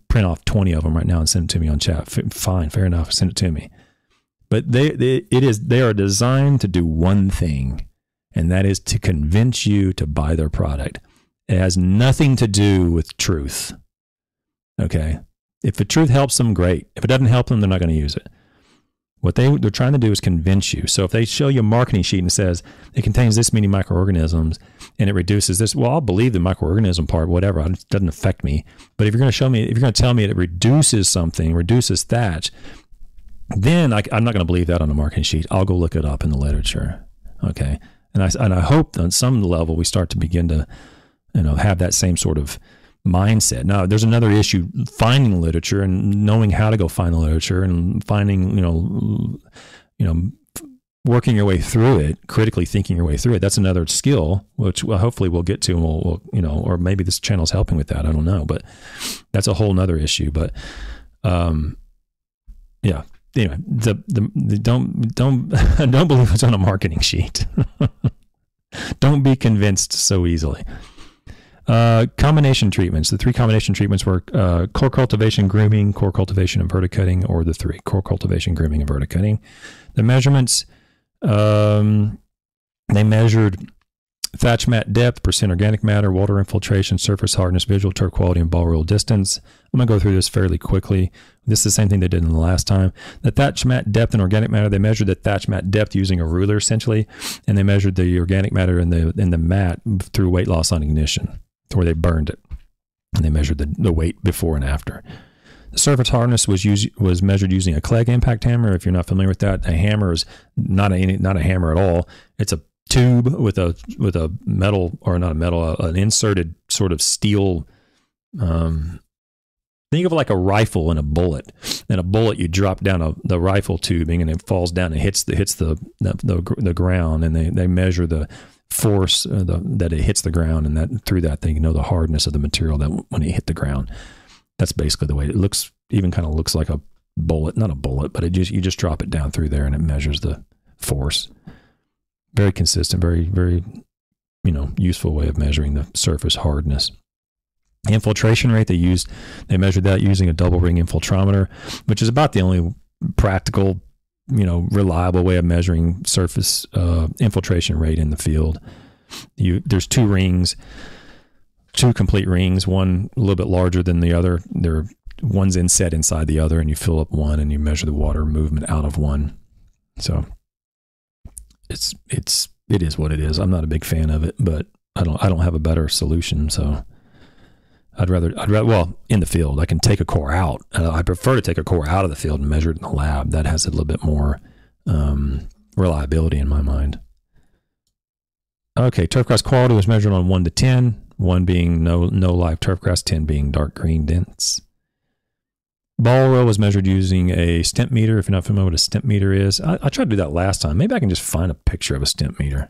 print 0.07 0.25
off 0.25 0.45
20 0.45 0.71
of 0.71 0.83
them 0.83 0.95
right 0.95 1.05
now 1.05 1.19
and 1.19 1.29
send 1.29 1.49
it 1.49 1.53
to 1.53 1.59
me 1.59 1.67
on 1.67 1.79
chat. 1.79 2.17
F- 2.17 2.33
fine, 2.33 2.69
fair 2.69 2.85
enough. 2.85 3.11
Send 3.11 3.31
it 3.31 3.37
to 3.37 3.51
me. 3.51 3.69
But 4.49 4.71
they, 4.71 4.91
they, 4.91 5.27
it 5.29 5.43
is, 5.43 5.67
they 5.67 5.81
are 5.81 5.93
designed 5.93 6.61
to 6.61 6.67
do 6.67 6.85
one 6.85 7.29
thing, 7.29 7.87
and 8.33 8.49
that 8.49 8.65
is 8.65 8.79
to 8.79 8.97
convince 8.97 9.67
you 9.67 9.93
to 9.93 10.07
buy 10.07 10.35
their 10.35 10.49
product. 10.49 10.99
It 11.47 11.57
has 11.57 11.77
nothing 11.77 12.35
to 12.37 12.47
do 12.47 12.91
with 12.91 13.17
truth. 13.17 13.73
Okay. 14.81 15.19
If 15.63 15.75
the 15.75 15.85
truth 15.85 16.09
helps 16.09 16.37
them, 16.37 16.53
great. 16.53 16.87
If 16.95 17.03
it 17.03 17.07
doesn't 17.07 17.25
help 17.25 17.47
them, 17.47 17.59
they're 17.59 17.69
not 17.69 17.81
going 17.81 17.89
to 17.89 17.95
use 17.95 18.15
it. 18.15 18.27
What 19.21 19.35
they, 19.35 19.53
they're 19.57 19.69
trying 19.69 19.91
to 19.91 19.99
do 19.99 20.11
is 20.11 20.21
convince 20.21 20.73
you. 20.73 20.87
So 20.87 21.03
if 21.03 21.11
they 21.11 21.25
show 21.25 21.49
you 21.49 21.59
a 21.59 21.63
marketing 21.63 22.03
sheet 22.03 22.19
and 22.19 22.31
says 22.31 22.63
it 22.93 23.03
contains 23.03 23.35
this 23.35 23.51
many 23.51 23.67
microorganisms 23.67 24.57
and 24.97 25.09
it 25.09 25.13
reduces 25.13 25.59
this, 25.59 25.75
well, 25.75 25.91
I'll 25.91 26.01
believe 26.01 26.31
the 26.31 26.39
microorganism 26.39 27.07
part, 27.07 27.27
whatever. 27.27 27.59
It 27.59 27.85
doesn't 27.89 28.07
affect 28.07 28.43
me. 28.43 28.65
But 28.95 29.07
if 29.07 29.13
you're 29.13 29.19
going 29.19 29.27
to 29.27 29.33
show 29.33 29.49
me, 29.49 29.63
if 29.63 29.71
you're 29.71 29.81
going 29.81 29.93
to 29.93 30.01
tell 30.01 30.13
me 30.13 30.23
it 30.23 30.35
reduces 30.37 31.09
something, 31.09 31.53
reduces 31.53 32.03
thatch, 32.03 32.51
then 33.49 33.91
I, 33.91 34.03
I'm 34.11 34.23
not 34.23 34.33
going 34.33 34.41
to 34.41 34.45
believe 34.45 34.67
that 34.67 34.81
on 34.81 34.89
a 34.89 34.93
marketing 34.93 35.23
sheet. 35.23 35.45
I'll 35.51 35.65
go 35.65 35.75
look 35.75 35.95
it 35.95 36.05
up 36.05 36.23
in 36.23 36.29
the 36.29 36.37
literature. 36.37 37.05
Okay. 37.43 37.79
And 38.13 38.23
I, 38.23 38.29
and 38.39 38.53
I 38.53 38.61
hope 38.61 38.93
that 38.93 39.03
on 39.03 39.11
some 39.11 39.41
level 39.43 39.75
we 39.75 39.85
start 39.85 40.09
to 40.11 40.17
begin 40.17 40.47
to, 40.47 40.65
you 41.33 41.43
know, 41.43 41.55
have 41.55 41.77
that 41.79 41.93
same 41.93 42.15
sort 42.15 42.37
of 42.37 42.57
mindset. 43.07 43.63
Now, 43.65 43.85
there's 43.85 44.03
another 44.03 44.29
issue 44.29 44.67
finding 44.91 45.41
literature 45.41 45.81
and 45.81 46.25
knowing 46.25 46.51
how 46.51 46.69
to 46.69 46.77
go 46.77 46.87
find 46.87 47.13
the 47.13 47.19
literature 47.19 47.63
and 47.63 48.03
finding, 48.03 48.55
you 48.55 48.61
know, 48.61 49.39
you 49.97 50.05
know, 50.05 50.31
working 51.05 51.35
your 51.35 51.45
way 51.45 51.57
through 51.57 51.99
it, 51.99 52.17
critically 52.27 52.65
thinking 52.65 52.97
your 52.97 53.05
way 53.05 53.17
through 53.17 53.33
it. 53.33 53.39
That's 53.39 53.57
another 53.57 53.87
skill, 53.87 54.45
which 54.57 54.83
well, 54.83 54.97
hopefully 54.97 55.29
we'll 55.29 55.43
get 55.43 55.61
to, 55.61 55.73
and 55.73 55.83
we'll, 55.83 56.01
we'll, 56.03 56.21
you 56.33 56.41
know, 56.41 56.61
or 56.63 56.77
maybe 56.77 57.03
this 57.03 57.19
channel 57.19 57.43
is 57.43 57.51
helping 57.51 57.77
with 57.77 57.87
that. 57.87 58.05
I 58.05 58.11
don't 58.11 58.25
know, 58.25 58.45
but 58.45 58.63
that's 59.31 59.47
a 59.47 59.53
whole 59.53 59.73
nother 59.73 59.97
issue. 59.97 60.31
But, 60.31 60.51
um, 61.23 61.77
yeah. 62.81 63.03
Anyway, 63.35 63.57
the, 63.65 64.03
the, 64.07 64.29
the 64.35 64.57
don't 64.57 65.15
don't 65.15 65.49
don't 65.91 66.07
believe 66.07 66.31
it's 66.33 66.43
on 66.43 66.53
a 66.53 66.57
marketing 66.57 66.99
sheet. 66.99 67.45
don't 68.99 69.21
be 69.21 69.35
convinced 69.35 69.93
so 69.93 70.25
easily. 70.25 70.63
Uh, 71.69 72.07
combination 72.17 72.71
treatments. 72.71 73.11
The 73.11 73.17
three 73.19 73.31
combination 73.31 73.75
treatments 73.75 74.03
were 74.03 74.23
uh, 74.33 74.65
core 74.73 74.89
cultivation, 74.89 75.47
grooming, 75.47 75.93
core 75.93 76.11
cultivation, 76.11 76.61
and 76.61 76.69
verticutting, 76.69 77.29
or 77.29 77.43
the 77.43 77.53
three 77.53 77.79
core 77.85 78.01
cultivation, 78.01 78.55
grooming, 78.55 78.81
and 78.81 78.89
verticutting. 78.89 79.39
The 79.93 80.01
measurements, 80.01 80.65
um, 81.21 82.17
they 82.91 83.03
measured 83.03 83.71
thatch 84.35 84.67
mat 84.67 84.93
depth, 84.93 85.21
percent 85.21 85.51
organic 85.51 85.83
matter, 85.83 86.11
water 86.11 86.39
infiltration, 86.39 86.97
surface 86.97 87.35
hardness, 87.35 87.65
visual 87.65 87.91
turf 87.91 88.13
quality, 88.13 88.39
and 88.39 88.49
ball 88.49 88.65
roll 88.65 88.83
distance. 88.83 89.39
I'm 89.71 89.77
going 89.77 89.87
to 89.87 89.93
go 89.93 89.99
through 89.99 90.15
this 90.15 90.27
fairly 90.27 90.57
quickly. 90.57 91.11
This 91.45 91.59
is 91.59 91.65
the 91.65 91.71
same 91.71 91.87
thing 91.87 91.99
they 91.99 92.07
did 92.07 92.23
in 92.23 92.29
the 92.29 92.39
last 92.39 92.65
time. 92.65 92.93
The 93.21 93.29
thatch 93.29 93.63
mat 93.63 93.91
depth 93.91 94.15
and 94.15 94.23
organic 94.23 94.49
matter, 94.49 94.69
they 94.69 94.79
measured 94.79 95.05
the 95.05 95.13
thatch 95.13 95.47
mat 95.47 95.69
depth 95.69 95.93
using 95.93 96.19
a 96.19 96.25
ruler 96.25 96.57
essentially, 96.57 97.05
and 97.45 97.55
they 97.55 97.63
measured 97.63 97.93
the 97.93 98.17
organic 98.17 98.51
matter 98.51 98.79
in 98.79 98.89
the 98.89 99.13
in 99.19 99.29
the 99.29 99.37
mat 99.37 99.81
through 100.13 100.31
weight 100.31 100.47
loss 100.47 100.71
on 100.71 100.81
ignition 100.81 101.39
where 101.73 101.85
they 101.85 101.93
burned 101.93 102.29
it 102.29 102.39
and 103.15 103.23
they 103.23 103.29
measured 103.29 103.57
the, 103.57 103.73
the 103.77 103.93
weight 103.93 104.23
before 104.23 104.55
and 104.55 104.65
after. 104.65 105.03
The 105.71 105.77
surface 105.77 106.09
hardness 106.09 106.47
was 106.47 106.65
used 106.65 106.89
was 106.97 107.21
measured 107.21 107.51
using 107.51 107.75
a 107.75 107.81
Clegg 107.81 108.09
impact 108.09 108.43
hammer. 108.43 108.73
If 108.73 108.85
you're 108.85 108.91
not 108.91 109.05
familiar 109.05 109.29
with 109.29 109.39
that, 109.39 109.65
a 109.67 109.73
hammer 109.73 110.11
is 110.11 110.25
not 110.57 110.91
a 110.91 111.05
not 111.17 111.37
a 111.37 111.43
hammer 111.43 111.71
at 111.71 111.77
all. 111.77 112.09
It's 112.39 112.51
a 112.51 112.61
tube 112.89 113.27
with 113.35 113.59
a 113.59 113.75
with 113.99 114.15
a 114.15 114.31
metal 114.45 114.97
or 115.01 115.19
not 115.19 115.31
a 115.31 115.35
metal, 115.35 115.77
an 115.77 115.95
inserted 115.95 116.55
sort 116.69 116.91
of 116.91 117.03
steel 117.03 117.67
um, 118.39 118.99
Think 119.91 120.05
of 120.05 120.11
like 120.11 120.29
a 120.29 120.37
rifle 120.37 120.91
and 120.91 120.99
a 120.99 121.03
bullet. 121.03 121.51
And 121.89 121.99
a 121.99 122.03
bullet, 122.03 122.37
you 122.37 122.47
drop 122.47 122.81
down 122.81 123.01
a, 123.01 123.15
the 123.23 123.39
rifle 123.39 123.79
tubing, 123.79 124.21
and 124.21 124.29
it 124.29 124.45
falls 124.45 124.71
down 124.71 124.91
and 124.91 125.01
hits 125.01 125.23
the 125.23 125.35
hits 125.35 125.55
the 125.55 125.77
the, 125.99 126.13
the, 126.23 126.55
the 126.57 126.73
ground, 126.75 127.23
and 127.23 127.35
they, 127.35 127.49
they 127.49 127.65
measure 127.65 128.05
the 128.05 128.27
force 128.71 129.25
uh, 129.25 129.43
the, 129.43 129.61
that 129.63 129.93
it 129.93 130.01
hits 130.01 130.21
the 130.21 130.31
ground, 130.31 130.65
and 130.65 130.77
that 130.77 131.05
through 131.05 131.21
that 131.21 131.41
they 131.41 131.53
know 131.53 131.73
the 131.73 131.83
hardness 131.83 132.27
of 132.27 132.33
the 132.33 132.39
material 132.39 132.77
that 132.77 132.89
when 133.09 133.23
it 133.23 133.31
hit 133.31 133.45
the 133.45 133.53
ground. 133.53 133.91
That's 134.57 134.71
basically 134.71 135.07
the 135.07 135.15
way 135.15 135.25
it 135.25 135.35
looks. 135.35 135.71
Even 135.89 136.11
kind 136.11 136.27
of 136.27 136.33
looks 136.33 136.53
like 136.53 136.69
a 136.69 136.81
bullet, 137.17 137.57
not 137.57 137.71
a 137.71 137.75
bullet, 137.75 138.13
but 138.13 138.23
it 138.23 138.31
just 138.31 138.51
you 138.51 138.61
just 138.61 138.77
drop 138.77 139.01
it 139.01 139.09
down 139.09 139.31
through 139.31 139.49
there, 139.49 139.65
and 139.65 139.75
it 139.75 139.79
measures 139.79 140.21
the 140.21 140.43
force. 140.77 141.29
Very 142.33 142.51
consistent, 142.51 143.01
very 143.01 143.23
very 143.23 143.63
you 144.43 144.51
know 144.51 144.71
useful 144.77 145.13
way 145.13 145.27
of 145.27 145.37
measuring 145.37 145.73
the 145.73 145.87
surface 145.93 146.35
hardness 146.35 146.91
infiltration 147.89 148.51
rate 148.51 148.67
they 148.67 148.73
used 148.73 149.07
they 149.47 149.57
measured 149.57 149.83
that 149.83 150.01
using 150.01 150.29
a 150.29 150.33
double 150.33 150.59
ring 150.59 150.77
infiltrometer 150.77 151.49
which 151.85 152.01
is 152.01 152.07
about 152.07 152.33
the 152.33 152.41
only 152.41 152.73
practical 153.15 153.81
you 154.29 154.45
know 154.45 154.67
reliable 154.71 155.23
way 155.23 155.37
of 155.37 155.45
measuring 155.45 156.03
surface 156.05 156.65
uh, 156.73 157.07
infiltration 157.19 157.77
rate 157.77 157.99
in 157.99 158.09
the 158.09 158.17
field. 158.17 158.59
You 159.35 159.61
there's 159.65 159.87
two 159.87 160.07
rings 160.07 160.55
two 161.73 161.93
complete 161.93 162.27
rings 162.27 162.67
one 162.67 163.09
a 163.15 163.19
little 163.19 163.35
bit 163.35 163.47
larger 163.47 163.83
than 163.83 163.99
the 163.99 164.13
other. 164.13 164.41
They're 164.49 164.85
one's 165.21 165.55
inset 165.55 165.93
inside 165.93 166.27
the 166.27 166.39
other 166.39 166.59
and 166.59 166.69
you 166.69 166.75
fill 166.75 166.99
up 166.99 167.11
one 167.11 167.39
and 167.39 167.51
you 167.51 167.59
measure 167.59 167.85
the 167.85 167.93
water 167.93 168.25
movement 168.25 168.69
out 168.69 168.85
of 168.85 168.97
one. 168.97 169.37
So 169.97 170.25
it's 171.69 171.93
it's 172.07 172.49
it 172.67 172.81
is 172.81 172.97
what 172.97 173.11
it 173.11 173.19
is. 173.19 173.39
I'm 173.39 173.51
not 173.51 173.63
a 173.63 173.67
big 173.67 173.85
fan 173.85 174.09
of 174.09 174.23
it 174.23 174.35
but 174.39 174.65
i 174.95 175.03
don't 175.03 175.23
i 175.23 175.29
don't 175.29 175.41
have 175.41 175.55
a 175.55 175.59
better 175.59 175.87
solution 175.87 176.49
so 176.49 176.85
I'd 177.99 178.09
rather, 178.09 178.33
I'd 178.37 178.49
rather, 178.49 178.65
well, 178.65 178.97
in 179.09 179.19
the 179.19 179.25
field, 179.25 179.59
I 179.59 179.65
can 179.65 179.79
take 179.79 179.99
a 179.99 180.05
core 180.05 180.31
out. 180.31 180.61
Uh, 180.73 180.89
I 180.89 181.01
prefer 181.01 181.35
to 181.35 181.41
take 181.41 181.57
a 181.57 181.65
core 181.65 181.87
out 181.87 182.05
of 182.05 182.09
the 182.09 182.15
field 182.15 182.39
and 182.39 182.49
measure 182.49 182.71
it 182.71 182.77
in 182.77 182.83
the 182.83 182.89
lab. 182.89 183.31
That 183.31 183.45
has 183.45 183.65
a 183.65 183.69
little 183.69 183.85
bit 183.85 184.01
more 184.01 184.39
um, 184.87 185.49
reliability 185.75 186.37
in 186.37 186.47
my 186.47 186.61
mind. 186.61 186.99
Okay, 188.79 189.05
turfgrass 189.05 189.43
quality 189.43 189.75
was 189.75 189.87
measured 189.87 190.13
on 190.13 190.29
1 190.29 190.45
to 190.45 190.49
10, 190.49 191.01
1 191.17 191.45
being 191.45 191.83
no, 191.83 192.05
no 192.05 192.33
live 192.33 192.61
turfgrass, 192.61 193.03
10 193.03 193.25
being 193.25 193.51
dark 193.51 193.75
green 193.75 194.05
dense. 194.05 194.61
Ball 195.97 196.29
row 196.29 196.45
was 196.45 196.57
measured 196.57 196.87
using 196.87 197.31
a 197.31 197.59
Stimpmeter. 197.59 198.17
If 198.17 198.29
you're 198.29 198.37
not 198.37 198.45
familiar 198.45 198.71
with 198.71 198.81
what 198.93 199.03
a 199.03 199.05
meter 199.05 199.33
is, 199.33 199.59
I, 199.59 199.73
I 199.81 199.89
tried 199.89 200.05
to 200.05 200.11
do 200.11 200.15
that 200.15 200.31
last 200.31 200.61
time. 200.61 200.77
Maybe 200.77 200.95
I 200.95 200.99
can 200.99 201.09
just 201.09 201.21
find 201.21 201.51
a 201.51 201.55
picture 201.55 201.97
of 201.97 202.01
a 202.01 202.05
Stimpmeter. 202.05 202.69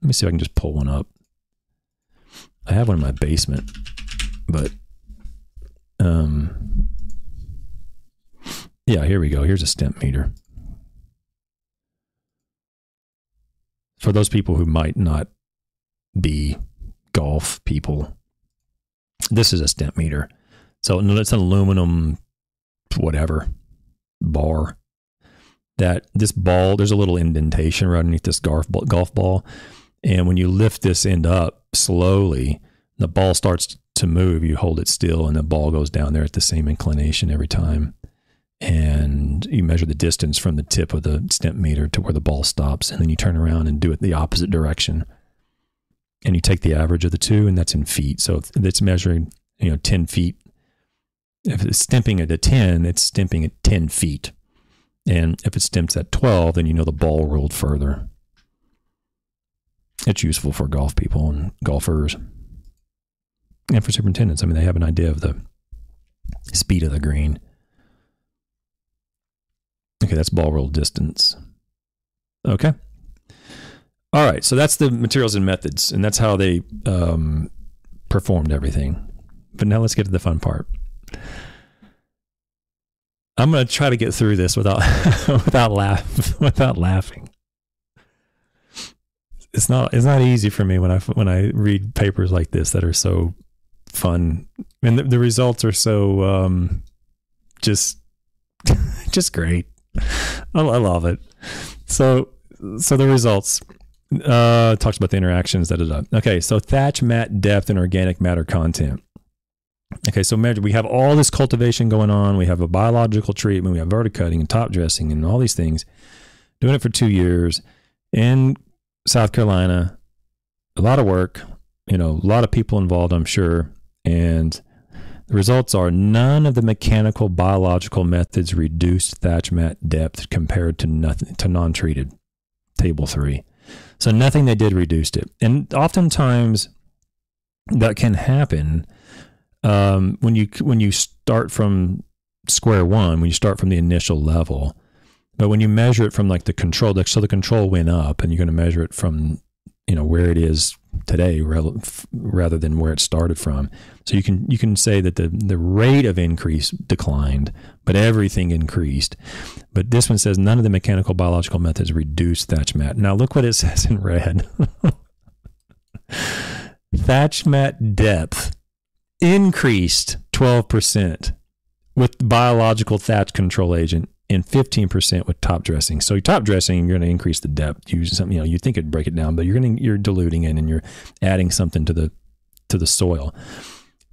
Let 0.00 0.06
me 0.06 0.12
see 0.12 0.24
if 0.24 0.28
I 0.28 0.30
can 0.30 0.38
just 0.38 0.54
pull 0.54 0.74
one 0.74 0.86
up. 0.86 1.08
I 2.68 2.74
have 2.74 2.86
one 2.86 2.98
in 2.98 3.02
my 3.02 3.10
basement 3.10 3.68
but 4.50 4.72
um 5.98 6.88
yeah 8.86 9.04
here 9.04 9.20
we 9.20 9.28
go. 9.28 9.42
Here's 9.42 9.62
a 9.62 9.66
Stimpmeter 9.66 10.32
for 13.98 14.12
those 14.12 14.28
people 14.28 14.56
who 14.56 14.66
might 14.66 14.96
not 14.96 15.28
be 16.18 16.56
golf 17.12 17.62
people 17.64 18.16
this 19.30 19.52
is 19.52 19.60
a 19.60 19.64
Stimpmeter 19.64 20.28
so 20.82 20.98
it's 21.00 21.32
an 21.32 21.38
aluminum 21.38 22.18
whatever 22.96 23.48
bar. 24.20 24.76
That 25.78 26.06
this 26.14 26.32
ball 26.32 26.76
there's 26.76 26.90
a 26.90 26.96
little 26.96 27.16
indentation 27.16 27.88
right 27.88 28.00
underneath 28.00 28.22
this 28.22 28.40
golf 28.40 28.66
golf 28.86 29.14
ball. 29.14 29.44
And 30.04 30.26
when 30.26 30.36
you 30.36 30.48
lift 30.48 30.82
this 30.82 31.06
end 31.06 31.26
up 31.26 31.64
slowly 31.74 32.60
the 33.00 33.08
ball 33.08 33.34
starts 33.34 33.78
to 33.94 34.06
move, 34.06 34.44
you 34.44 34.56
hold 34.56 34.78
it 34.78 34.86
still, 34.86 35.26
and 35.26 35.34
the 35.34 35.42
ball 35.42 35.70
goes 35.70 35.88
down 35.88 36.12
there 36.12 36.22
at 36.22 36.34
the 36.34 36.40
same 36.40 36.68
inclination 36.68 37.30
every 37.30 37.48
time. 37.48 37.94
And 38.60 39.46
you 39.46 39.64
measure 39.64 39.86
the 39.86 39.94
distance 39.94 40.36
from 40.36 40.56
the 40.56 40.62
tip 40.62 40.92
of 40.92 41.02
the 41.02 41.20
Stimpmeter 41.30 41.90
to 41.92 42.00
where 42.02 42.12
the 42.12 42.20
ball 42.20 42.44
stops, 42.44 42.90
and 42.90 43.00
then 43.00 43.08
you 43.08 43.16
turn 43.16 43.38
around 43.38 43.68
and 43.68 43.80
do 43.80 43.90
it 43.90 44.00
the 44.00 44.12
opposite 44.12 44.50
direction. 44.50 45.06
And 46.26 46.34
you 46.34 46.42
take 46.42 46.60
the 46.60 46.74
average 46.74 47.06
of 47.06 47.10
the 47.10 47.18
two, 47.18 47.48
and 47.48 47.56
that's 47.56 47.74
in 47.74 47.86
feet. 47.86 48.20
So 48.20 48.42
it's 48.54 48.82
measuring, 48.82 49.32
you 49.58 49.70
know, 49.70 49.76
10 49.78 50.06
feet. 50.06 50.36
If 51.44 51.64
it's 51.64 51.78
stimping 51.78 52.20
at 52.20 52.30
a 52.30 52.36
10, 52.36 52.84
it's 52.84 53.00
stimping 53.00 53.46
at 53.46 53.62
10 53.62 53.88
feet. 53.88 54.32
And 55.08 55.40
if 55.46 55.56
it 55.56 55.62
stimps 55.62 55.96
at 55.96 56.12
12, 56.12 56.56
then 56.56 56.66
you 56.66 56.74
know 56.74 56.84
the 56.84 56.92
ball 56.92 57.26
rolled 57.26 57.54
further. 57.54 58.10
It's 60.06 60.22
useful 60.22 60.52
for 60.52 60.68
golf 60.68 60.94
people 60.94 61.30
and 61.30 61.52
golfers 61.64 62.16
and 63.72 63.84
for 63.84 63.92
superintendents. 63.92 64.42
I 64.42 64.46
mean, 64.46 64.56
they 64.56 64.64
have 64.64 64.76
an 64.76 64.82
idea 64.82 65.10
of 65.10 65.20
the 65.20 65.40
speed 66.52 66.82
of 66.82 66.92
the 66.92 67.00
green. 67.00 67.38
Okay, 70.02 70.14
that's 70.14 70.30
ball 70.30 70.52
roll 70.52 70.68
distance. 70.68 71.36
Okay. 72.46 72.72
All 74.12 74.28
right, 74.28 74.42
so 74.42 74.56
that's 74.56 74.76
the 74.76 74.90
materials 74.90 75.36
and 75.36 75.46
methods, 75.46 75.92
and 75.92 76.04
that's 76.04 76.18
how 76.18 76.36
they 76.36 76.62
um, 76.84 77.48
performed 78.08 78.50
everything. 78.50 79.08
But 79.54 79.68
now 79.68 79.80
let's 79.80 79.94
get 79.94 80.06
to 80.06 80.10
the 80.10 80.18
fun 80.18 80.40
part. 80.40 80.66
I'm 83.36 83.50
going 83.50 83.66
to 83.66 83.72
try 83.72 83.88
to 83.88 83.96
get 83.96 84.12
through 84.12 84.36
this 84.36 84.56
without 84.56 84.78
without 85.28 85.70
laugh 85.70 86.40
without 86.40 86.76
laughing. 86.76 87.28
It's 89.52 89.68
not 89.68 89.94
it's 89.94 90.04
not 90.04 90.22
easy 90.22 90.50
for 90.50 90.64
me 90.64 90.78
when 90.78 90.90
I 90.90 90.98
when 90.98 91.28
I 91.28 91.50
read 91.50 91.94
papers 91.94 92.32
like 92.32 92.50
this 92.50 92.70
that 92.72 92.84
are 92.84 92.92
so 92.92 93.34
fun, 93.92 94.48
and 94.82 94.98
the, 94.98 95.02
the 95.02 95.18
results 95.18 95.64
are 95.64 95.72
so 95.72 96.22
um, 96.24 96.82
just 97.62 97.98
just 99.10 99.32
great. 99.32 99.66
I, 99.96 100.60
I 100.60 100.76
love 100.76 101.04
it. 101.04 101.20
So 101.86 102.30
so 102.78 102.96
the 102.96 103.06
results 103.06 103.60
uh 104.24 104.74
talks 104.76 104.96
about 104.96 105.10
the 105.10 105.16
interactions 105.16 105.68
da, 105.68 105.76
da, 105.76 105.84
da. 105.84 106.02
okay 106.18 106.40
so 106.40 106.58
thatch 106.58 107.00
mat 107.00 107.40
depth 107.40 107.70
and 107.70 107.78
organic 107.78 108.20
matter 108.20 108.44
content. 108.44 109.02
Okay 110.08 110.22
so 110.22 110.34
imagine 110.34 110.62
we 110.62 110.72
have 110.72 110.86
all 110.86 111.16
this 111.16 111.30
cultivation 111.30 111.88
going 111.88 112.10
on. 112.10 112.36
We 112.36 112.46
have 112.46 112.60
a 112.60 112.68
biological 112.68 113.34
treatment. 113.34 113.72
We 113.72 113.78
have 113.78 113.88
verticutting 113.88 114.40
and 114.40 114.48
top 114.48 114.72
dressing 114.72 115.10
and 115.12 115.24
all 115.24 115.38
these 115.38 115.54
things. 115.54 115.84
Doing 116.60 116.74
it 116.74 116.82
for 116.82 116.90
two 116.90 117.08
years 117.08 117.62
in 118.12 118.56
south 119.06 119.32
carolina. 119.32 119.98
A 120.76 120.82
lot 120.82 120.98
of 120.98 121.06
work 121.06 121.42
you 121.90 121.98
know 121.98 122.20
a 122.22 122.26
lot 122.26 122.44
of 122.44 122.50
people 122.50 122.78
involved 122.78 123.12
i'm 123.12 123.24
sure 123.24 123.70
and 124.04 124.60
the 125.26 125.34
results 125.34 125.74
are 125.74 125.90
none 125.90 126.44
of 126.44 126.54
the 126.54 126.62
mechanical 126.62 127.28
biological 127.28 128.04
methods 128.04 128.54
reduced 128.54 129.18
thatch 129.18 129.52
mat 129.52 129.76
depth 129.88 130.28
compared 130.30 130.78
to 130.78 130.86
nothing 130.86 131.34
to 131.36 131.48
non-treated. 131.48 132.12
Table 132.76 133.06
three. 133.06 133.44
So 133.98 134.10
nothing 134.10 134.46
they 134.46 134.54
did 134.54 134.72
reduced 134.72 135.16
it. 135.16 135.30
And 135.40 135.72
oftentimes 135.74 136.68
that 137.68 137.96
can 137.96 138.14
happen 138.14 138.86
um, 139.62 140.16
when 140.20 140.34
you 140.34 140.48
when 140.60 140.80
you 140.80 140.90
start 140.90 141.50
from 141.50 142.02
square 142.48 142.84
one, 142.84 143.20
when 143.20 143.28
you 143.28 143.34
start 143.34 143.60
from 143.60 143.68
the 143.68 143.78
initial 143.78 144.20
level. 144.20 144.76
But 145.36 145.48
when 145.48 145.60
you 145.60 145.68
measure 145.68 146.04
it 146.04 146.12
from 146.12 146.28
like 146.28 146.44
the 146.44 146.52
control, 146.52 146.94
so 147.04 147.20
the 147.20 147.28
control 147.28 147.70
went 147.70 147.88
up, 147.88 148.22
and 148.22 148.32
you're 148.32 148.38
going 148.38 148.48
to 148.48 148.52
measure 148.52 148.82
it 148.82 148.94
from 148.94 149.40
you 149.86 149.94
know 149.94 150.04
where 150.04 150.30
it 150.30 150.38
is 150.38 150.76
today 151.10 151.40
rather 151.40 152.56
than 152.56 152.78
where 152.78 152.92
it 152.92 153.00
started 153.00 153.36
from. 153.36 153.68
So 154.06 154.16
you 154.16 154.22
can 154.22 154.48
you 154.48 154.58
can 154.58 154.76
say 154.76 155.00
that 155.00 155.16
the 155.16 155.28
the 155.28 155.58
rate 155.58 156.06
of 156.06 156.18
increase 156.18 156.70
declined, 156.70 157.52
but 157.84 157.96
everything 157.96 158.52
increased. 158.52 159.16
But 159.72 159.90
this 159.90 160.08
one 160.08 160.18
says 160.18 160.38
none 160.38 160.58
of 160.58 160.64
the 160.64 160.70
mechanical 160.70 161.14
biological 161.14 161.58
methods 161.58 161.92
reduce 161.92 162.44
thatch 162.44 162.76
mat. 162.76 162.96
Now 162.96 163.14
look 163.14 163.34
what 163.34 163.44
it 163.44 163.52
says 163.64 163.86
in 163.86 164.00
red. 164.00 164.48
thatch 166.96 167.44
mat 167.44 167.96
depth 167.96 168.56
increased 169.20 170.16
12% 170.32 171.36
with 171.94 172.16
biological 172.26 172.98
thatch 172.98 173.32
control 173.32 173.74
agent 173.74 174.08
and 174.30 174.46
15% 174.46 175.26
with 175.26 175.40
top 175.40 175.64
dressing. 175.64 176.00
So 176.00 176.20
top 176.20 176.44
dressing, 176.44 176.88
you're 176.88 176.98
going 176.98 177.06
to 177.06 177.10
increase 177.10 177.40
the 177.40 177.48
depth. 177.48 177.92
Use 177.92 178.16
something, 178.16 178.34
you 178.34 178.38
know, 178.38 178.46
you 178.46 178.58
think 178.58 178.78
it'd 178.78 178.90
break 178.90 179.08
it 179.08 179.14
down, 179.14 179.34
but 179.34 179.44
you're 179.44 179.58
going 179.58 179.76
to, 179.76 179.82
you're 179.82 179.98
diluting 179.98 180.44
it 180.44 180.56
and 180.56 180.68
you're 180.68 180.84
adding 181.20 181.50
something 181.50 181.84
to 181.84 181.92
the, 181.92 182.12
to 182.68 182.78
the 182.78 182.86
soil. 182.86 183.34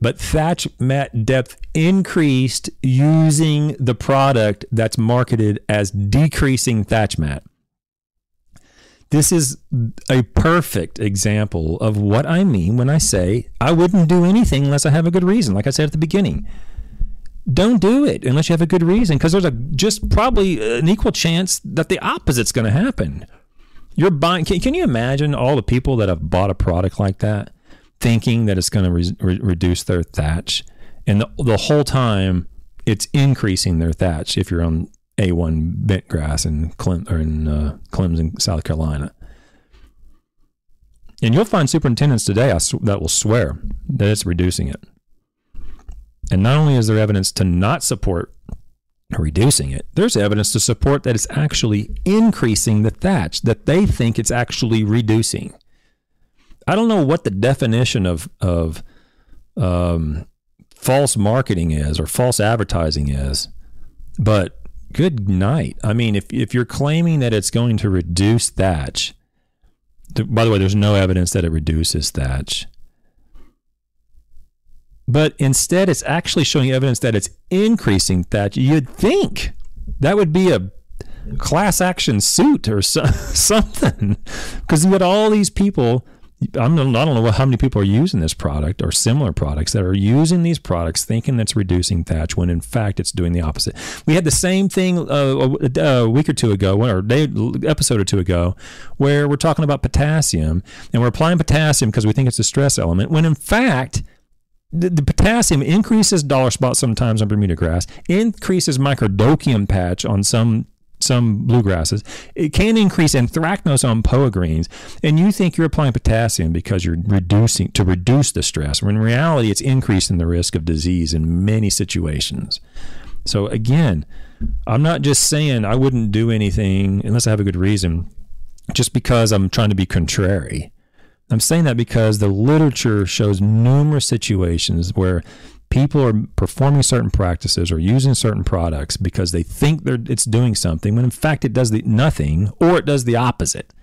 But 0.02 0.20
thatch 0.20 0.68
mat 0.80 1.26
depth 1.26 1.60
increased 1.74 2.70
using 2.82 3.76
the 3.80 3.96
product 3.96 4.66
that's 4.72 4.98
marketed 4.98 5.60
as 5.70 5.92
decreasing 5.92 6.84
thatch 6.84 7.18
mat. 7.18 7.44
This 9.10 9.32
is 9.32 9.58
a 10.10 10.24
perfect 10.24 11.00
example 11.00 11.78
of 11.78 11.96
what 11.96 12.26
I 12.26 12.44
mean 12.44 12.76
when 12.76 12.90
I 12.90 12.98
say 12.98 13.50
I 13.62 13.72
wouldn't 13.72 14.10
do 14.10 14.26
anything 14.26 14.66
unless 14.66 14.86
I 14.86 14.90
have 14.90 15.08
a 15.08 15.12
good 15.12 15.24
reason, 15.24 15.56
like 15.56 15.66
I 15.66 15.70
said 15.70 15.86
at 15.86 15.92
the 15.94 15.98
beginning 15.98 16.46
don't 17.52 17.80
do 17.80 18.06
it 18.06 18.26
unless 18.26 18.50
you 18.50 18.54
have 18.54 18.62
a 18.62 18.68
good 18.68 18.84
reason 18.84 19.18
because 19.18 19.32
there's 19.32 19.46
a 19.46 19.52
just 19.52 20.10
probably 20.10 20.78
an 20.80 20.90
equal 20.90 21.12
chance 21.12 21.60
that 21.64 21.90
the 21.90 22.00
opposite's 22.00 22.52
going 22.52 22.66
to 22.66 22.72
happen. 22.72 23.26
You're 23.96 24.12
buying. 24.12 24.46
Can, 24.46 24.60
can, 24.60 24.74
you 24.74 24.84
imagine 24.84 25.34
all 25.34 25.56
the 25.56 25.64
people 25.64 25.96
that 25.98 26.10
have 26.10 26.30
bought 26.30 26.50
a 26.50 26.56
product 26.56 27.00
like 27.00 27.20
that, 27.20 27.52
thinking 28.00 28.46
that 28.46 28.58
it's 28.58 28.70
going 28.70 28.86
to 28.86 28.92
re- 28.92 29.16
re- 29.20 29.40
reduce 29.42 29.84
their 29.84 30.04
thatch, 30.04 30.64
and 31.08 31.22
the, 31.22 31.30
the 31.38 31.58
whole 31.58 31.84
time 31.84 32.48
it's 32.86 33.08
increasing 33.14 33.80
their 33.80 33.94
thatch 33.94 34.38
if 34.38 34.52
you're 34.52 34.64
on 34.64 34.90
A1 35.18 35.88
bent 35.88 36.08
grass 36.08 36.46
in 36.46 36.70
Clem 36.72 37.06
or 37.10 37.18
in 37.18 37.48
uh, 37.48 37.78
Clemson, 37.92 38.40
South 38.42 38.64
Carolina. 38.64 39.14
And 41.22 41.34
you'll 41.34 41.46
find 41.46 41.68
superintendents 41.68 42.26
today 42.26 42.50
that 42.50 43.02
will 43.02 43.08
swear 43.08 43.58
that 43.90 44.08
it's 44.08 44.26
reducing 44.26 44.68
it. 44.68 44.84
And 46.32 46.44
not 46.44 46.58
only 46.58 46.76
is 46.76 46.88
there 46.88 46.98
evidence 46.98 47.32
to 47.34 47.44
not 47.44 47.84
support 47.84 48.34
reducing 49.18 49.72
it, 49.72 49.86
there's 49.94 50.18
evidence 50.18 50.52
to 50.54 50.60
support 50.60 51.04
that 51.04 51.16
it's 51.16 51.28
actually 51.30 51.96
increasing 52.06 52.84
the 52.84 52.90
thatch, 52.90 53.42
that 53.44 53.66
they 53.66 53.86
think 53.86 54.20
it's 54.20 54.32
actually 54.32 54.84
reducing. 54.84 55.54
I 56.68 56.76
don't 56.76 56.90
know 56.90 57.06
what 57.06 57.24
the 57.24 57.32
definition 57.32 58.06
of, 58.06 58.30
of 58.42 58.84
um, 59.56 60.28
false 60.76 61.16
marketing 61.16 61.72
is 61.72 62.00
or 62.00 62.06
false 62.06 62.40
advertising 62.40 63.10
is, 63.10 63.48
but 64.20 64.60
good 64.92 65.30
night. 65.30 65.78
I 65.84 65.94
mean, 65.94 66.16
if, 66.16 66.26
if 66.34 66.54
you're 66.54 66.66
claiming 66.66 67.20
that 67.20 67.34
it's 67.34 67.50
going 67.50 67.78
to 67.78 67.90
reduce 67.90 68.50
thatch, 68.50 69.14
by 70.26 70.46
the 70.46 70.52
way, 70.52 70.58
there's 70.58 70.76
no 70.76 70.96
evidence 70.96 71.32
that 71.32 71.46
it 71.46 71.52
reduces 71.52 72.12
thatch. 72.12 72.66
But 75.08 75.34
instead, 75.38 75.90
it's 75.90 76.04
actually 76.06 76.44
showing 76.44 76.72
evidence 76.72 77.00
that 77.00 77.16
it's 77.16 77.30
increasing 77.50 78.24
thatch. 78.24 78.58
You'd 78.58 78.90
think 78.90 79.52
that 80.00 80.18
would 80.18 80.34
be 80.34 80.52
a 80.52 80.70
class 81.38 81.82
action 81.82 82.22
suit 82.22 82.68
or 82.68 82.82
so, 82.82 83.06
something, 83.34 84.18
because 84.62 84.86
you 84.86 84.92
had 84.92 85.02
all 85.02 85.30
these 85.30 85.50
people 85.50 86.06
I'm, 86.56 86.78
I 86.78 87.06
don't 87.06 87.16
know 87.16 87.32
how 87.32 87.46
many 87.46 87.58
people 87.58 87.82
are 87.82 87.86
using 87.86 88.20
this 88.20 88.36
product 88.36 88.84
or 88.84 88.92
similar 88.92 89.34
products 89.34 89.74
that 89.74 89.82
are 89.82 89.94
using 89.94 90.44
these 90.44 90.60
products 90.60 91.04
thinking 91.04 91.36
that's 91.36 91.56
reducing 91.56 92.04
thatch 92.04 92.38
when 92.38 92.52
in 92.52 92.62
fact 92.62 93.00
it's 93.00 93.12
doing 93.12 93.34
the 93.34 93.42
opposite. 93.42 93.76
We 94.06 94.14
had 94.14 94.24
the 94.24 94.32
same 94.32 94.70
thing 94.70 95.00
uh, 95.00 95.58
a, 95.76 95.82
a, 95.82 96.10
week 96.10 96.30
or 96.30 96.34
two 96.34 96.52
ago, 96.52 96.84
or 96.84 97.02
day, 97.02 97.28
episode 97.66 98.00
or 98.00 98.04
two 98.04 98.20
ago, 98.20 98.56
where 98.98 99.28
we're 99.28 99.36
talking 99.36 99.64
about 99.64 99.82
potassium 99.82 100.62
and 100.94 101.02
we're 101.02 101.08
applying 101.08 101.40
potassium 101.40 101.90
because 101.90 102.06
we 102.06 102.14
think 102.14 102.28
it's 102.28 102.40
a 102.40 102.44
stress 102.44 102.78
element 102.78 103.10
when 103.10 103.26
in 103.26 103.36
fact 103.36 104.04
the, 104.72 104.90
the, 104.90 105.02
potassium 105.02 105.62
increases 105.62 106.24
dollar 106.24 106.52
spot 106.52 106.76
sometimes 106.76 107.22
on 107.22 107.28
Bermuda 107.28 107.56
grass, 107.56 107.88
increases 108.10 108.78
microdochium 108.78 109.68
patch 109.68 110.06
on 110.06 110.24
some 110.24 110.68
some 111.00 111.48
bluegrasses. 111.48 112.04
It 112.36 112.54
can 112.54 112.76
increase 112.76 113.14
anthracnose 113.14 113.88
on 113.88 114.02
poa 114.02 114.32
greens, 114.32 114.68
and 115.04 115.20
you 115.20 115.32
think 115.32 115.56
you're 115.56 115.68
applying 115.68 115.94
potassium 115.94 116.52
because 116.52 116.86
you're 116.86 116.98
reducing 117.06 117.72
to 117.74 117.84
reduce 117.84 118.32
the 118.32 118.44
stress. 118.44 118.82
When 118.82 118.96
in 118.96 119.02
reality, 119.02 119.52
it's 119.52 119.62
increasing 119.62 120.18
the 120.18 120.28
risk 120.28 120.56
of 120.56 120.66
disease 120.66 121.14
in 121.14 121.46
many 121.46 121.70
situations. 121.70 122.60
So 123.26 123.48
again, 123.48 124.06
I'm 124.66 124.82
not 124.82 125.02
just 125.02 125.24
saying 125.24 125.66
I 125.66 125.76
wouldn't 125.76 126.12
do 126.12 126.32
anything 126.32 127.06
unless 127.06 127.28
I 127.28 127.32
have 127.32 127.40
a 127.40 127.46
good 127.46 127.56
reason, 127.56 128.10
just 128.74 128.94
because 128.94 129.32
I'm 129.32 129.50
trying 129.50 129.70
to 129.70 129.76
be 129.76 129.86
contrary. 129.86 130.72
I'm 131.30 131.40
saying 131.40 131.66
that 131.66 131.78
because 131.78 132.20
the 132.20 132.28
literature 132.28 133.06
shows 133.06 133.42
numerous 133.42 134.06
situations 134.06 134.94
where 134.94 135.24
people 135.70 136.02
are 136.02 136.14
performing 136.36 136.84
certain 136.84 137.12
practices 137.12 137.72
or 137.72 137.80
using 137.80 138.14
certain 138.14 138.44
products 138.44 138.96
because 138.96 139.32
they 139.32 139.44
think 139.44 139.82
it's 139.86 140.24
doing 140.24 140.56
something 140.56 140.96
when 140.96 141.04
in 141.04 141.12
fact 141.12 141.44
it 141.44 141.52
does 141.52 141.72
the 141.72 141.82
nothing 141.86 142.52
or 142.62 142.78
it 142.78 142.86
does 142.86 143.04
the 143.04 143.18
opposite. 143.18 143.74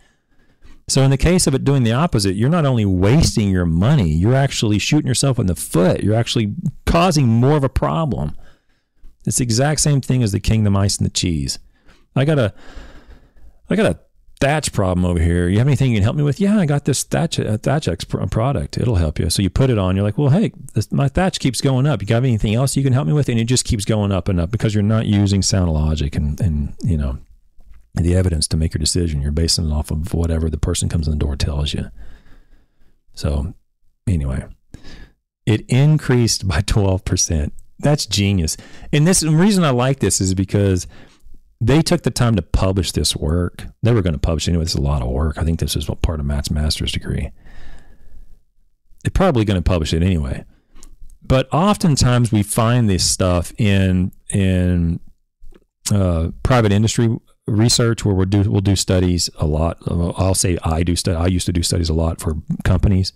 So 0.88 1.02
in 1.02 1.10
the 1.10 1.16
case 1.16 1.46
of 1.46 1.54
it 1.54 1.64
doing 1.64 1.82
the 1.82 1.92
opposite, 1.92 2.34
you're 2.34 2.50
not 2.50 2.66
only 2.66 2.84
wasting 2.84 3.50
your 3.50 3.64
money, 3.64 4.08
you're 4.08 4.34
actually 4.34 4.78
shooting 4.78 5.08
yourself 5.08 5.38
in 5.38 5.46
the 5.46 5.54
foot. 5.54 6.02
You're 6.02 6.14
actually 6.14 6.54
causing 6.84 7.26
more 7.26 7.56
of 7.56 7.64
a 7.64 7.70
problem. 7.70 8.36
It's 9.26 9.38
the 9.38 9.44
exact 9.44 9.80
same 9.80 10.02
thing 10.02 10.22
as 10.22 10.32
the 10.32 10.40
king, 10.40 10.64
the 10.64 10.70
mice, 10.70 10.98
and 10.98 11.06
the 11.06 11.10
cheese. 11.10 11.58
I 12.14 12.24
got 12.24 12.38
a 12.38 12.52
I 13.70 13.76
got 13.76 13.86
a 13.86 13.98
thatch 14.44 14.72
problem 14.74 15.06
over 15.06 15.18
here. 15.18 15.48
You 15.48 15.56
have 15.56 15.66
anything 15.66 15.90
you 15.90 15.96
can 15.96 16.02
help 16.02 16.16
me 16.16 16.22
with? 16.22 16.38
Yeah, 16.38 16.58
I 16.58 16.66
got 16.66 16.84
this 16.84 17.02
thatch 17.02 17.40
uh, 17.40 17.56
Thatch 17.56 17.88
X 17.88 18.04
product. 18.04 18.76
It'll 18.76 18.96
help 18.96 19.18
you. 19.18 19.30
So 19.30 19.40
you 19.40 19.48
put 19.48 19.70
it 19.70 19.78
on. 19.78 19.96
You're 19.96 20.04
like, 20.04 20.18
well, 20.18 20.28
hey, 20.28 20.52
this, 20.74 20.92
my 20.92 21.08
thatch 21.08 21.40
keeps 21.40 21.62
going 21.62 21.86
up. 21.86 22.02
You 22.02 22.06
got 22.06 22.18
anything 22.18 22.54
else 22.54 22.76
you 22.76 22.82
can 22.82 22.92
help 22.92 23.06
me 23.06 23.14
with? 23.14 23.30
And 23.30 23.40
it 23.40 23.44
just 23.44 23.64
keeps 23.64 23.86
going 23.86 24.12
up 24.12 24.28
and 24.28 24.38
up 24.38 24.50
because 24.50 24.74
you're 24.74 24.82
not 24.82 25.06
using 25.06 25.40
sound 25.40 25.72
logic 25.72 26.14
and 26.14 26.38
and 26.42 26.74
you 26.82 26.98
know 26.98 27.18
the 27.94 28.14
evidence 28.14 28.46
to 28.48 28.58
make 28.58 28.74
your 28.74 28.80
decision. 28.80 29.22
You're 29.22 29.32
basing 29.32 29.70
it 29.70 29.72
off 29.72 29.90
of 29.90 30.12
whatever 30.12 30.50
the 30.50 30.58
person 30.58 30.90
comes 30.90 31.08
in 31.08 31.12
the 31.12 31.24
door 31.24 31.36
tells 31.36 31.72
you. 31.72 31.86
So 33.14 33.54
anyway, 34.06 34.44
it 35.46 35.64
increased 35.68 36.46
by 36.46 36.60
twelve 36.66 37.06
percent. 37.06 37.54
That's 37.78 38.04
genius. 38.04 38.58
And 38.92 39.06
this 39.06 39.20
the 39.20 39.30
reason 39.30 39.64
I 39.64 39.70
like 39.70 40.00
this 40.00 40.20
is 40.20 40.34
because 40.34 40.86
they 41.66 41.80
took 41.80 42.02
the 42.02 42.10
time 42.10 42.36
to 42.36 42.42
publish 42.42 42.92
this 42.92 43.16
work. 43.16 43.66
They 43.82 43.92
were 43.92 44.02
going 44.02 44.12
to 44.12 44.18
publish 44.18 44.48
anyway. 44.48 44.64
It's 44.64 44.74
a 44.74 44.80
lot 44.80 45.00
of 45.00 45.08
work. 45.08 45.38
I 45.38 45.44
think 45.44 45.60
this 45.60 45.76
is 45.76 45.88
part 46.02 46.20
of 46.20 46.26
Matt's 46.26 46.50
master's 46.50 46.92
degree. 46.92 47.30
They're 49.02 49.10
probably 49.12 49.44
going 49.44 49.62
to 49.62 49.62
publish 49.62 49.94
it 49.94 50.02
anyway. 50.02 50.44
But 51.22 51.48
oftentimes 51.52 52.30
we 52.30 52.42
find 52.42 52.88
this 52.88 53.04
stuff 53.04 53.52
in 53.56 54.12
in 54.30 55.00
uh, 55.90 56.30
private 56.42 56.70
industry 56.70 57.16
research 57.46 58.04
where 58.04 58.14
we'll 58.14 58.26
do 58.26 58.50
we'll 58.50 58.60
do 58.60 58.76
studies 58.76 59.30
a 59.38 59.46
lot. 59.46 59.78
I'll 59.88 60.34
say 60.34 60.58
I 60.62 60.82
do 60.82 60.96
study. 60.96 61.16
I 61.16 61.26
used 61.26 61.46
to 61.46 61.52
do 61.52 61.62
studies 61.62 61.88
a 61.88 61.94
lot 61.94 62.20
for 62.20 62.34
companies, 62.64 63.14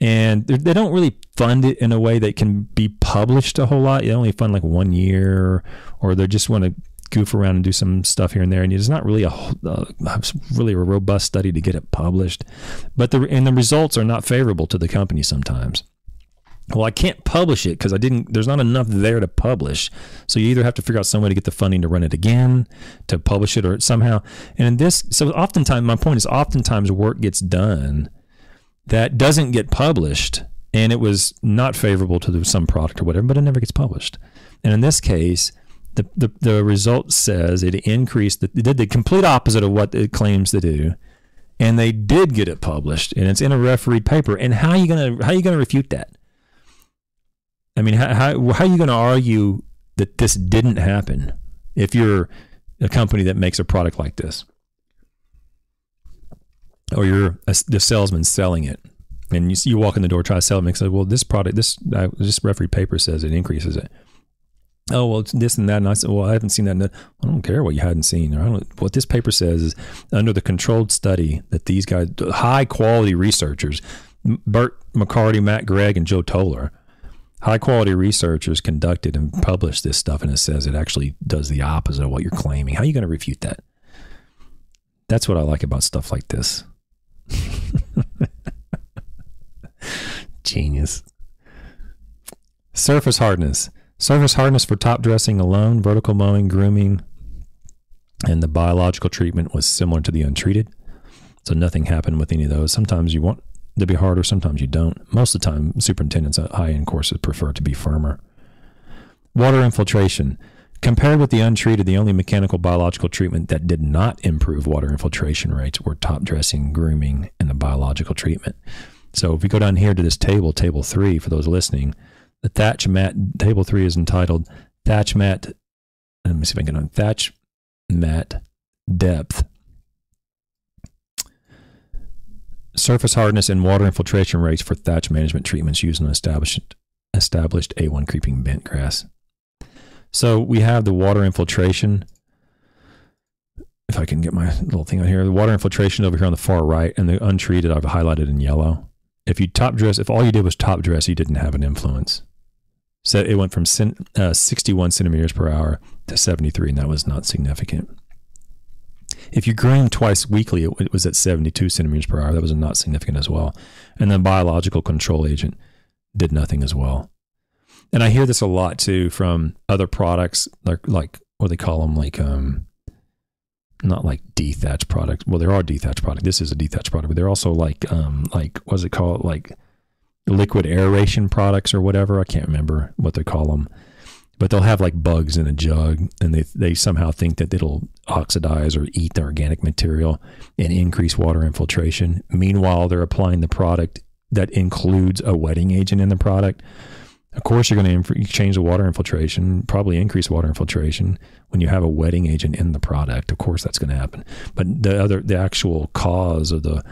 and 0.00 0.46
they 0.46 0.72
don't 0.72 0.92
really 0.92 1.18
fund 1.36 1.66
it 1.66 1.76
in 1.78 1.92
a 1.92 2.00
way 2.00 2.18
that 2.18 2.36
can 2.36 2.62
be 2.62 2.88
published 2.88 3.58
a 3.58 3.66
whole 3.66 3.82
lot. 3.82 4.02
They 4.02 4.12
only 4.12 4.32
fund 4.32 4.54
like 4.54 4.62
one 4.62 4.94
year, 4.94 5.62
or 6.00 6.14
they 6.14 6.26
just 6.26 6.48
want 6.48 6.64
to 6.64 6.74
goof 7.14 7.32
around 7.32 7.56
and 7.56 7.64
do 7.64 7.72
some 7.72 8.04
stuff 8.04 8.32
here 8.32 8.42
and 8.42 8.52
there. 8.52 8.62
And 8.62 8.72
it's 8.72 8.88
not 8.88 9.04
really 9.04 9.22
a 9.22 9.30
uh, 9.30 9.86
really 10.52 10.74
a 10.74 10.78
robust 10.78 11.26
study 11.26 11.52
to 11.52 11.60
get 11.60 11.74
it 11.74 11.90
published, 11.90 12.44
but 12.96 13.10
the 13.10 13.22
and 13.30 13.46
the 13.46 13.52
results 13.52 13.96
are 13.96 14.04
not 14.04 14.24
favorable 14.24 14.66
to 14.66 14.78
the 14.78 14.88
company 14.88 15.22
sometimes. 15.22 15.84
Well, 16.70 16.84
I 16.84 16.90
can't 16.90 17.22
publish 17.24 17.66
it 17.66 17.78
because 17.78 17.92
I 17.92 17.98
didn't. 17.98 18.32
There's 18.32 18.46
not 18.48 18.60
enough 18.60 18.86
there 18.88 19.20
to 19.20 19.28
publish. 19.28 19.90
So 20.26 20.40
you 20.40 20.48
either 20.48 20.64
have 20.64 20.74
to 20.74 20.82
figure 20.82 20.98
out 20.98 21.06
some 21.06 21.22
way 21.22 21.28
to 21.28 21.34
get 21.34 21.44
the 21.44 21.50
funding 21.50 21.82
to 21.82 21.88
run 21.88 22.02
it 22.02 22.14
again, 22.14 22.66
to 23.06 23.18
publish 23.18 23.56
it, 23.56 23.66
or 23.66 23.78
somehow. 23.80 24.22
And 24.56 24.66
in 24.66 24.76
this, 24.78 25.04
so 25.10 25.30
oftentimes, 25.30 25.86
my 25.86 25.96
point 25.96 26.16
is, 26.16 26.26
oftentimes 26.26 26.90
work 26.90 27.20
gets 27.20 27.40
done 27.40 28.08
that 28.86 29.18
doesn't 29.18 29.50
get 29.50 29.70
published, 29.70 30.42
and 30.72 30.90
it 30.90 31.00
was 31.00 31.34
not 31.42 31.76
favorable 31.76 32.18
to 32.20 32.30
the, 32.30 32.44
some 32.46 32.66
product 32.66 33.00
or 33.00 33.04
whatever, 33.04 33.26
but 33.26 33.36
it 33.36 33.42
never 33.42 33.60
gets 33.60 33.72
published. 33.72 34.16
And 34.62 34.72
in 34.72 34.80
this 34.80 35.02
case, 35.02 35.52
the, 35.94 36.06
the, 36.16 36.32
the 36.40 36.64
result 36.64 37.12
says 37.12 37.62
it 37.62 37.74
increased, 37.74 38.40
the, 38.40 38.50
it 38.54 38.64
did 38.64 38.76
the 38.76 38.86
complete 38.86 39.24
opposite 39.24 39.62
of 39.62 39.70
what 39.70 39.94
it 39.94 40.12
claims 40.12 40.50
to 40.50 40.60
do. 40.60 40.94
And 41.60 41.78
they 41.78 41.92
did 41.92 42.34
get 42.34 42.48
it 42.48 42.60
published 42.60 43.12
and 43.16 43.26
it's 43.28 43.40
in 43.40 43.52
a 43.52 43.58
refereed 43.58 44.04
paper. 44.04 44.36
And 44.36 44.54
how 44.54 44.70
are 44.70 44.76
you 44.76 44.88
going 44.88 45.18
to, 45.18 45.24
how 45.24 45.30
are 45.30 45.34
you 45.34 45.42
to 45.42 45.56
refute 45.56 45.90
that? 45.90 46.10
I 47.76 47.82
mean, 47.82 47.94
how, 47.94 48.14
how, 48.14 48.52
how 48.52 48.64
are 48.64 48.68
you 48.68 48.76
going 48.76 48.88
to 48.88 48.94
argue 48.94 49.62
that 49.96 50.18
this 50.18 50.34
didn't 50.34 50.76
happen 50.76 51.32
if 51.76 51.94
you're 51.94 52.28
a 52.80 52.88
company 52.88 53.22
that 53.24 53.36
makes 53.36 53.58
a 53.58 53.64
product 53.64 53.98
like 53.98 54.16
this? 54.16 54.44
Or 56.96 57.04
you're 57.04 57.38
a, 57.46 57.54
the 57.68 57.80
salesman 57.80 58.24
selling 58.24 58.64
it 58.64 58.80
and 59.30 59.50
you, 59.50 59.70
you 59.70 59.78
walk 59.78 59.96
in 59.96 60.02
the 60.02 60.08
door, 60.08 60.22
try 60.22 60.36
to 60.36 60.42
sell 60.42 60.58
it, 60.58 60.66
and 60.66 60.76
say, 60.76 60.88
well, 60.88 61.04
this 61.04 61.22
product, 61.22 61.56
this, 61.56 61.78
uh, 61.94 62.08
this 62.18 62.42
referee 62.42 62.68
paper 62.68 62.98
says 62.98 63.24
it 63.24 63.32
increases 63.32 63.76
it 63.76 63.90
oh 64.92 65.06
well 65.06 65.24
this 65.32 65.56
and 65.56 65.68
that 65.68 65.78
and 65.78 65.88
i 65.88 65.94
said 65.94 66.10
well 66.10 66.28
i 66.28 66.32
haven't 66.32 66.50
seen 66.50 66.66
that 66.66 66.92
i 67.22 67.26
don't 67.26 67.42
care 67.42 67.62
what 67.62 67.74
you 67.74 67.80
hadn't 67.80 68.02
seen 68.02 68.34
or 68.34 68.42
I 68.42 68.44
don't, 68.44 68.80
what 68.82 68.92
this 68.92 69.06
paper 69.06 69.30
says 69.30 69.62
is 69.62 69.74
under 70.12 70.32
the 70.32 70.42
controlled 70.42 70.92
study 70.92 71.42
that 71.50 71.66
these 71.66 71.86
guys 71.86 72.08
high 72.20 72.64
quality 72.66 73.14
researchers 73.14 73.80
bert 74.24 74.78
mccarty 74.92 75.42
matt 75.42 75.64
gregg 75.64 75.96
and 75.96 76.06
joe 76.06 76.20
Toler 76.20 76.70
high 77.44 77.58
quality 77.58 77.94
researchers 77.94 78.62
conducted 78.62 79.14
and 79.16 79.30
published 79.42 79.84
this 79.84 79.98
stuff 79.98 80.22
and 80.22 80.30
it 80.30 80.38
says 80.38 80.66
it 80.66 80.74
actually 80.74 81.14
does 81.26 81.50
the 81.50 81.60
opposite 81.60 82.02
of 82.02 82.10
what 82.10 82.22
you're 82.22 82.30
claiming. 82.30 82.74
How 82.74 82.82
are 82.82 82.86
you 82.86 82.94
going 82.94 83.02
to 83.02 83.08
refute 83.08 83.42
that? 83.42 83.60
That's 85.08 85.28
what 85.28 85.36
i 85.36 85.42
like 85.42 85.62
about 85.62 85.82
stuff 85.82 86.10
like 86.10 86.28
this. 86.28 86.64
Genius. 90.42 91.02
Surface 92.72 93.18
hardness 93.18 93.68
Surface 93.98 94.34
hardness 94.34 94.64
for 94.64 94.76
top 94.76 95.02
dressing 95.02 95.40
alone, 95.40 95.80
vertical 95.80 96.14
mowing, 96.14 96.48
grooming, 96.48 97.00
and 98.26 98.42
the 98.42 98.48
biological 98.48 99.10
treatment 99.10 99.54
was 99.54 99.66
similar 99.66 100.00
to 100.00 100.10
the 100.10 100.22
untreated. 100.22 100.68
So 101.44 101.54
nothing 101.54 101.86
happened 101.86 102.18
with 102.18 102.32
any 102.32 102.44
of 102.44 102.50
those. 102.50 102.72
Sometimes 102.72 103.14
you 103.14 103.22
want 103.22 103.42
to 103.78 103.86
be 103.86 103.94
harder, 103.94 104.22
sometimes 104.22 104.60
you 104.60 104.66
don't. 104.66 105.12
Most 105.12 105.34
of 105.34 105.40
the 105.40 105.50
time, 105.50 105.80
superintendents 105.80 106.38
at 106.38 106.52
high 106.52 106.70
end 106.70 106.86
courses 106.86 107.18
prefer 107.18 107.52
to 107.52 107.62
be 107.62 107.72
firmer. 107.72 108.20
Water 109.34 109.62
infiltration. 109.62 110.38
Compared 110.80 111.18
with 111.18 111.30
the 111.30 111.40
untreated, 111.40 111.86
the 111.86 111.96
only 111.96 112.12
mechanical 112.12 112.58
biological 112.58 113.08
treatment 113.08 113.48
that 113.48 113.66
did 113.66 113.80
not 113.80 114.22
improve 114.24 114.66
water 114.66 114.90
infiltration 114.90 115.54
rates 115.54 115.80
were 115.80 115.94
top 115.94 116.22
dressing, 116.22 116.72
grooming, 116.72 117.30
and 117.40 117.48
the 117.48 117.54
biological 117.54 118.14
treatment. 118.14 118.56
So 119.12 119.34
if 119.34 119.42
we 119.42 119.48
go 119.48 119.58
down 119.58 119.76
here 119.76 119.94
to 119.94 120.02
this 120.02 120.16
table, 120.16 120.52
table 120.52 120.82
three, 120.82 121.18
for 121.18 121.30
those 121.30 121.46
listening, 121.46 121.94
The 122.44 122.50
thatch 122.50 122.86
mat 122.86 123.14
table 123.38 123.64
three 123.64 123.86
is 123.86 123.96
entitled 123.96 124.46
thatch 124.84 125.16
mat. 125.16 125.46
Let 126.26 126.36
me 126.36 126.44
see 126.44 126.52
if 126.52 126.58
I 126.58 126.60
can 126.60 126.74
get 126.74 126.76
on 126.76 126.90
thatch 126.90 127.32
mat 127.90 128.42
depth, 128.94 129.44
surface 132.76 133.14
hardness, 133.14 133.48
and 133.48 133.64
water 133.64 133.86
infiltration 133.86 134.40
rates 134.40 134.60
for 134.60 134.74
thatch 134.74 135.10
management 135.10 135.46
treatments 135.46 135.82
used 135.82 136.02
on 136.02 136.10
established 136.10 136.76
established 137.14 137.72
A1 137.78 138.06
creeping 138.06 138.42
bent 138.42 138.64
grass. 138.64 139.06
So 140.12 140.38
we 140.38 140.60
have 140.60 140.84
the 140.84 140.92
water 140.92 141.24
infiltration. 141.24 142.04
If 143.88 143.98
I 143.98 144.04
can 144.04 144.20
get 144.20 144.34
my 144.34 144.54
little 144.60 144.84
thing 144.84 145.00
on 145.00 145.06
here, 145.06 145.24
the 145.24 145.32
water 145.32 145.54
infiltration 145.54 146.04
over 146.04 146.18
here 146.18 146.26
on 146.26 146.32
the 146.32 146.36
far 146.36 146.62
right, 146.62 146.92
and 146.98 147.08
the 147.08 147.26
untreated 147.26 147.70
I've 147.70 147.84
highlighted 147.84 148.28
in 148.28 148.42
yellow. 148.42 148.90
If 149.24 149.40
you 149.40 149.46
top 149.46 149.76
dress, 149.76 149.98
if 149.98 150.10
all 150.10 150.22
you 150.22 150.30
did 150.30 150.44
was 150.44 150.54
top 150.54 150.82
dress, 150.82 151.08
you 151.08 151.14
didn't 151.14 151.36
have 151.36 151.54
an 151.54 151.62
influence. 151.62 152.20
So 153.04 153.20
it 153.20 153.34
went 153.34 153.52
from 153.52 153.64
uh, 154.16 154.32
61 154.32 154.90
centimeters 154.90 155.32
per 155.32 155.48
hour 155.48 155.78
to 156.06 156.16
73, 156.16 156.70
and 156.70 156.78
that 156.78 156.88
was 156.88 157.06
not 157.06 157.26
significant. 157.26 157.90
If 159.30 159.46
you 159.46 159.54
green 159.54 159.88
twice 159.88 160.28
weekly, 160.28 160.64
it, 160.64 160.92
was 160.92 161.06
at 161.06 161.16
72 161.16 161.68
centimeters 161.68 162.06
per 162.06 162.20
hour. 162.20 162.32
That 162.32 162.42
was 162.42 162.54
not 162.54 162.76
significant 162.76 163.18
as 163.18 163.28
well. 163.28 163.54
And 163.98 164.10
then 164.10 164.22
biological 164.22 164.80
control 164.80 165.26
agent 165.26 165.58
did 166.16 166.32
nothing 166.32 166.62
as 166.62 166.74
well. 166.74 167.10
And 167.92 168.02
I 168.02 168.10
hear 168.10 168.26
this 168.26 168.40
a 168.40 168.46
lot 168.46 168.78
too 168.78 169.10
from 169.10 169.56
other 169.68 169.86
products, 169.86 170.48
like 170.64 170.86
like 170.88 171.18
what 171.38 171.48
they 171.48 171.56
call 171.56 171.80
them, 171.80 171.94
like 171.94 172.18
um, 172.18 172.66
not 173.82 174.04
like 174.04 174.22
dethatch 174.34 174.88
products. 174.88 175.26
Well, 175.26 175.38
there 175.38 175.52
are 175.52 175.62
dethatch 175.62 176.02
products. 176.02 176.24
This 176.24 176.40
is 176.40 176.50
a 176.50 176.56
dethatch 176.56 176.90
product, 176.90 177.08
but 177.08 177.16
they're 177.16 177.28
also 177.28 177.52
like 177.52 177.90
um, 177.92 178.26
like 178.34 178.58
what's 178.64 178.84
it 178.84 178.90
called, 178.90 179.24
like 179.24 179.52
liquid 180.26 180.66
aeration 180.66 181.28
products 181.28 181.74
or 181.74 181.80
whatever. 181.80 182.20
I 182.20 182.24
can't 182.24 182.46
remember 182.46 182.92
what 182.96 183.14
they 183.14 183.24
call 183.24 183.46
them 183.46 183.68
but 184.38 184.50
they'll 184.50 184.60
have 184.60 184.80
like 184.80 185.02
bugs 185.02 185.36
in 185.36 185.46
a 185.46 185.52
jug 185.52 186.08
and 186.20 186.34
they, 186.34 186.44
they 186.54 186.74
somehow 186.74 187.10
think 187.10 187.36
that 187.36 187.54
it'll 187.54 187.88
oxidize 188.08 188.76
or 188.76 188.86
eat 188.92 189.14
the 189.14 189.22
organic 189.22 189.62
material 189.62 190.20
and 190.58 190.72
increase 190.72 191.16
water 191.16 191.42
infiltration. 191.42 192.22
Meanwhile, 192.30 192.88
they're 192.88 193.02
applying 193.02 193.40
the 193.40 193.48
product 193.48 194.00
that 194.30 194.50
includes 194.50 195.22
a 195.24 195.36
wetting 195.36 195.70
agent 195.70 196.00
in 196.00 196.08
the 196.08 196.16
product. 196.16 196.62
Of 197.34 197.42
course, 197.42 197.68
you're 197.68 197.82
going 197.82 198.04
to 198.04 198.14
inf- 198.14 198.28
change 198.28 198.54
the 198.54 198.62
water 198.62 198.86
infiltration, 198.86 199.62
probably 199.62 199.96
increase 199.96 200.30
water 200.30 200.48
infiltration 200.48 201.18
when 201.48 201.60
you 201.60 201.68
have 201.68 201.82
a 201.82 201.88
wetting 201.88 202.26
agent 202.26 202.56
in 202.56 202.72
the 202.72 202.80
product. 202.80 203.32
Of 203.32 203.38
course, 203.38 203.62
that's 203.62 203.78
going 203.78 203.90
to 203.90 203.96
happen. 203.96 204.24
But 204.54 204.82
the 204.82 205.02
other, 205.02 205.20
the 205.20 205.36
actual 205.36 205.88
cause 205.94 206.52
of 206.52 206.62
the 206.62 206.84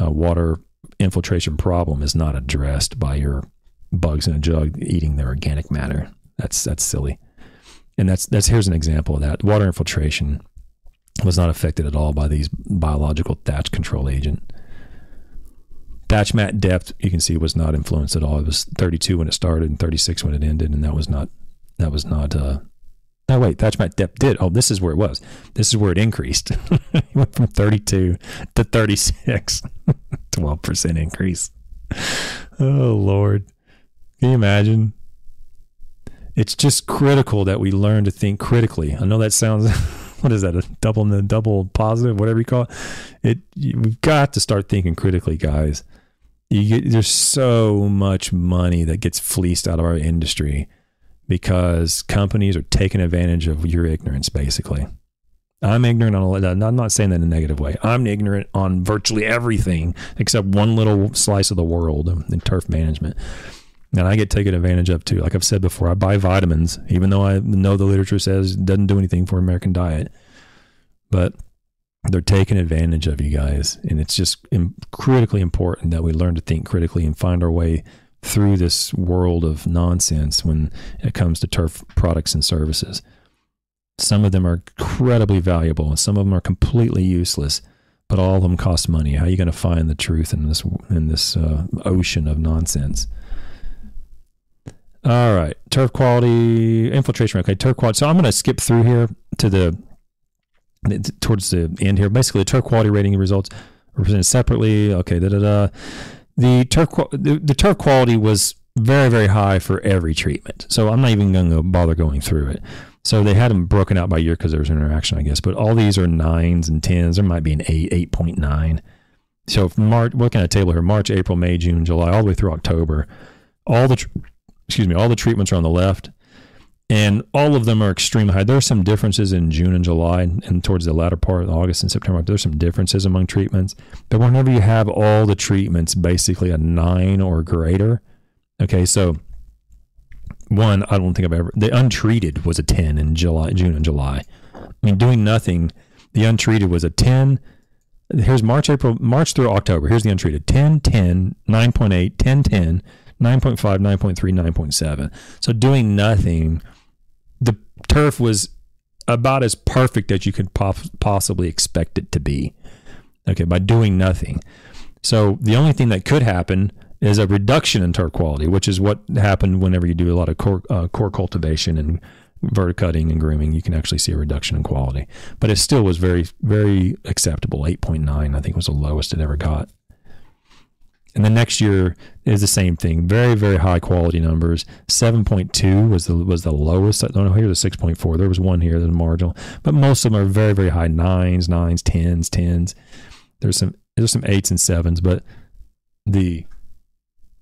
uh, 0.00 0.10
water 0.10 0.58
infiltration 0.98 1.56
problem 1.56 2.02
is 2.02 2.14
not 2.14 2.36
addressed 2.36 2.98
by 2.98 3.16
your 3.16 3.44
bugs 3.92 4.26
in 4.26 4.34
a 4.34 4.38
jug 4.38 4.80
eating 4.82 5.16
their 5.16 5.28
organic 5.28 5.70
matter. 5.70 6.10
That's 6.38 6.62
that's 6.64 6.82
silly. 6.82 7.18
And 7.98 8.08
that's 8.08 8.26
that's 8.26 8.48
here's 8.48 8.68
an 8.68 8.74
example 8.74 9.14
of 9.14 9.22
that. 9.22 9.42
Water 9.42 9.66
infiltration 9.66 10.40
was 11.24 11.38
not 11.38 11.48
affected 11.48 11.86
at 11.86 11.96
all 11.96 12.12
by 12.12 12.28
these 12.28 12.48
biological 12.48 13.38
thatch 13.44 13.70
control 13.70 14.08
agent. 14.08 14.52
Thatch 16.08 16.34
mat 16.34 16.60
depth, 16.60 16.92
you 17.00 17.10
can 17.10 17.20
see, 17.20 17.36
was 17.36 17.56
not 17.56 17.74
influenced 17.74 18.14
at 18.14 18.22
all. 18.22 18.38
It 18.38 18.46
was 18.46 18.64
32 18.64 19.18
when 19.18 19.28
it 19.28 19.34
started 19.34 19.70
and 19.70 19.78
36 19.78 20.22
when 20.22 20.34
it 20.34 20.44
ended, 20.44 20.72
and 20.72 20.84
that 20.84 20.94
was 20.94 21.08
not 21.08 21.28
that 21.78 21.92
was 21.92 22.04
not. 22.04 22.34
Uh, 22.34 22.60
no, 23.28 23.40
wait, 23.40 23.58
thatch 23.58 23.78
mat 23.78 23.96
depth 23.96 24.18
did. 24.18 24.36
Oh, 24.40 24.50
this 24.50 24.70
is 24.70 24.80
where 24.80 24.92
it 24.92 24.96
was. 24.96 25.20
This 25.54 25.68
is 25.68 25.76
where 25.76 25.92
it 25.92 25.98
increased. 25.98 26.50
it 26.92 27.04
went 27.14 27.34
from 27.34 27.48
32 27.48 28.16
to 28.54 28.64
36, 28.64 29.62
12 30.30 30.62
percent 30.62 30.98
increase. 30.98 31.50
Oh 32.60 32.94
Lord, 32.94 33.46
can 34.20 34.30
you 34.30 34.34
imagine? 34.34 34.92
it's 36.36 36.54
just 36.54 36.86
critical 36.86 37.44
that 37.46 37.58
we 37.58 37.72
learn 37.72 38.04
to 38.04 38.10
think 38.10 38.38
critically. 38.38 38.94
I 38.94 39.04
know 39.04 39.18
that 39.18 39.32
sounds 39.32 39.70
what 40.20 40.32
is 40.32 40.42
that 40.42 40.54
a 40.54 40.62
double 40.80 41.04
the 41.06 41.22
double 41.22 41.64
positive 41.66 42.20
whatever 42.20 42.38
you 42.38 42.44
call 42.44 42.62
it. 43.22 43.38
It 43.56 43.76
we've 43.76 44.00
got 44.02 44.34
to 44.34 44.40
start 44.40 44.68
thinking 44.68 44.94
critically, 44.94 45.36
guys. 45.36 45.82
You 46.48 46.80
get, 46.80 46.90
there's 46.92 47.08
so 47.08 47.88
much 47.88 48.32
money 48.32 48.84
that 48.84 48.98
gets 48.98 49.18
fleeced 49.18 49.66
out 49.66 49.80
of 49.80 49.84
our 49.84 49.96
industry 49.96 50.68
because 51.28 52.02
companies 52.02 52.56
are 52.56 52.62
taking 52.62 53.00
advantage 53.00 53.48
of 53.48 53.66
your 53.66 53.86
ignorance 53.86 54.28
basically. 54.28 54.86
I'm 55.62 55.84
ignorant 55.84 56.14
on 56.14 56.44
I'm 56.44 56.76
not 56.76 56.92
saying 56.92 57.10
that 57.10 57.16
in 57.16 57.22
a 57.22 57.26
negative 57.26 57.58
way. 57.58 57.76
I'm 57.82 58.06
ignorant 58.06 58.48
on 58.52 58.84
virtually 58.84 59.24
everything 59.24 59.94
except 60.18 60.48
one 60.48 60.76
little 60.76 61.14
slice 61.14 61.50
of 61.50 61.56
the 61.56 61.64
world 61.64 62.08
in 62.08 62.40
turf 62.40 62.68
management 62.68 63.16
and 63.96 64.06
I 64.06 64.16
get 64.16 64.30
taken 64.30 64.54
advantage 64.54 64.90
of 64.90 65.04
too. 65.04 65.18
Like 65.18 65.34
I've 65.34 65.44
said 65.44 65.60
before, 65.60 65.88
I 65.88 65.94
buy 65.94 66.16
vitamins, 66.16 66.78
even 66.88 67.10
though 67.10 67.24
I 67.24 67.38
know 67.38 67.76
the 67.76 67.84
literature 67.84 68.18
says 68.18 68.54
it 68.54 68.64
doesn't 68.64 68.86
do 68.86 68.98
anything 68.98 69.26
for 69.26 69.38
American 69.38 69.72
diet, 69.72 70.12
but 71.10 71.34
they're 72.10 72.20
taking 72.20 72.56
advantage 72.56 73.06
of 73.06 73.20
you 73.20 73.36
guys, 73.36 73.78
and 73.88 74.00
it's 74.00 74.14
just 74.14 74.46
critically 74.92 75.40
important 75.40 75.90
that 75.90 76.02
we 76.02 76.12
learn 76.12 76.34
to 76.34 76.40
think 76.40 76.66
critically 76.66 77.04
and 77.04 77.16
find 77.16 77.42
our 77.42 77.50
way 77.50 77.82
through 78.26 78.56
this 78.56 78.92
world 78.94 79.44
of 79.44 79.66
nonsense 79.66 80.44
when 80.44 80.72
it 81.00 81.14
comes 81.14 81.40
to 81.40 81.46
turf 81.46 81.84
products 81.94 82.34
and 82.34 82.44
services. 82.44 83.02
Some 83.98 84.24
of 84.24 84.32
them 84.32 84.46
are 84.46 84.62
incredibly 84.78 85.40
valuable, 85.40 85.88
and 85.88 85.98
some 85.98 86.16
of 86.16 86.26
them 86.26 86.34
are 86.34 86.40
completely 86.40 87.02
useless. 87.02 87.62
But 88.08 88.20
all 88.20 88.36
of 88.36 88.42
them 88.42 88.56
cost 88.56 88.88
money. 88.88 89.14
How 89.14 89.24
are 89.24 89.28
you 89.28 89.36
going 89.36 89.46
to 89.46 89.52
find 89.52 89.90
the 89.90 89.94
truth 89.94 90.32
in 90.32 90.48
this 90.48 90.62
in 90.90 91.08
this 91.08 91.36
uh, 91.36 91.66
ocean 91.84 92.28
of 92.28 92.38
nonsense? 92.38 93.08
All 95.04 95.34
right, 95.34 95.56
turf 95.70 95.92
quality 95.92 96.92
infiltration. 96.92 97.40
Okay, 97.40 97.54
turf 97.54 97.76
quality. 97.76 97.98
So 97.98 98.08
I'm 98.08 98.14
going 98.14 98.24
to 98.24 98.32
skip 98.32 98.60
through 98.60 98.84
here 98.84 99.08
to 99.38 99.48
the 99.50 99.76
towards 101.20 101.50
the 101.50 101.76
end 101.80 101.98
here. 101.98 102.08
Basically, 102.08 102.44
turf 102.44 102.64
quality 102.64 102.90
rating 102.90 103.16
results 103.16 103.50
were 103.96 104.04
presented 104.04 104.24
separately. 104.24 104.92
Okay, 104.92 105.18
da 105.18 105.28
da 105.28 105.38
da. 105.38 105.68
The 106.36 106.64
turf 106.64 106.90
the, 107.10 107.40
the 107.42 107.54
turf 107.54 107.78
quality 107.78 108.16
was 108.16 108.54
very 108.76 109.08
very 109.08 109.28
high 109.28 109.58
for 109.58 109.80
every 109.80 110.14
treatment. 110.14 110.66
So 110.68 110.88
I'm 110.88 111.00
not 111.00 111.10
even 111.10 111.32
going 111.32 111.50
to 111.50 111.62
bother 111.62 111.94
going 111.94 112.20
through 112.20 112.50
it. 112.50 112.62
So 113.04 113.22
they 113.22 113.34
had 113.34 113.52
them 113.52 113.66
broken 113.66 113.96
out 113.96 114.08
by 114.08 114.18
year 114.18 114.34
because 114.34 114.50
there 114.50 114.60
was 114.60 114.68
an 114.68 114.78
interaction, 114.78 115.16
I 115.16 115.22
guess. 115.22 115.40
But 115.40 115.54
all 115.54 115.76
these 115.76 115.96
are 115.96 116.08
nines 116.08 116.68
and 116.68 116.82
tens. 116.82 117.16
There 117.16 117.24
might 117.24 117.44
be 117.44 117.52
an 117.52 117.62
eight, 117.68 117.92
eight 117.92 118.10
point 118.10 118.36
nine. 118.36 118.82
So 119.46 119.70
March, 119.76 120.12
looking 120.12 120.40
at 120.40 120.44
a 120.44 120.48
table 120.48 120.72
here, 120.72 120.82
March, 120.82 121.08
April, 121.10 121.36
May, 121.36 121.56
June, 121.56 121.84
July, 121.84 122.10
all 122.10 122.22
the 122.22 122.28
way 122.28 122.34
through 122.34 122.52
October, 122.52 123.06
all 123.64 123.86
the 123.86 124.04
excuse 124.66 124.88
me, 124.88 124.94
all 124.94 125.08
the 125.08 125.16
treatments 125.16 125.52
are 125.52 125.56
on 125.56 125.62
the 125.62 125.70
left, 125.70 126.10
and 126.88 127.24
all 127.34 127.56
of 127.56 127.64
them 127.64 127.82
are 127.82 127.90
extremely 127.90 128.32
high. 128.32 128.44
There 128.44 128.56
are 128.56 128.60
some 128.60 128.84
differences 128.84 129.32
in 129.32 129.50
June 129.50 129.74
and 129.74 129.84
July, 129.84 130.22
and 130.22 130.62
towards 130.62 130.84
the 130.84 130.92
latter 130.92 131.16
part, 131.16 131.48
August 131.48 131.82
and 131.82 131.90
September. 131.90 132.22
There's 132.22 132.42
some 132.42 132.56
differences 132.56 133.04
among 133.04 133.26
treatments, 133.26 133.74
but 134.08 134.20
whenever 134.20 134.50
you 134.50 134.60
have 134.60 134.88
all 134.88 135.26
the 135.26 135.34
treatments 135.34 135.94
basically 135.94 136.50
a 136.50 136.58
nine 136.58 137.20
or 137.20 137.42
greater, 137.42 138.02
okay, 138.62 138.86
so 138.86 139.16
one, 140.48 140.84
I 140.84 140.98
don't 140.98 141.14
think 141.14 141.26
I've 141.26 141.32
ever 141.32 141.52
the 141.56 141.76
untreated 141.76 142.44
was 142.44 142.58
a 142.58 142.62
ten 142.62 142.98
in 142.98 143.16
July, 143.16 143.50
June 143.50 143.74
and 143.74 143.84
July. 143.84 144.22
I 144.54 144.68
mean, 144.82 144.96
doing 144.96 145.24
nothing, 145.24 145.72
the 146.12 146.24
untreated 146.24 146.70
was 146.70 146.84
a 146.84 146.90
ten. 146.90 147.40
Here's 148.14 148.44
March, 148.44 148.70
April, 148.70 148.96
March 149.00 149.32
through 149.32 149.50
October. 149.50 149.88
Here's 149.88 150.04
the 150.04 150.10
untreated 150.10 150.46
10, 150.46 150.78
10, 150.78 151.34
9.8, 151.48 152.12
10, 152.16 152.42
10, 152.44 152.82
9.5, 153.20 153.56
9.3, 153.56 154.14
9.7. 154.14 155.12
So 155.40 155.52
doing 155.52 155.96
nothing, 155.96 156.62
turf 157.88 158.20
was 158.20 158.50
about 159.08 159.42
as 159.42 159.54
perfect 159.54 160.10
as 160.10 160.26
you 160.26 160.32
could 160.32 160.52
possibly 160.54 161.48
expect 161.48 161.98
it 161.98 162.10
to 162.12 162.20
be. 162.20 162.54
Okay, 163.28 163.44
by 163.44 163.58
doing 163.58 163.98
nothing. 163.98 164.40
So 165.02 165.38
the 165.40 165.56
only 165.56 165.72
thing 165.72 165.88
that 165.90 166.04
could 166.04 166.22
happen 166.22 166.72
is 167.00 167.18
a 167.18 167.26
reduction 167.26 167.82
in 167.82 167.92
turf 167.92 168.12
quality, 168.12 168.46
which 168.46 168.68
is 168.68 168.80
what 168.80 169.00
happened 169.16 169.60
whenever 169.60 169.86
you 169.86 169.94
do 169.94 170.12
a 170.12 170.16
lot 170.16 170.28
of 170.28 170.36
core, 170.36 170.62
uh, 170.70 170.88
core 170.88 171.10
cultivation 171.10 171.76
and 171.76 172.00
verticutting 172.42 173.10
and 173.10 173.20
grooming. 173.20 173.52
You 173.52 173.62
can 173.62 173.74
actually 173.74 173.98
see 173.98 174.12
a 174.12 174.16
reduction 174.16 174.56
in 174.56 174.62
quality, 174.62 175.06
but 175.40 175.50
it 175.50 175.56
still 175.56 175.82
was 175.82 175.98
very, 175.98 176.26
very 176.42 176.96
acceptable. 177.04 177.60
8.9, 177.60 178.36
I 178.36 178.40
think, 178.40 178.56
was 178.56 178.66
the 178.66 178.72
lowest 178.72 179.12
it 179.12 179.20
ever 179.20 179.36
got. 179.36 179.68
And 181.14 181.24
the 181.24 181.30
next 181.30 181.60
year 181.60 181.96
is 182.26 182.40
the 182.40 182.46
same 182.46 182.76
thing. 182.76 183.06
Very, 183.06 183.34
very 183.34 183.56
high 183.56 183.78
quality 183.78 184.18
numbers. 184.18 184.64
7.2 184.88 185.88
was 185.88 186.06
the 186.06 186.16
was 186.16 186.42
the 186.42 186.52
lowest. 186.52 187.04
I 187.04 187.08
don't 187.08 187.26
know 187.26 187.32
here 187.32 187.46
the 187.46 187.54
6.4. 187.54 188.18
There 188.18 188.28
was 188.28 188.40
one 188.40 188.60
here 188.60 188.80
that's 188.80 188.92
marginal, 188.92 189.36
but 189.62 189.74
most 189.74 190.04
of 190.04 190.12
them 190.12 190.20
are 190.20 190.24
very, 190.26 190.52
very 190.52 190.70
high. 190.70 190.88
Nines, 190.88 191.48
nines, 191.48 191.82
tens, 191.82 192.28
tens. 192.28 192.74
There's 193.40 193.56
some 193.56 193.74
there's 193.96 194.10
some 194.10 194.24
eights 194.26 194.50
and 194.50 194.60
sevens, 194.60 195.00
but 195.00 195.22
the 196.04 196.44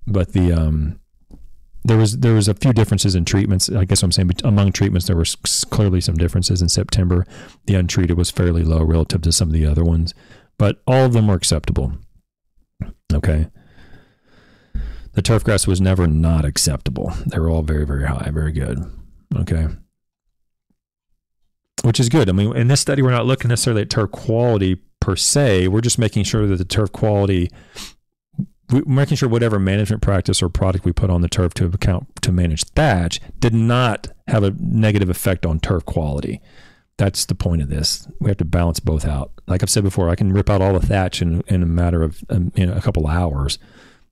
but 0.07 0.33
the 0.33 0.53
um 0.53 0.99
there 1.83 1.97
was 1.97 2.19
there 2.19 2.33
was 2.33 2.47
a 2.47 2.53
few 2.53 2.71
differences 2.71 3.15
in 3.15 3.25
treatments. 3.25 3.69
I 3.69 3.85
guess 3.85 4.01
what 4.01 4.07
I'm 4.07 4.11
saying 4.11 4.31
among 4.43 4.71
treatments 4.71 5.07
there 5.07 5.15
were 5.15 5.25
clearly 5.71 6.01
some 6.01 6.15
differences. 6.15 6.61
In 6.61 6.69
September, 6.69 7.25
the 7.65 7.75
untreated 7.75 8.17
was 8.17 8.29
fairly 8.29 8.63
low 8.63 8.83
relative 8.83 9.23
to 9.23 9.31
some 9.31 9.49
of 9.49 9.53
the 9.53 9.65
other 9.65 9.83
ones, 9.83 10.13
but 10.57 10.81
all 10.85 11.05
of 11.05 11.13
them 11.13 11.27
were 11.27 11.35
acceptable. 11.35 11.93
Okay. 13.13 13.47
The 15.15 15.21
turf 15.21 15.43
grass 15.43 15.65
was 15.65 15.81
never 15.81 16.07
not 16.07 16.45
acceptable. 16.45 17.13
They 17.25 17.39
were 17.39 17.49
all 17.49 17.61
very, 17.61 17.85
very 17.85 18.05
high, 18.05 18.29
very 18.31 18.51
good. 18.51 18.79
Okay. 19.35 19.67
Which 21.83 21.99
is 21.99 22.09
good. 22.09 22.29
I 22.29 22.33
mean, 22.33 22.55
in 22.55 22.67
this 22.67 22.81
study, 22.81 23.01
we're 23.01 23.11
not 23.11 23.25
looking 23.25 23.49
necessarily 23.49 23.83
at 23.83 23.89
turf 23.89 24.11
quality 24.11 24.81
per 24.99 25.15
se. 25.15 25.69
We're 25.69 25.81
just 25.81 25.97
making 25.99 26.25
sure 26.25 26.45
that 26.47 26.57
the 26.57 26.65
turf 26.65 26.91
quality, 26.91 27.49
making 28.69 29.15
sure 29.15 29.29
whatever 29.29 29.57
management 29.57 30.01
practice 30.01 30.43
or 30.43 30.49
product 30.49 30.83
we 30.83 30.91
put 30.91 31.09
on 31.09 31.21
the 31.21 31.29
turf 31.29 31.53
to 31.55 31.65
account 31.65 32.07
to 32.21 32.31
manage 32.31 32.63
thatch 32.65 33.21
did 33.39 33.53
not 33.53 34.07
have 34.27 34.43
a 34.43 34.51
negative 34.59 35.09
effect 35.09 35.45
on 35.45 35.59
turf 35.59 35.85
quality. 35.85 36.41
That's 36.97 37.25
the 37.25 37.35
point 37.35 37.61
of 37.61 37.69
this. 37.69 38.07
We 38.19 38.29
have 38.29 38.37
to 38.37 38.45
balance 38.45 38.79
both 38.79 39.05
out. 39.05 39.31
Like 39.47 39.61
I've 39.63 39.69
said 39.69 39.83
before, 39.83 40.09
I 40.09 40.15
can 40.15 40.33
rip 40.33 40.49
out 40.49 40.61
all 40.61 40.73
the 40.73 40.85
thatch 40.85 41.21
in, 41.21 41.41
in 41.47 41.61
a 41.61 41.67
matter 41.67 42.01
of 42.01 42.23
um, 42.29 42.51
you 42.55 42.65
know, 42.65 42.73
a 42.73 42.81
couple 42.81 43.05
of 43.05 43.13
hours, 43.13 43.59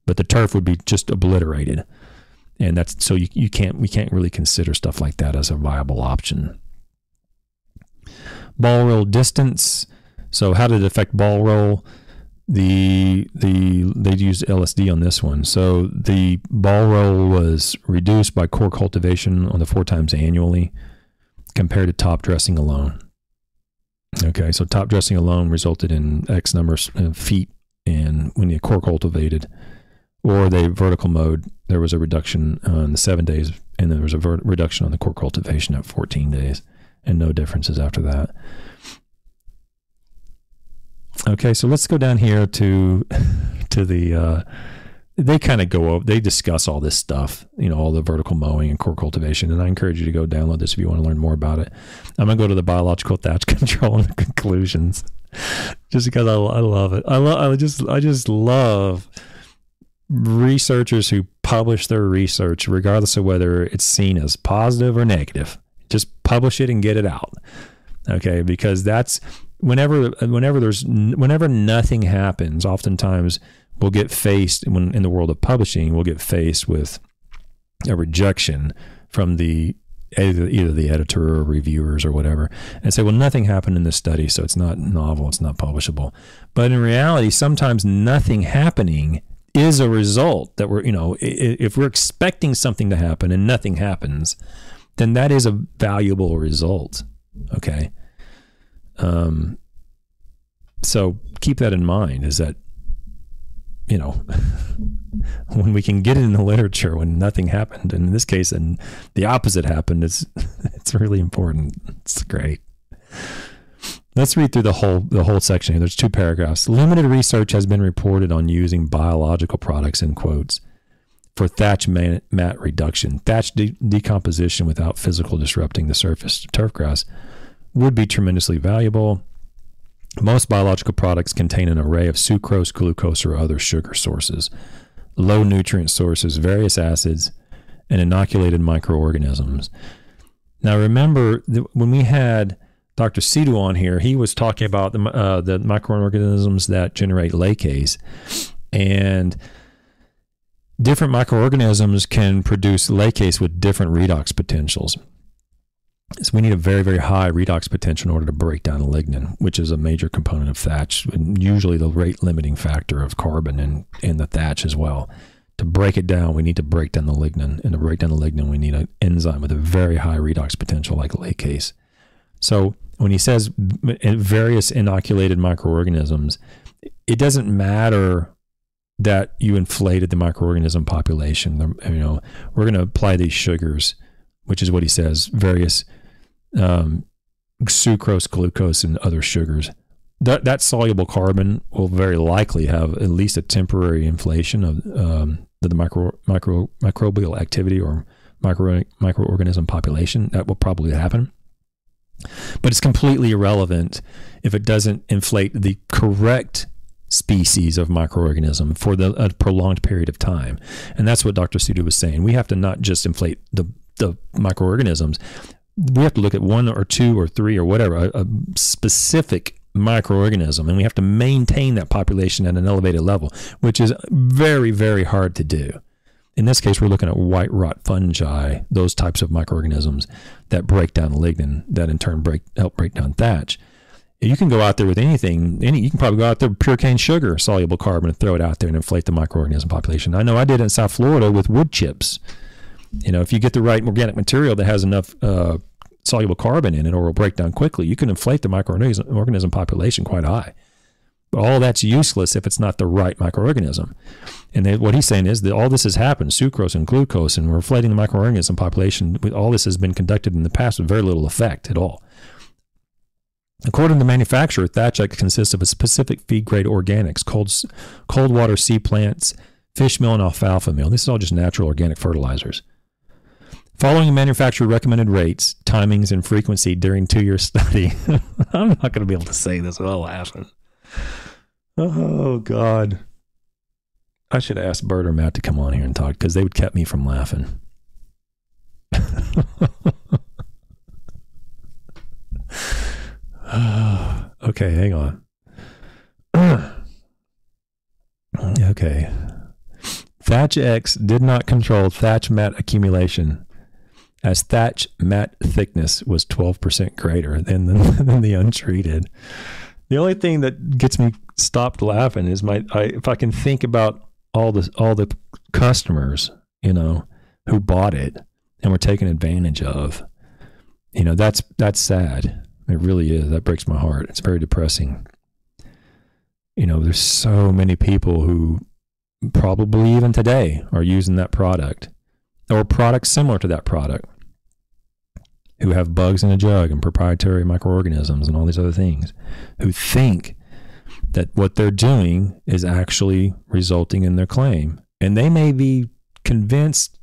but 0.06 0.18
the 0.18 0.24
turf 0.24 0.54
would 0.54 0.66
be 0.66 0.78
just 0.86 1.10
obliterated. 1.10 1.84
And 2.60 2.78
that's 2.78 3.04
so 3.04 3.16
you, 3.16 3.28
you 3.34 3.49
can't 3.49 3.78
we 3.78 3.88
can't 3.88 4.12
really 4.12 4.30
consider 4.30 4.74
stuff 4.74 5.01
like 5.01 5.18
that 5.18 5.36
as 5.36 5.49
a 5.49 5.56
viable 5.56 6.01
option. 6.01 6.60
Ball 8.58 8.86
roll 8.86 9.06
distance. 9.06 9.88
So 10.30 10.54
how 10.54 10.68
did 10.68 10.82
it 10.82 10.86
affect 10.86 11.16
ball 11.16 11.43
roll? 11.43 11.86
The 12.47 13.28
the 13.34 13.91
they 13.95 14.16
used 14.16 14.45
LSD 14.45 14.91
on 14.91 14.99
this 14.99 15.24
one. 15.24 15.45
So 15.45 15.88
the 15.88 16.39
ball 16.49 16.88
roll 16.88 17.28
was 17.30 17.76
reduced 17.88 18.36
by 18.36 18.47
core 18.47 18.70
cultivation 18.70 19.47
on 19.47 19.60
the 19.60 19.66
four 19.66 19.84
times 19.84 20.14
annually 20.14 20.72
compared 21.56 21.88
to 21.88 21.93
top 21.93 22.22
dressing 22.22 22.58
alone. 22.58 22.99
Okay, 24.24 24.51
so 24.51 24.66
top 24.66 24.89
dressing 24.89 25.18
alone 25.18 25.49
resulted 25.49 25.91
in 25.91 26.30
X 26.30 26.54
number 26.54 26.76
of 26.95 27.18
feet, 27.18 27.49
and 27.86 28.32
when 28.36 28.49
you 28.49 28.60
core 28.60 28.82
cultivated 28.82 29.47
or 30.24 30.50
the 30.50 30.70
vertical 30.70 31.10
mode, 31.10 31.46
there 31.68 31.80
was 31.80 31.94
a 31.94 32.00
reduction 32.00 32.60
on 32.64 32.94
the 32.94 32.98
seven 32.98 33.26
days, 33.26 33.52
and 33.78 33.92
there 33.92 34.02
was 34.02 34.14
a 34.14 34.18
ver- 34.18 34.40
reduction 34.44 34.86
on 34.86 34.92
the 34.92 34.98
core 34.98 35.14
cultivation 35.14 35.76
at 35.76 35.86
14 35.86 36.32
days, 36.32 36.62
and 37.04 37.20
no 37.20 37.32
differences 37.32 37.78
after 37.78 38.02
that. 38.02 38.34
Okay, 41.28 41.54
so 41.54 41.68
let's 41.68 41.88
go 41.88 41.98
down 41.98 42.18
here 42.18 42.48
to 42.48 43.06
to 43.70 43.86
the 43.86 44.16
uh, 44.16 44.44
they 45.16 45.38
kind 45.38 45.62
of 45.62 45.70
go 45.70 45.90
over 45.90 46.04
they 46.04 46.20
discuss 46.20 46.68
all 46.68 46.80
this 46.80 46.98
stuff 46.98 47.46
you 47.58 47.70
know 47.70 47.78
all 47.78 47.92
the 47.92 48.02
vertical 48.02 48.36
mowing 48.36 48.70
and 48.70 48.80
core 48.80 48.96
cultivation 48.96 49.52
and 49.52 49.62
i 49.62 49.68
encourage 49.68 50.00
you 50.00 50.06
to 50.06 50.12
go 50.12 50.26
download 50.26 50.60
this 50.60 50.74
if 50.74 50.80
you 50.80 50.88
want 50.88 51.02
to 51.02 51.08
learn 51.08 51.20
more 51.20 51.34
about 51.34 51.60
it 51.60 51.72
i'm 52.18 52.26
going 52.26 52.38
to 52.38 52.44
go 52.44 52.48
to 52.48 52.56
the 52.56 52.64
biological 52.64 53.16
thatch 53.16 53.46
control 53.48 54.00
and 54.00 54.16
conclusions 54.18 55.04
just 55.92 56.06
because 56.06 56.28
I, 56.28 56.34
I 56.34 56.60
love 56.60 56.94
it 56.94 57.04
i 57.08 57.18
love 57.18 57.52
i 57.52 57.56
just 57.56 57.88
i 57.88 58.00
just 58.00 58.28
love 58.28 59.08
researchers 60.14 61.09
who 61.09 61.26
publish 61.41 61.88
their 61.88 62.03
research 62.03 62.68
regardless 62.68 63.18
of 63.18 63.26
whether 63.26 63.64
it's 63.66 63.84
seen 63.84 64.18
as 64.18 64.36
positive 64.36 64.97
or 64.97 65.05
negative 65.05 65.57
just 65.89 66.24
publish 66.24 66.61
it 66.61 66.70
and 66.70 66.84
get 66.84 66.97
it 66.97 67.05
out 67.05 67.34
okay 68.09 68.41
because 68.41 68.84
that's 68.84 69.20
whenever 69.57 70.09
whenever 70.22 70.59
there's 70.59 70.86
whenever 70.86 71.47
nothing 71.47 72.03
happens 72.03 72.66
oftentimes 72.66 73.39
we'll 73.80 73.91
get 73.91 74.11
faced 74.11 74.68
when 74.68 74.93
in 74.95 75.03
the 75.03 75.09
world 75.09 75.30
of 75.30 75.41
publishing, 75.41 75.93
we'll 75.93 76.03
get 76.03 76.22
faced 76.22 76.68
with 76.68 76.99
a 77.88 77.95
rejection 77.95 78.74
from 79.09 79.38
the 79.38 79.76
either, 80.18 80.47
either 80.47 80.72
the 80.72 80.89
editor 80.89 81.36
or 81.36 81.43
reviewers 81.43 82.05
or 82.05 82.11
whatever, 82.11 82.49
and 82.82 82.93
say, 82.93 83.03
"Well, 83.03 83.14
nothing 83.14 83.45
happened 83.45 83.78
in 83.78 83.84
this 83.84 83.95
study, 83.95 84.28
so 84.28 84.43
it's 84.43 84.55
not 84.55 84.78
novel, 84.78 85.28
it's 85.28 85.41
not 85.41 85.57
publishable." 85.57 86.14
But 86.53 86.72
in 86.72 86.80
reality, 86.80 87.30
sometimes 87.30 87.84
nothing 87.84 88.43
happening 88.43 89.22
is 89.54 89.80
a 89.80 89.89
result 89.89 90.56
that 90.58 90.70
we're, 90.70 90.84
you 90.84 90.91
know, 90.91 91.16
if 91.20 91.78
we're 91.78 91.88
expecting 91.88 92.56
something 92.56 92.89
to 92.89 92.95
happen 92.95 93.32
and 93.32 93.45
nothing 93.45 93.78
happens, 93.78 94.36
then 94.95 95.14
that 95.14 95.32
is 95.32 95.45
a 95.45 95.51
valuable 95.51 96.38
result. 96.38 97.04
Okay. 97.56 97.91
Um. 98.97 99.58
So 100.82 101.18
keep 101.39 101.58
that 101.58 101.74
in 101.74 101.86
mind. 101.86 102.24
Is 102.24 102.38
that 102.38 102.56
you 103.88 103.97
know, 103.97 104.12
when 105.49 105.74
we 105.74 105.82
can 105.82 106.01
get 106.01 106.18
it 106.18 106.24
in 106.24 106.34
the 106.34 106.43
literature 106.43 106.95
when 106.95 107.18
nothing 107.18 107.47
happened, 107.47 107.93
and 107.93 108.08
in 108.08 108.14
this 108.14 108.26
case, 108.26 108.51
and 108.51 108.80
the 109.14 109.26
opposite 109.26 109.66
happened, 109.66 110.04
it's 110.04 110.26
it's 110.74 110.93
really 110.93 111.20
important. 111.20 111.76
It's 112.01 112.24
great. 112.24 112.62
Let's 114.16 114.38
read 114.38 114.51
through 114.51 114.64
the 114.64 114.74
whole 114.74 115.01
the 115.01 115.24
whole 115.24 115.39
section 115.39 115.74
here. 115.74 115.80
There's 115.80 115.95
two 115.95 116.09
paragraphs. 116.09 116.70
Limited 116.70 117.05
research 117.05 117.51
has 117.51 117.66
been 117.66 117.82
reported 117.82 118.32
on 118.32 118.47
using 118.47 118.86
biological 118.86 119.57
products 119.57 120.01
in 120.01 120.14
quotes 120.14 120.61
for 121.36 121.47
thatch 121.47 121.88
mat 121.88 122.59
reduction. 122.59 123.20
Thatch 123.20 123.53
de- 123.53 123.76
decomposition 123.88 124.68
without 124.68 124.99
physical 124.99 125.38
disrupting 125.38 125.88
the 125.88 125.95
surface 125.95 126.45
turf 126.51 126.74
grass 126.74 127.05
would 127.74 127.95
be 127.95 128.05
tremendously 128.05 128.57
valuable 128.57 129.24
most 130.22 130.47
biological 130.47 130.93
products 130.93 131.34
contain 131.34 131.68
an 131.68 131.80
array 131.80 132.07
of 132.07 132.16
sucrose, 132.16 132.72
glucose, 132.72 133.26
or 133.26 133.36
other 133.36 133.57
sugar 133.57 133.93
sources, 133.93 134.49
low 135.16 135.43
nutrient 135.43 135.89
sources, 135.89 136.38
various 136.38 136.78
acids, 136.78 137.32
and 137.89 137.99
inoculated 137.99 138.61
microorganisms. 138.61 139.70
Now, 140.61 140.78
remember 140.78 141.43
when 141.74 141.91
we 141.91 142.03
had 142.03 142.57
Dr. 142.96 143.22
Sidhu 143.22 143.58
on 143.58 143.76
here, 143.76 144.00
he 144.00 144.16
was 144.16 144.36
talking 144.36 144.66
about 144.66 144.94
the, 144.94 145.00
uh, 145.02 145.41
the 145.41 145.60
microorganisms 145.60 146.68
that 146.68 146.94
generate 146.94 147.34
laccase. 147.34 147.98
And 148.72 149.36
different 150.82 151.12
microorganisms 151.12 152.06
can 152.06 152.44
produce 152.44 152.89
laccase 152.89 153.39
with 153.39 153.60
different 153.60 153.94
redox 153.94 154.36
potentials. 154.36 154.98
So 156.22 156.32
we 156.34 156.41
need 156.41 156.52
a 156.52 156.58
very, 156.58 156.84
very 156.84 157.00
high 157.00 157.32
redox 157.32 157.68
potential 157.68 158.10
in 158.10 158.14
order 158.14 158.28
to 158.28 158.32
break 158.32 158.62
down 158.62 158.82
lignin, 158.82 159.36
which 159.39 159.58
is 159.58 159.72
a 159.72 159.78
major 159.78 160.10
component 160.10 160.50
of 160.50 160.58
thatch, 160.58 161.08
and 161.08 161.41
usually 161.41 161.78
the 161.78 161.88
rate 161.88 162.22
limiting 162.22 162.56
factor 162.56 163.02
of 163.02 163.18
carbon 163.18 163.60
in, 163.60 163.86
in 164.04 164.18
the 164.18 164.28
thatch 164.28 164.66
as 164.66 164.76
well. 164.76 165.10
To 165.58 165.66
break 165.66 165.98
it 165.98 166.06
down, 166.06 166.36
we 166.36 166.44
need 166.44 166.56
to 166.58 166.64
break 166.64 166.91
down 166.91 167.08
the 167.08 167.14
lignin. 167.14 167.64
And 167.64 167.72
to 167.72 167.78
break 167.78 168.00
down 168.00 168.12
the 168.12 168.16
lignin, 168.16 168.50
we 168.50 168.58
need 168.60 168.76
an 168.76 168.89
enzyme 169.02 169.41
with 169.41 169.52
a 169.52 169.56
very 169.56 169.98
high 169.98 170.18
redox 170.18 170.58
potential 170.58 170.98
like 170.98 171.18
laccase. 171.18 171.74
So 172.39 172.76
when 173.04 173.12
he 173.12 173.18
says 173.18 173.51
various 173.58 174.72
inoculated 174.72 175.38
microorganisms, 175.38 176.39
it 177.06 177.20
doesn't 177.20 177.45
matter 177.45 178.34
that 178.97 179.34
you 179.39 179.58
inflated 179.58 180.10
the 180.10 180.16
microorganism 180.16 180.86
population. 180.86 181.76
You 181.84 181.99
know, 181.99 182.22
we're 182.56 182.64
going 182.64 182.76
to 182.76 182.82
apply 182.82 183.18
these 183.18 183.34
sugars, 183.34 183.95
which 184.45 184.62
is 184.62 184.72
what 184.72 184.84
he 184.84 184.89
says, 184.89 185.26
various 185.26 185.84
um, 186.58 187.04
sucrose, 187.66 188.30
glucose, 188.30 188.86
and 188.86 188.97
other 188.99 189.22
sugars. 189.22 189.70
That, 190.22 190.45
that 190.45 190.62
soluble 190.62 191.06
carbon 191.06 191.62
will 191.72 191.89
very 191.89 192.16
likely 192.16 192.68
have 192.68 192.93
at 192.99 193.10
least 193.10 193.36
a 193.36 193.41
temporary 193.41 194.08
inflation 194.08 194.64
of 194.64 194.97
um, 194.97 195.45
the 195.60 195.76
micro, 195.76 196.18
micro, 196.26 196.70
microbial 196.82 197.38
activity 197.38 197.82
or 197.82 198.06
micro, 198.41 198.84
microorganism 199.01 199.68
population. 199.68 200.30
That 200.32 200.47
will 200.47 200.56
probably 200.56 200.91
happen. 200.91 201.34
But 202.62 202.72
it's 202.72 202.80
completely 202.80 203.32
irrelevant 203.32 204.02
if 204.44 204.54
it 204.54 204.64
doesn't 204.64 205.04
inflate 205.10 205.54
the 205.54 205.78
correct 205.92 206.66
species 207.10 207.78
of 207.78 207.88
microorganism 207.88 208.78
for 208.78 208.96
the, 208.96 209.14
a 209.14 209.30
prolonged 209.30 209.84
period 209.84 210.10
of 210.10 210.18
time. 210.18 210.60
And 210.98 211.08
that's 211.08 211.24
what 211.24 211.36
Dr. 211.36 211.60
Sidhu 211.60 211.84
was 211.84 211.96
saying. 211.96 212.24
We 212.24 212.34
have 212.34 212.48
to 212.48 212.56
not 212.56 212.82
just 212.82 213.06
inflate 213.06 213.40
the, 213.52 213.66
the 213.98 214.18
microorganisms, 214.34 215.20
we 215.78 216.04
have 216.04 216.14
to 216.16 216.22
look 216.22 216.36
at 216.36 216.42
one 216.42 216.68
or 216.68 216.86
two 216.86 217.20
or 217.20 217.28
three 217.28 217.58
or 217.58 217.66
whatever, 217.66 217.96
a, 217.96 218.12
a 218.14 218.26
specific 218.56 219.60
microorganism, 219.76 220.68
and 220.68 220.78
we 220.78 220.84
have 220.84 220.94
to 220.96 221.02
maintain 221.02 221.76
that 221.76 221.90
population 221.90 222.46
at 222.46 222.58
an 222.58 222.68
elevated 222.68 223.02
level, 223.02 223.32
which 223.60 223.80
is 223.80 223.94
very, 224.10 224.72
very 224.72 225.04
hard 225.04 225.36
to 225.36 225.44
do. 225.44 225.80
In 226.36 226.46
this 226.46 226.60
case, 226.60 226.82
we're 226.82 226.88
looking 226.88 227.10
at 227.10 227.18
white 227.18 227.52
rot 227.52 227.84
fungi, 227.84 228.62
those 228.72 228.96
types 228.96 229.22
of 229.22 229.30
microorganisms 229.30 230.08
that 230.50 230.66
break 230.66 230.94
down 230.94 231.12
lignin, 231.12 231.64
that 231.68 231.90
in 231.90 232.00
turn 232.00 232.22
break 232.22 232.42
help 232.58 232.76
break 232.76 232.94
down 232.94 233.14
thatch. 233.14 233.60
You 234.20 234.38
can 234.38 234.50
go 234.50 234.62
out 234.62 234.78
there 234.78 234.88
with 234.88 234.98
anything. 234.98 235.64
Any 235.64 235.82
you 235.82 235.90
can 235.90 236.00
probably 236.00 236.20
go 236.20 236.26
out 236.26 236.40
there 236.40 236.50
with 236.50 236.60
pure 236.60 236.78
cane 236.78 236.98
sugar, 236.98 237.38
soluble 237.38 237.78
carbon, 237.78 238.10
and 238.10 238.18
throw 238.18 238.36
it 238.36 238.42
out 238.42 238.60
there 238.60 238.68
and 238.68 238.76
inflate 238.76 239.06
the 239.06 239.12
microorganism 239.12 239.70
population. 239.70 240.16
I 240.16 240.24
know 240.24 240.38
I 240.38 240.46
did 240.46 240.62
in 240.62 240.70
South 240.70 240.94
Florida 240.94 241.32
with 241.32 241.50
wood 241.50 241.72
chips. 241.72 242.20
You 242.92 243.12
know, 243.12 243.22
if 243.22 243.34
you 243.34 243.40
get 243.40 243.54
the 243.54 243.62
right 243.62 243.84
organic 243.86 244.16
material 244.16 244.56
that 244.56 244.66
has 244.66 244.84
enough 244.84 245.16
uh, 245.22 245.58
soluble 246.04 246.36
carbon 246.36 246.74
in 246.74 246.86
it 246.86 246.94
or 246.94 247.04
will 247.04 247.14
break 247.14 247.36
down 247.36 247.52
quickly, 247.52 247.86
you 247.86 247.96
can 247.96 248.10
inflate 248.10 248.42
the 248.42 248.50
microorganism 248.50 249.52
population 249.52 250.04
quite 250.04 250.24
high. 250.24 250.54
All 251.34 251.60
that's 251.60 251.84
useless 251.84 252.36
if 252.36 252.46
it's 252.46 252.60
not 252.60 252.78
the 252.78 252.86
right 252.86 253.18
microorganism. 253.18 253.94
And 254.54 254.66
then 254.66 254.80
what 254.80 254.94
he's 254.94 255.08
saying 255.08 255.26
is 255.26 255.42
that 255.42 255.54
all 255.54 255.70
this 255.70 255.84
has 255.84 255.96
happened, 255.96 256.32
sucrose 256.32 256.76
and 256.76 256.86
glucose, 256.86 257.38
and 257.38 257.50
we're 257.50 257.56
inflating 257.56 257.96
the 257.96 258.02
microorganism 258.02 258.56
population. 258.56 259.18
All 259.34 259.52
this 259.52 259.66
has 259.66 259.78
been 259.78 259.94
conducted 259.94 260.36
in 260.36 260.44
the 260.44 260.50
past 260.50 260.80
with 260.80 260.88
very 260.88 261.02
little 261.02 261.26
effect 261.26 261.70
at 261.70 261.78
all. 261.78 262.04
According 263.66 263.96
to 263.96 264.00
the 264.00 264.06
manufacturer, 264.06 264.68
Thatchite 264.68 265.18
consists 265.18 265.54
of 265.54 265.62
a 265.62 265.66
specific 265.66 266.22
feed 266.22 266.46
grade 266.46 266.66
organics, 266.66 267.26
cold, 267.26 267.52
cold 268.08 268.32
water 268.32 268.58
sea 268.58 268.78
plants, 268.78 269.34
fish 269.74 270.00
meal, 270.00 270.14
and 270.14 270.22
alfalfa 270.22 270.74
meal. 270.74 270.90
This 270.90 271.04
is 271.04 271.10
all 271.10 271.18
just 271.18 271.32
natural 271.32 271.68
organic 271.70 271.98
fertilizers. 271.98 272.62
Following 273.78 274.08
the 274.08 274.12
manufacturer 274.14 274.68
recommended 274.68 275.10
rates, 275.10 275.56
timings, 275.66 276.12
and 276.12 276.26
frequency 276.26 276.76
during 276.76 277.08
two 277.08 277.24
year 277.24 277.38
study. 277.40 277.94
I'm 278.54 278.70
not 278.70 278.82
going 278.82 279.00
to 279.00 279.06
be 279.06 279.14
able 279.14 279.26
to 279.26 279.34
say 279.34 279.60
this 279.60 279.80
without 279.80 280.00
laughing. 280.00 280.50
Oh, 281.78 282.40
God. 282.40 283.00
I 284.32 284.40
should 284.40 284.58
ask 284.58 284.84
Bert 284.84 285.06
or 285.06 285.14
Matt 285.14 285.34
to 285.36 285.42
come 285.42 285.60
on 285.60 285.74
here 285.74 285.84
and 285.84 285.96
talk 285.96 286.14
because 286.14 286.34
they 286.34 286.44
would 286.44 286.56
keep 286.56 286.74
me 286.74 286.84
from 286.84 287.06
laughing. 287.06 287.60
okay, 294.44 294.72
hang 294.72 294.94
on. 294.94 295.22
okay. 298.60 299.12
Thatch 300.24 300.58
X 300.58 300.96
did 300.96 301.22
not 301.22 301.46
control 301.46 301.90
thatch 301.90 302.30
mat 302.30 302.54
accumulation 302.58 303.46
as 304.24 304.42
thatch 304.42 304.88
mat 305.00 305.36
thickness 305.44 306.02
was 306.04 306.26
12% 306.26 306.96
greater 306.96 307.42
than 307.42 307.66
the, 307.66 307.74
than 308.04 308.22
the 308.22 308.34
untreated. 308.34 309.10
The 309.90 309.98
only 309.98 310.14
thing 310.14 310.42
that 310.42 310.78
gets 310.78 310.98
me 310.98 311.14
stopped 311.38 311.82
laughing 311.82 312.28
is 312.28 312.44
my 312.44 312.64
I, 312.72 312.84
if 312.84 313.08
I 313.08 313.16
can 313.16 313.32
think 313.32 313.64
about 313.64 314.02
all 314.34 314.52
the 314.52 314.70
all 314.78 314.96
the 314.96 315.14
customers, 315.52 316.32
you 316.62 316.74
know, 316.74 317.08
who 317.48 317.60
bought 317.60 317.94
it 317.94 318.18
and 318.62 318.72
were 318.72 318.78
taken 318.78 319.08
advantage 319.08 319.62
of. 319.62 320.04
You 320.92 321.04
know, 321.04 321.16
that's 321.16 321.44
that's 321.58 321.80
sad. 321.80 322.46
It 322.68 322.80
really 322.80 323.16
is. 323.16 323.30
That 323.30 323.44
breaks 323.44 323.68
my 323.68 323.78
heart. 323.78 324.08
It's 324.10 324.20
very 324.20 324.40
depressing. 324.40 325.06
You 326.56 326.68
know, 326.68 326.80
there's 326.80 327.00
so 327.00 327.52
many 327.52 327.76
people 327.76 328.22
who 328.22 328.60
probably 329.34 329.92
even 329.94 330.14
today 330.14 330.64
are 330.72 330.84
using 330.84 331.16
that 331.16 331.32
product 331.32 331.90
or 332.50 332.64
products 332.64 333.10
similar 333.10 333.40
to 333.40 333.48
that 333.48 333.66
product 333.66 334.06
who 335.62 335.72
have 335.72 335.95
bugs 335.95 336.24
in 336.24 336.32
a 336.32 336.38
jug 336.38 336.72
and 336.72 336.82
proprietary 336.82 337.43
microorganisms 337.43 338.28
and 338.28 338.36
all 338.36 338.45
these 338.45 338.60
other 338.60 338.72
things 338.72 339.14
who 339.60 339.72
think 339.72 340.36
that 341.10 341.30
what 341.36 341.56
they're 341.56 341.72
doing 341.72 342.39
is 342.45 342.66
actually 342.66 343.34
resulting 343.47 344.04
in 344.04 344.16
their 344.16 344.26
claim. 344.26 344.82
And 344.99 345.16
they 345.16 345.30
may 345.30 345.51
be 345.51 345.89
convinced 346.24 346.99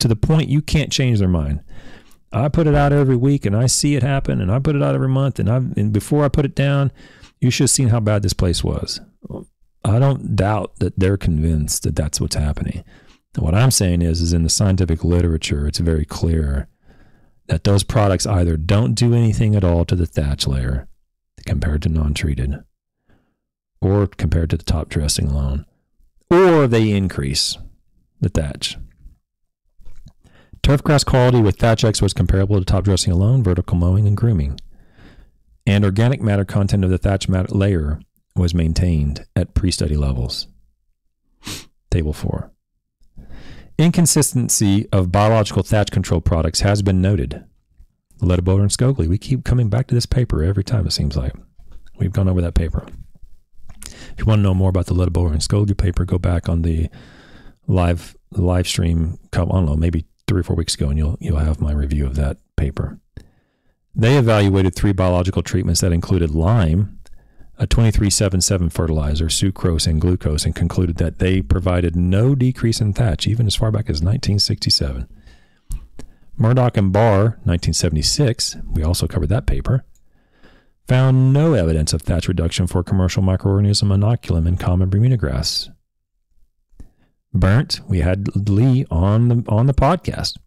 to 0.00 0.08
the 0.08 0.16
point 0.16 0.48
you 0.48 0.60
can't 0.60 0.92
change 0.92 1.18
their 1.18 1.28
mind. 1.28 1.60
I 2.32 2.48
put 2.48 2.66
it 2.66 2.74
out 2.74 2.92
every 2.92 3.16
week 3.16 3.46
and 3.46 3.56
I 3.56 3.66
see 3.66 3.94
it 3.94 4.02
happen 4.02 4.40
and 4.40 4.50
I 4.50 4.58
put 4.58 4.76
it 4.76 4.82
out 4.82 4.94
every 4.94 5.08
month 5.08 5.38
and 5.38 5.48
I 5.48 5.56
and 5.56 5.92
before 5.92 6.24
I 6.24 6.28
put 6.28 6.44
it 6.44 6.54
down, 6.54 6.90
you 7.40 7.50
should 7.50 7.64
have 7.64 7.70
seen 7.70 7.88
how 7.88 8.00
bad 8.00 8.22
this 8.22 8.32
place 8.32 8.64
was. 8.64 9.00
I 9.84 9.98
don't 9.98 10.34
doubt 10.34 10.76
that 10.76 10.98
they're 10.98 11.16
convinced 11.16 11.82
that 11.84 11.94
that's 11.94 12.20
what's 12.20 12.34
happening. 12.34 12.84
what 13.38 13.54
I'm 13.54 13.70
saying 13.70 14.02
is 14.02 14.20
is 14.20 14.32
in 14.32 14.42
the 14.42 14.50
scientific 14.50 15.04
literature, 15.04 15.68
it's 15.68 15.78
very 15.78 16.04
clear 16.04 16.68
that 17.46 17.64
those 17.64 17.82
products 17.82 18.26
either 18.26 18.56
don't 18.56 18.94
do 18.94 19.14
anything 19.14 19.54
at 19.54 19.64
all 19.64 19.84
to 19.84 19.96
the 19.96 20.06
thatch 20.06 20.46
layer 20.46 20.88
compared 21.46 21.82
to 21.82 21.88
non-treated 21.88 22.64
or 23.80 24.06
compared 24.06 24.50
to 24.50 24.56
the 24.56 24.64
top 24.64 24.88
dressing 24.88 25.28
alone 25.28 25.66
or 26.30 26.66
they 26.66 26.90
increase 26.90 27.58
the 28.20 28.28
thatch. 28.28 28.76
Turf 30.62 30.82
grass 30.82 31.04
quality 31.04 31.40
with 31.40 31.58
Thatch 31.58 31.84
X 31.84 32.00
was 32.00 32.14
comparable 32.14 32.58
to 32.58 32.64
top 32.64 32.84
dressing 32.84 33.12
alone, 33.12 33.42
vertical 33.42 33.76
mowing, 33.76 34.06
and 34.06 34.16
grooming. 34.16 34.58
And 35.66 35.84
organic 35.84 36.22
matter 36.22 36.44
content 36.44 36.84
of 36.84 36.90
the 36.90 36.98
thatch 36.98 37.28
layer 37.28 38.00
was 38.34 38.54
maintained 38.54 39.26
at 39.36 39.54
pre 39.54 39.70
study 39.70 39.96
levels. 39.96 40.48
Table 41.90 42.12
4. 42.12 42.50
Inconsistency 43.76 44.86
of 44.92 45.10
biological 45.10 45.64
thatch 45.64 45.90
control 45.90 46.20
products 46.20 46.60
has 46.60 46.80
been 46.80 47.02
noted. 47.02 47.44
Ledeboer 48.20 48.60
and 48.60 48.70
Skogley. 48.70 49.08
We 49.08 49.18
keep 49.18 49.44
coming 49.44 49.68
back 49.68 49.88
to 49.88 49.96
this 49.96 50.06
paper 50.06 50.44
every 50.44 50.62
time, 50.62 50.86
it 50.86 50.92
seems 50.92 51.16
like. 51.16 51.32
We've 51.98 52.12
gone 52.12 52.28
over 52.28 52.40
that 52.40 52.54
paper. 52.54 52.86
If 53.86 54.14
you 54.18 54.24
want 54.26 54.38
to 54.38 54.42
know 54.44 54.54
more 54.54 54.70
about 54.70 54.86
the 54.86 54.94
Ledeboer 54.94 55.32
and 55.32 55.40
Skogley 55.40 55.76
paper, 55.76 56.04
go 56.04 56.18
back 56.18 56.48
on 56.48 56.62
the 56.62 56.88
live 57.66 58.16
live 58.30 58.68
stream. 58.68 59.18
I 59.32 59.38
don't 59.38 59.66
know, 59.66 59.76
maybe 59.76 60.04
three 60.28 60.40
or 60.40 60.44
four 60.44 60.54
weeks 60.56 60.74
ago, 60.74 60.88
and 60.88 60.96
you'll 60.96 61.18
you'll 61.20 61.38
have 61.38 61.60
my 61.60 61.72
review 61.72 62.06
of 62.06 62.14
that 62.14 62.36
paper. 62.56 63.00
They 63.92 64.16
evaluated 64.16 64.76
three 64.76 64.92
biological 64.92 65.42
treatments 65.42 65.80
that 65.80 65.92
included 65.92 66.30
lime, 66.30 67.00
a 67.56 67.66
2377 67.66 68.70
fertilizer, 68.70 69.26
sucrose, 69.26 69.86
and 69.86 70.00
glucose, 70.00 70.44
and 70.44 70.54
concluded 70.54 70.96
that 70.96 71.18
they 71.18 71.40
provided 71.40 71.94
no 71.94 72.34
decrease 72.34 72.80
in 72.80 72.92
thatch, 72.92 73.26
even 73.26 73.46
as 73.46 73.54
far 73.54 73.70
back 73.70 73.84
as 73.84 74.02
1967. 74.02 75.08
Murdoch 76.36 76.76
and 76.76 76.92
Barr, 76.92 77.38
1976, 77.44 78.56
we 78.72 78.82
also 78.82 79.06
covered 79.06 79.28
that 79.28 79.46
paper, 79.46 79.84
found 80.88 81.32
no 81.32 81.54
evidence 81.54 81.92
of 81.92 82.02
thatch 82.02 82.26
reduction 82.26 82.66
for 82.66 82.82
commercial 82.82 83.22
microorganism 83.22 83.94
inoculum 83.94 84.46
in 84.48 84.56
common 84.56 84.90
Bermuda 84.90 85.16
grass. 85.16 85.70
Burnt, 87.32 87.80
we 87.88 88.00
had 88.00 88.48
Lee 88.48 88.84
on 88.90 89.28
the 89.28 89.44
on 89.48 89.66
the 89.66 89.74
podcast. 89.74 90.38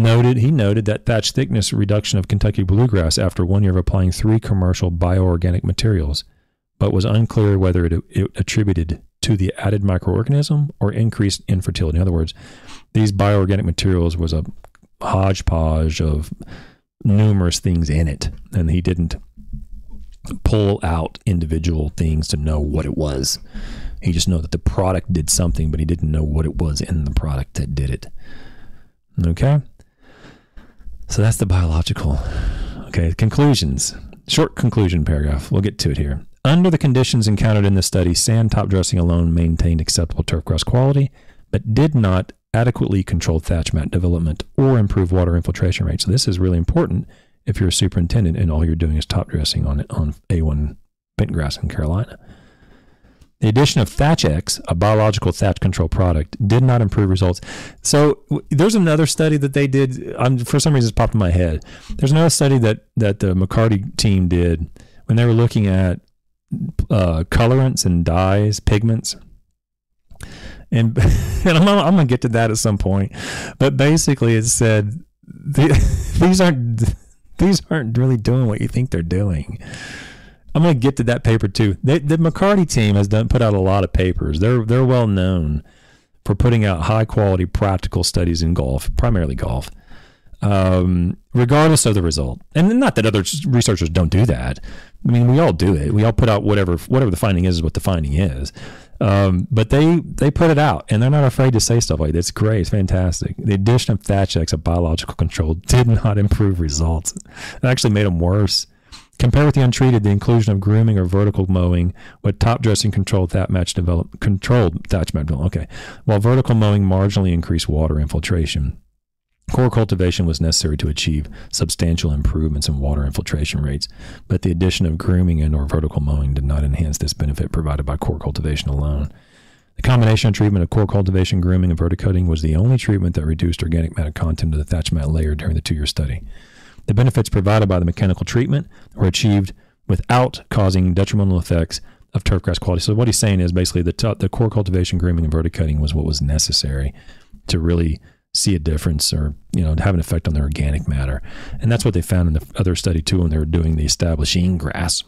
Noted 0.00 0.38
he 0.38 0.50
noted 0.50 0.86
that 0.86 1.04
thatch 1.04 1.32
thickness 1.32 1.74
reduction 1.74 2.18
of 2.18 2.26
Kentucky 2.26 2.62
bluegrass 2.62 3.18
after 3.18 3.44
one 3.44 3.62
year 3.62 3.72
of 3.72 3.76
applying 3.76 4.12
three 4.12 4.40
commercial 4.40 4.90
bioorganic 4.90 5.62
materials, 5.62 6.24
but 6.78 6.90
was 6.90 7.04
unclear 7.04 7.58
whether 7.58 7.84
it, 7.84 7.92
it 8.08 8.30
attributed 8.34 9.02
to 9.20 9.36
the 9.36 9.52
added 9.58 9.82
microorganism 9.82 10.70
or 10.80 10.90
increased 10.90 11.42
infertility. 11.48 11.98
In 11.98 12.02
other 12.02 12.12
words, 12.12 12.32
these 12.94 13.12
bioorganic 13.12 13.64
materials 13.64 14.16
was 14.16 14.32
a 14.32 14.42
hodgepodge 15.02 16.00
of 16.00 16.32
numerous 17.04 17.60
things 17.60 17.90
in 17.90 18.08
it, 18.08 18.30
and 18.54 18.70
he 18.70 18.80
didn't 18.80 19.16
pull 20.44 20.80
out 20.82 21.18
individual 21.26 21.90
things 21.90 22.26
to 22.28 22.38
know 22.38 22.58
what 22.58 22.86
it 22.86 22.96
was. 22.96 23.38
He 24.00 24.12
just 24.12 24.28
know 24.28 24.38
that 24.38 24.52
the 24.52 24.58
product 24.58 25.12
did 25.12 25.28
something, 25.28 25.70
but 25.70 25.78
he 25.78 25.84
didn't 25.84 26.10
know 26.10 26.24
what 26.24 26.46
it 26.46 26.56
was 26.56 26.80
in 26.80 27.04
the 27.04 27.10
product 27.10 27.54
that 27.54 27.74
did 27.74 27.90
it. 27.90 28.06
Okay? 29.26 29.60
So 31.10 31.22
that's 31.22 31.38
the 31.38 31.46
biological. 31.46 32.18
Okay, 32.86 33.12
conclusions. 33.14 33.96
Short 34.28 34.54
conclusion 34.54 35.04
paragraph. 35.04 35.50
We'll 35.50 35.60
get 35.60 35.76
to 35.80 35.90
it 35.90 35.98
here. 35.98 36.24
Under 36.44 36.70
the 36.70 36.78
conditions 36.78 37.26
encountered 37.26 37.66
in 37.66 37.74
the 37.74 37.82
study, 37.82 38.14
sand 38.14 38.52
top 38.52 38.68
dressing 38.68 38.98
alone 38.98 39.34
maintained 39.34 39.80
acceptable 39.80 40.22
turf 40.22 40.44
grass 40.44 40.62
quality, 40.62 41.10
but 41.50 41.74
did 41.74 41.96
not 41.96 42.32
adequately 42.54 43.02
control 43.02 43.40
thatch 43.40 43.72
mat 43.72 43.90
development 43.90 44.44
or 44.56 44.78
improve 44.78 45.10
water 45.10 45.36
infiltration 45.36 45.84
rate. 45.84 46.00
So 46.00 46.12
this 46.12 46.28
is 46.28 46.38
really 46.38 46.58
important 46.58 47.08
if 47.44 47.58
you're 47.58 47.68
a 47.68 47.72
superintendent 47.72 48.36
and 48.36 48.50
all 48.50 48.64
you're 48.64 48.76
doing 48.76 48.96
is 48.96 49.04
top 49.04 49.28
dressing 49.28 49.66
on 49.66 49.84
on 49.90 50.14
A1 50.28 50.76
bent 51.18 51.32
grass 51.32 51.56
in 51.58 51.68
Carolina. 51.68 52.18
The 53.40 53.48
addition 53.48 53.80
of 53.80 53.88
Thatch 53.88 54.24
X, 54.24 54.60
a 54.68 54.74
biological 54.74 55.32
thatch 55.32 55.60
control 55.60 55.88
product, 55.88 56.36
did 56.46 56.62
not 56.62 56.82
improve 56.82 57.08
results. 57.08 57.40
So 57.80 58.20
there's 58.50 58.74
another 58.74 59.06
study 59.06 59.38
that 59.38 59.54
they 59.54 59.66
did. 59.66 60.14
For 60.46 60.60
some 60.60 60.74
reason, 60.74 60.88
it's 60.88 60.94
popped 60.94 61.14
in 61.14 61.20
my 61.20 61.30
head. 61.30 61.64
There's 61.96 62.12
another 62.12 62.30
study 62.30 62.58
that 62.58 62.86
that 62.96 63.20
the 63.20 63.34
McCarty 63.34 63.96
team 63.96 64.28
did 64.28 64.68
when 65.06 65.16
they 65.16 65.24
were 65.24 65.32
looking 65.32 65.66
at 65.66 66.00
uh, 66.90 67.24
colorants 67.30 67.86
and 67.86 68.04
dyes, 68.04 68.60
pigments. 68.60 69.16
And, 70.70 70.96
and 71.44 71.58
I'm, 71.58 71.66
I'm 71.66 71.94
going 71.94 72.06
to 72.06 72.12
get 72.12 72.20
to 72.22 72.28
that 72.28 72.50
at 72.50 72.58
some 72.58 72.78
point. 72.78 73.12
But 73.58 73.76
basically, 73.76 74.36
it 74.36 74.44
said 74.44 75.02
these 75.46 76.40
aren't 76.40 76.94
these 77.38 77.62
aren't 77.70 77.96
really 77.96 78.18
doing 78.18 78.46
what 78.46 78.60
you 78.60 78.68
think 78.68 78.90
they're 78.90 79.02
doing. 79.02 79.58
I'm 80.54 80.62
going 80.62 80.74
to 80.74 80.80
get 80.80 80.96
to 80.96 81.04
that 81.04 81.24
paper 81.24 81.48
too. 81.48 81.76
They, 81.82 81.98
the 81.98 82.16
McCarty 82.16 82.68
team 82.68 82.96
has 82.96 83.08
done 83.08 83.28
put 83.28 83.42
out 83.42 83.54
a 83.54 83.60
lot 83.60 83.84
of 83.84 83.92
papers. 83.92 84.40
They're 84.40 84.64
they're 84.64 84.84
well 84.84 85.06
known 85.06 85.62
for 86.24 86.34
putting 86.34 86.64
out 86.64 86.82
high 86.82 87.04
quality 87.04 87.46
practical 87.46 88.04
studies 88.04 88.42
in 88.42 88.54
golf, 88.54 88.94
primarily 88.96 89.34
golf, 89.34 89.70
um, 90.42 91.16
regardless 91.32 91.86
of 91.86 91.94
the 91.94 92.02
result. 92.02 92.40
And 92.54 92.80
not 92.80 92.94
that 92.96 93.06
other 93.06 93.24
researchers 93.46 93.88
don't 93.88 94.10
do 94.10 94.26
that. 94.26 94.60
I 95.08 95.12
mean, 95.12 95.30
we 95.30 95.38
all 95.38 95.52
do 95.52 95.74
it. 95.74 95.92
We 95.94 96.04
all 96.04 96.12
put 96.12 96.28
out 96.28 96.42
whatever 96.42 96.76
whatever 96.76 97.10
the 97.10 97.16
finding 97.16 97.44
is, 97.44 97.56
is 97.56 97.62
what 97.62 97.74
the 97.74 97.80
finding 97.80 98.14
is. 98.14 98.52
Um, 99.00 99.48
but 99.50 99.70
they 99.70 100.00
they 100.04 100.30
put 100.30 100.50
it 100.50 100.58
out, 100.58 100.84
and 100.90 101.02
they're 101.02 101.10
not 101.10 101.24
afraid 101.24 101.54
to 101.54 101.60
say 101.60 101.80
stuff 101.80 102.00
like 102.00 102.12
this. 102.12 102.26
It's 102.26 102.30
great. 102.32 102.60
It's 102.60 102.70
fantastic. 102.70 103.34
The 103.38 103.54
addition 103.54 103.94
of 103.94 104.02
Thatch 104.02 104.36
X, 104.36 104.52
a 104.52 104.58
biological 104.58 105.14
control, 105.14 105.54
did 105.54 105.86
not 105.86 106.18
improve 106.18 106.60
results. 106.60 107.12
It 107.12 107.64
actually 107.64 107.94
made 107.94 108.04
them 108.04 108.18
worse. 108.18 108.66
Compare 109.20 109.44
with 109.44 109.54
the 109.54 109.60
untreated, 109.60 110.02
the 110.02 110.08
inclusion 110.08 110.50
of 110.50 110.60
grooming 110.60 110.98
or 110.98 111.04
vertical 111.04 111.44
mowing 111.46 111.92
with 112.22 112.38
top 112.38 112.62
dressing 112.62 112.90
controlled 112.90 113.32
thatch 113.32 113.50
match 113.50 113.74
develop 113.74 114.18
controlled 114.18 114.88
thatch 114.88 115.12
match. 115.12 115.30
Okay, 115.30 115.68
while 116.06 116.18
vertical 116.18 116.54
mowing 116.54 116.84
marginally 116.84 117.30
increased 117.30 117.68
water 117.68 118.00
infiltration. 118.00 118.80
Core 119.52 119.68
cultivation 119.68 120.24
was 120.24 120.40
necessary 120.40 120.78
to 120.78 120.88
achieve 120.88 121.28
substantial 121.52 122.12
improvements 122.12 122.66
in 122.66 122.78
water 122.78 123.04
infiltration 123.04 123.60
rates, 123.62 123.88
but 124.26 124.40
the 124.40 124.50
addition 124.50 124.86
of 124.86 124.96
grooming 124.96 125.42
and 125.42 125.54
or 125.54 125.66
vertical 125.66 126.00
mowing 126.00 126.32
did 126.32 126.44
not 126.44 126.64
enhance 126.64 126.96
this 126.96 127.12
benefit 127.12 127.52
provided 127.52 127.84
by 127.84 127.98
core 127.98 128.18
cultivation 128.18 128.70
alone. 128.70 129.12
The 129.76 129.82
combination 129.82 130.28
of 130.28 130.34
treatment 130.34 130.62
of 130.62 130.70
core 130.70 130.86
cultivation, 130.86 131.42
grooming, 131.42 131.70
and 131.70 131.78
verticutting 131.78 132.26
was 132.26 132.40
the 132.40 132.56
only 132.56 132.78
treatment 132.78 133.16
that 133.16 133.26
reduced 133.26 133.62
organic 133.62 133.98
matter 133.98 134.12
content 134.12 134.54
of 134.54 134.58
the 134.58 134.64
thatch 134.64 134.92
mat 134.92 135.10
layer 135.10 135.34
during 135.34 135.54
the 135.54 135.60
two 135.60 135.74
year 135.74 135.86
study. 135.86 136.22
The 136.90 136.94
benefits 136.94 137.28
provided 137.28 137.68
by 137.68 137.78
the 137.78 137.84
mechanical 137.84 138.24
treatment 138.24 138.66
were 138.96 139.06
achieved 139.06 139.52
without 139.86 140.42
causing 140.50 140.92
detrimental 140.92 141.38
effects 141.38 141.80
of 142.14 142.24
turfgrass 142.24 142.58
quality. 142.58 142.82
So 142.82 142.94
what 142.94 143.06
he's 143.06 143.16
saying 143.16 143.38
is 143.38 143.52
basically 143.52 143.82
the 143.82 143.92
t- 143.92 144.12
the 144.18 144.28
core 144.28 144.50
cultivation, 144.50 144.98
grooming, 144.98 145.22
and 145.22 145.32
verticutting 145.32 145.78
was 145.78 145.94
what 145.94 146.04
was 146.04 146.20
necessary 146.20 146.92
to 147.46 147.60
really 147.60 148.00
see 148.34 148.56
a 148.56 148.58
difference 148.58 149.12
or 149.12 149.36
you 149.54 149.62
know 149.62 149.76
have 149.78 149.94
an 149.94 150.00
effect 150.00 150.26
on 150.26 150.34
the 150.34 150.40
organic 150.40 150.88
matter, 150.88 151.22
and 151.60 151.70
that's 151.70 151.84
what 151.84 151.94
they 151.94 152.02
found 152.02 152.26
in 152.26 152.32
the 152.32 152.44
other 152.56 152.74
study 152.74 153.00
too 153.00 153.20
when 153.20 153.30
they 153.30 153.38
were 153.38 153.44
doing 153.44 153.76
the 153.76 153.84
establishing 153.84 154.58
grass, 154.58 155.04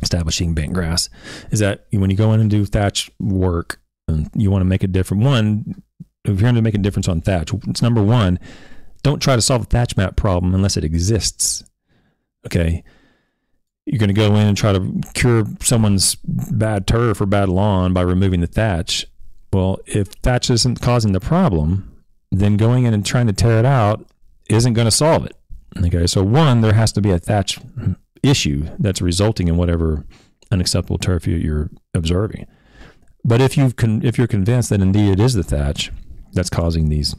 establishing 0.00 0.54
bent 0.54 0.72
grass, 0.72 1.10
is 1.50 1.58
that 1.58 1.84
when 1.90 2.08
you 2.08 2.16
go 2.16 2.32
in 2.32 2.40
and 2.40 2.48
do 2.48 2.64
thatch 2.64 3.10
work 3.20 3.78
and 4.06 4.30
you 4.34 4.50
want 4.50 4.62
to 4.62 4.64
make 4.64 4.82
a 4.82 4.88
difference. 4.88 5.22
One, 5.22 5.82
if 6.24 6.30
you're 6.30 6.36
going 6.38 6.54
to 6.54 6.62
make 6.62 6.74
a 6.74 6.78
difference 6.78 7.08
on 7.08 7.20
thatch, 7.20 7.52
it's 7.68 7.82
number 7.82 8.02
one. 8.02 8.38
Don't 9.02 9.20
try 9.20 9.36
to 9.36 9.42
solve 9.42 9.62
a 9.62 9.66
thatch 9.66 9.96
mat 9.96 10.16
problem 10.16 10.54
unless 10.54 10.76
it 10.76 10.84
exists. 10.84 11.64
Okay 12.46 12.84
you're 13.88 13.98
going 13.98 14.08
to 14.08 14.14
go 14.14 14.34
in 14.34 14.46
and 14.46 14.56
try 14.56 14.72
to 14.72 15.00
cure 15.14 15.44
someone's 15.60 16.16
bad 16.24 16.86
turf 16.86 17.20
or 17.22 17.26
bad 17.26 17.48
lawn 17.48 17.94
by 17.94 18.02
removing 18.02 18.40
the 18.40 18.46
thatch. 18.46 19.06
Well, 19.50 19.78
if 19.86 20.08
thatch 20.22 20.50
isn't 20.50 20.82
causing 20.82 21.12
the 21.12 21.20
problem, 21.20 22.04
then 22.30 22.58
going 22.58 22.84
in 22.84 22.92
and 22.92 23.04
trying 23.04 23.28
to 23.28 23.32
tear 23.32 23.58
it 23.58 23.64
out 23.64 24.06
isn't 24.50 24.74
going 24.74 24.86
to 24.86 24.90
solve 24.90 25.24
it. 25.24 25.34
Okay, 25.78 26.06
so 26.06 26.22
one, 26.22 26.60
there 26.60 26.74
has 26.74 26.92
to 26.92 27.00
be 27.00 27.10
a 27.10 27.18
thatch 27.18 27.58
issue 28.22 28.68
that's 28.78 29.00
resulting 29.00 29.48
in 29.48 29.56
whatever 29.56 30.04
unacceptable 30.50 30.98
turf 30.98 31.26
you're 31.26 31.70
observing. 31.94 32.46
But 33.24 33.40
if 33.40 33.56
you 33.56 33.72
con- 33.72 34.02
if 34.04 34.18
you're 34.18 34.26
convinced 34.26 34.68
that 34.68 34.82
indeed 34.82 35.12
it 35.12 35.20
is 35.20 35.32
the 35.32 35.42
thatch 35.42 35.90
that's 36.32 36.50
causing 36.50 36.88
these 36.88 37.14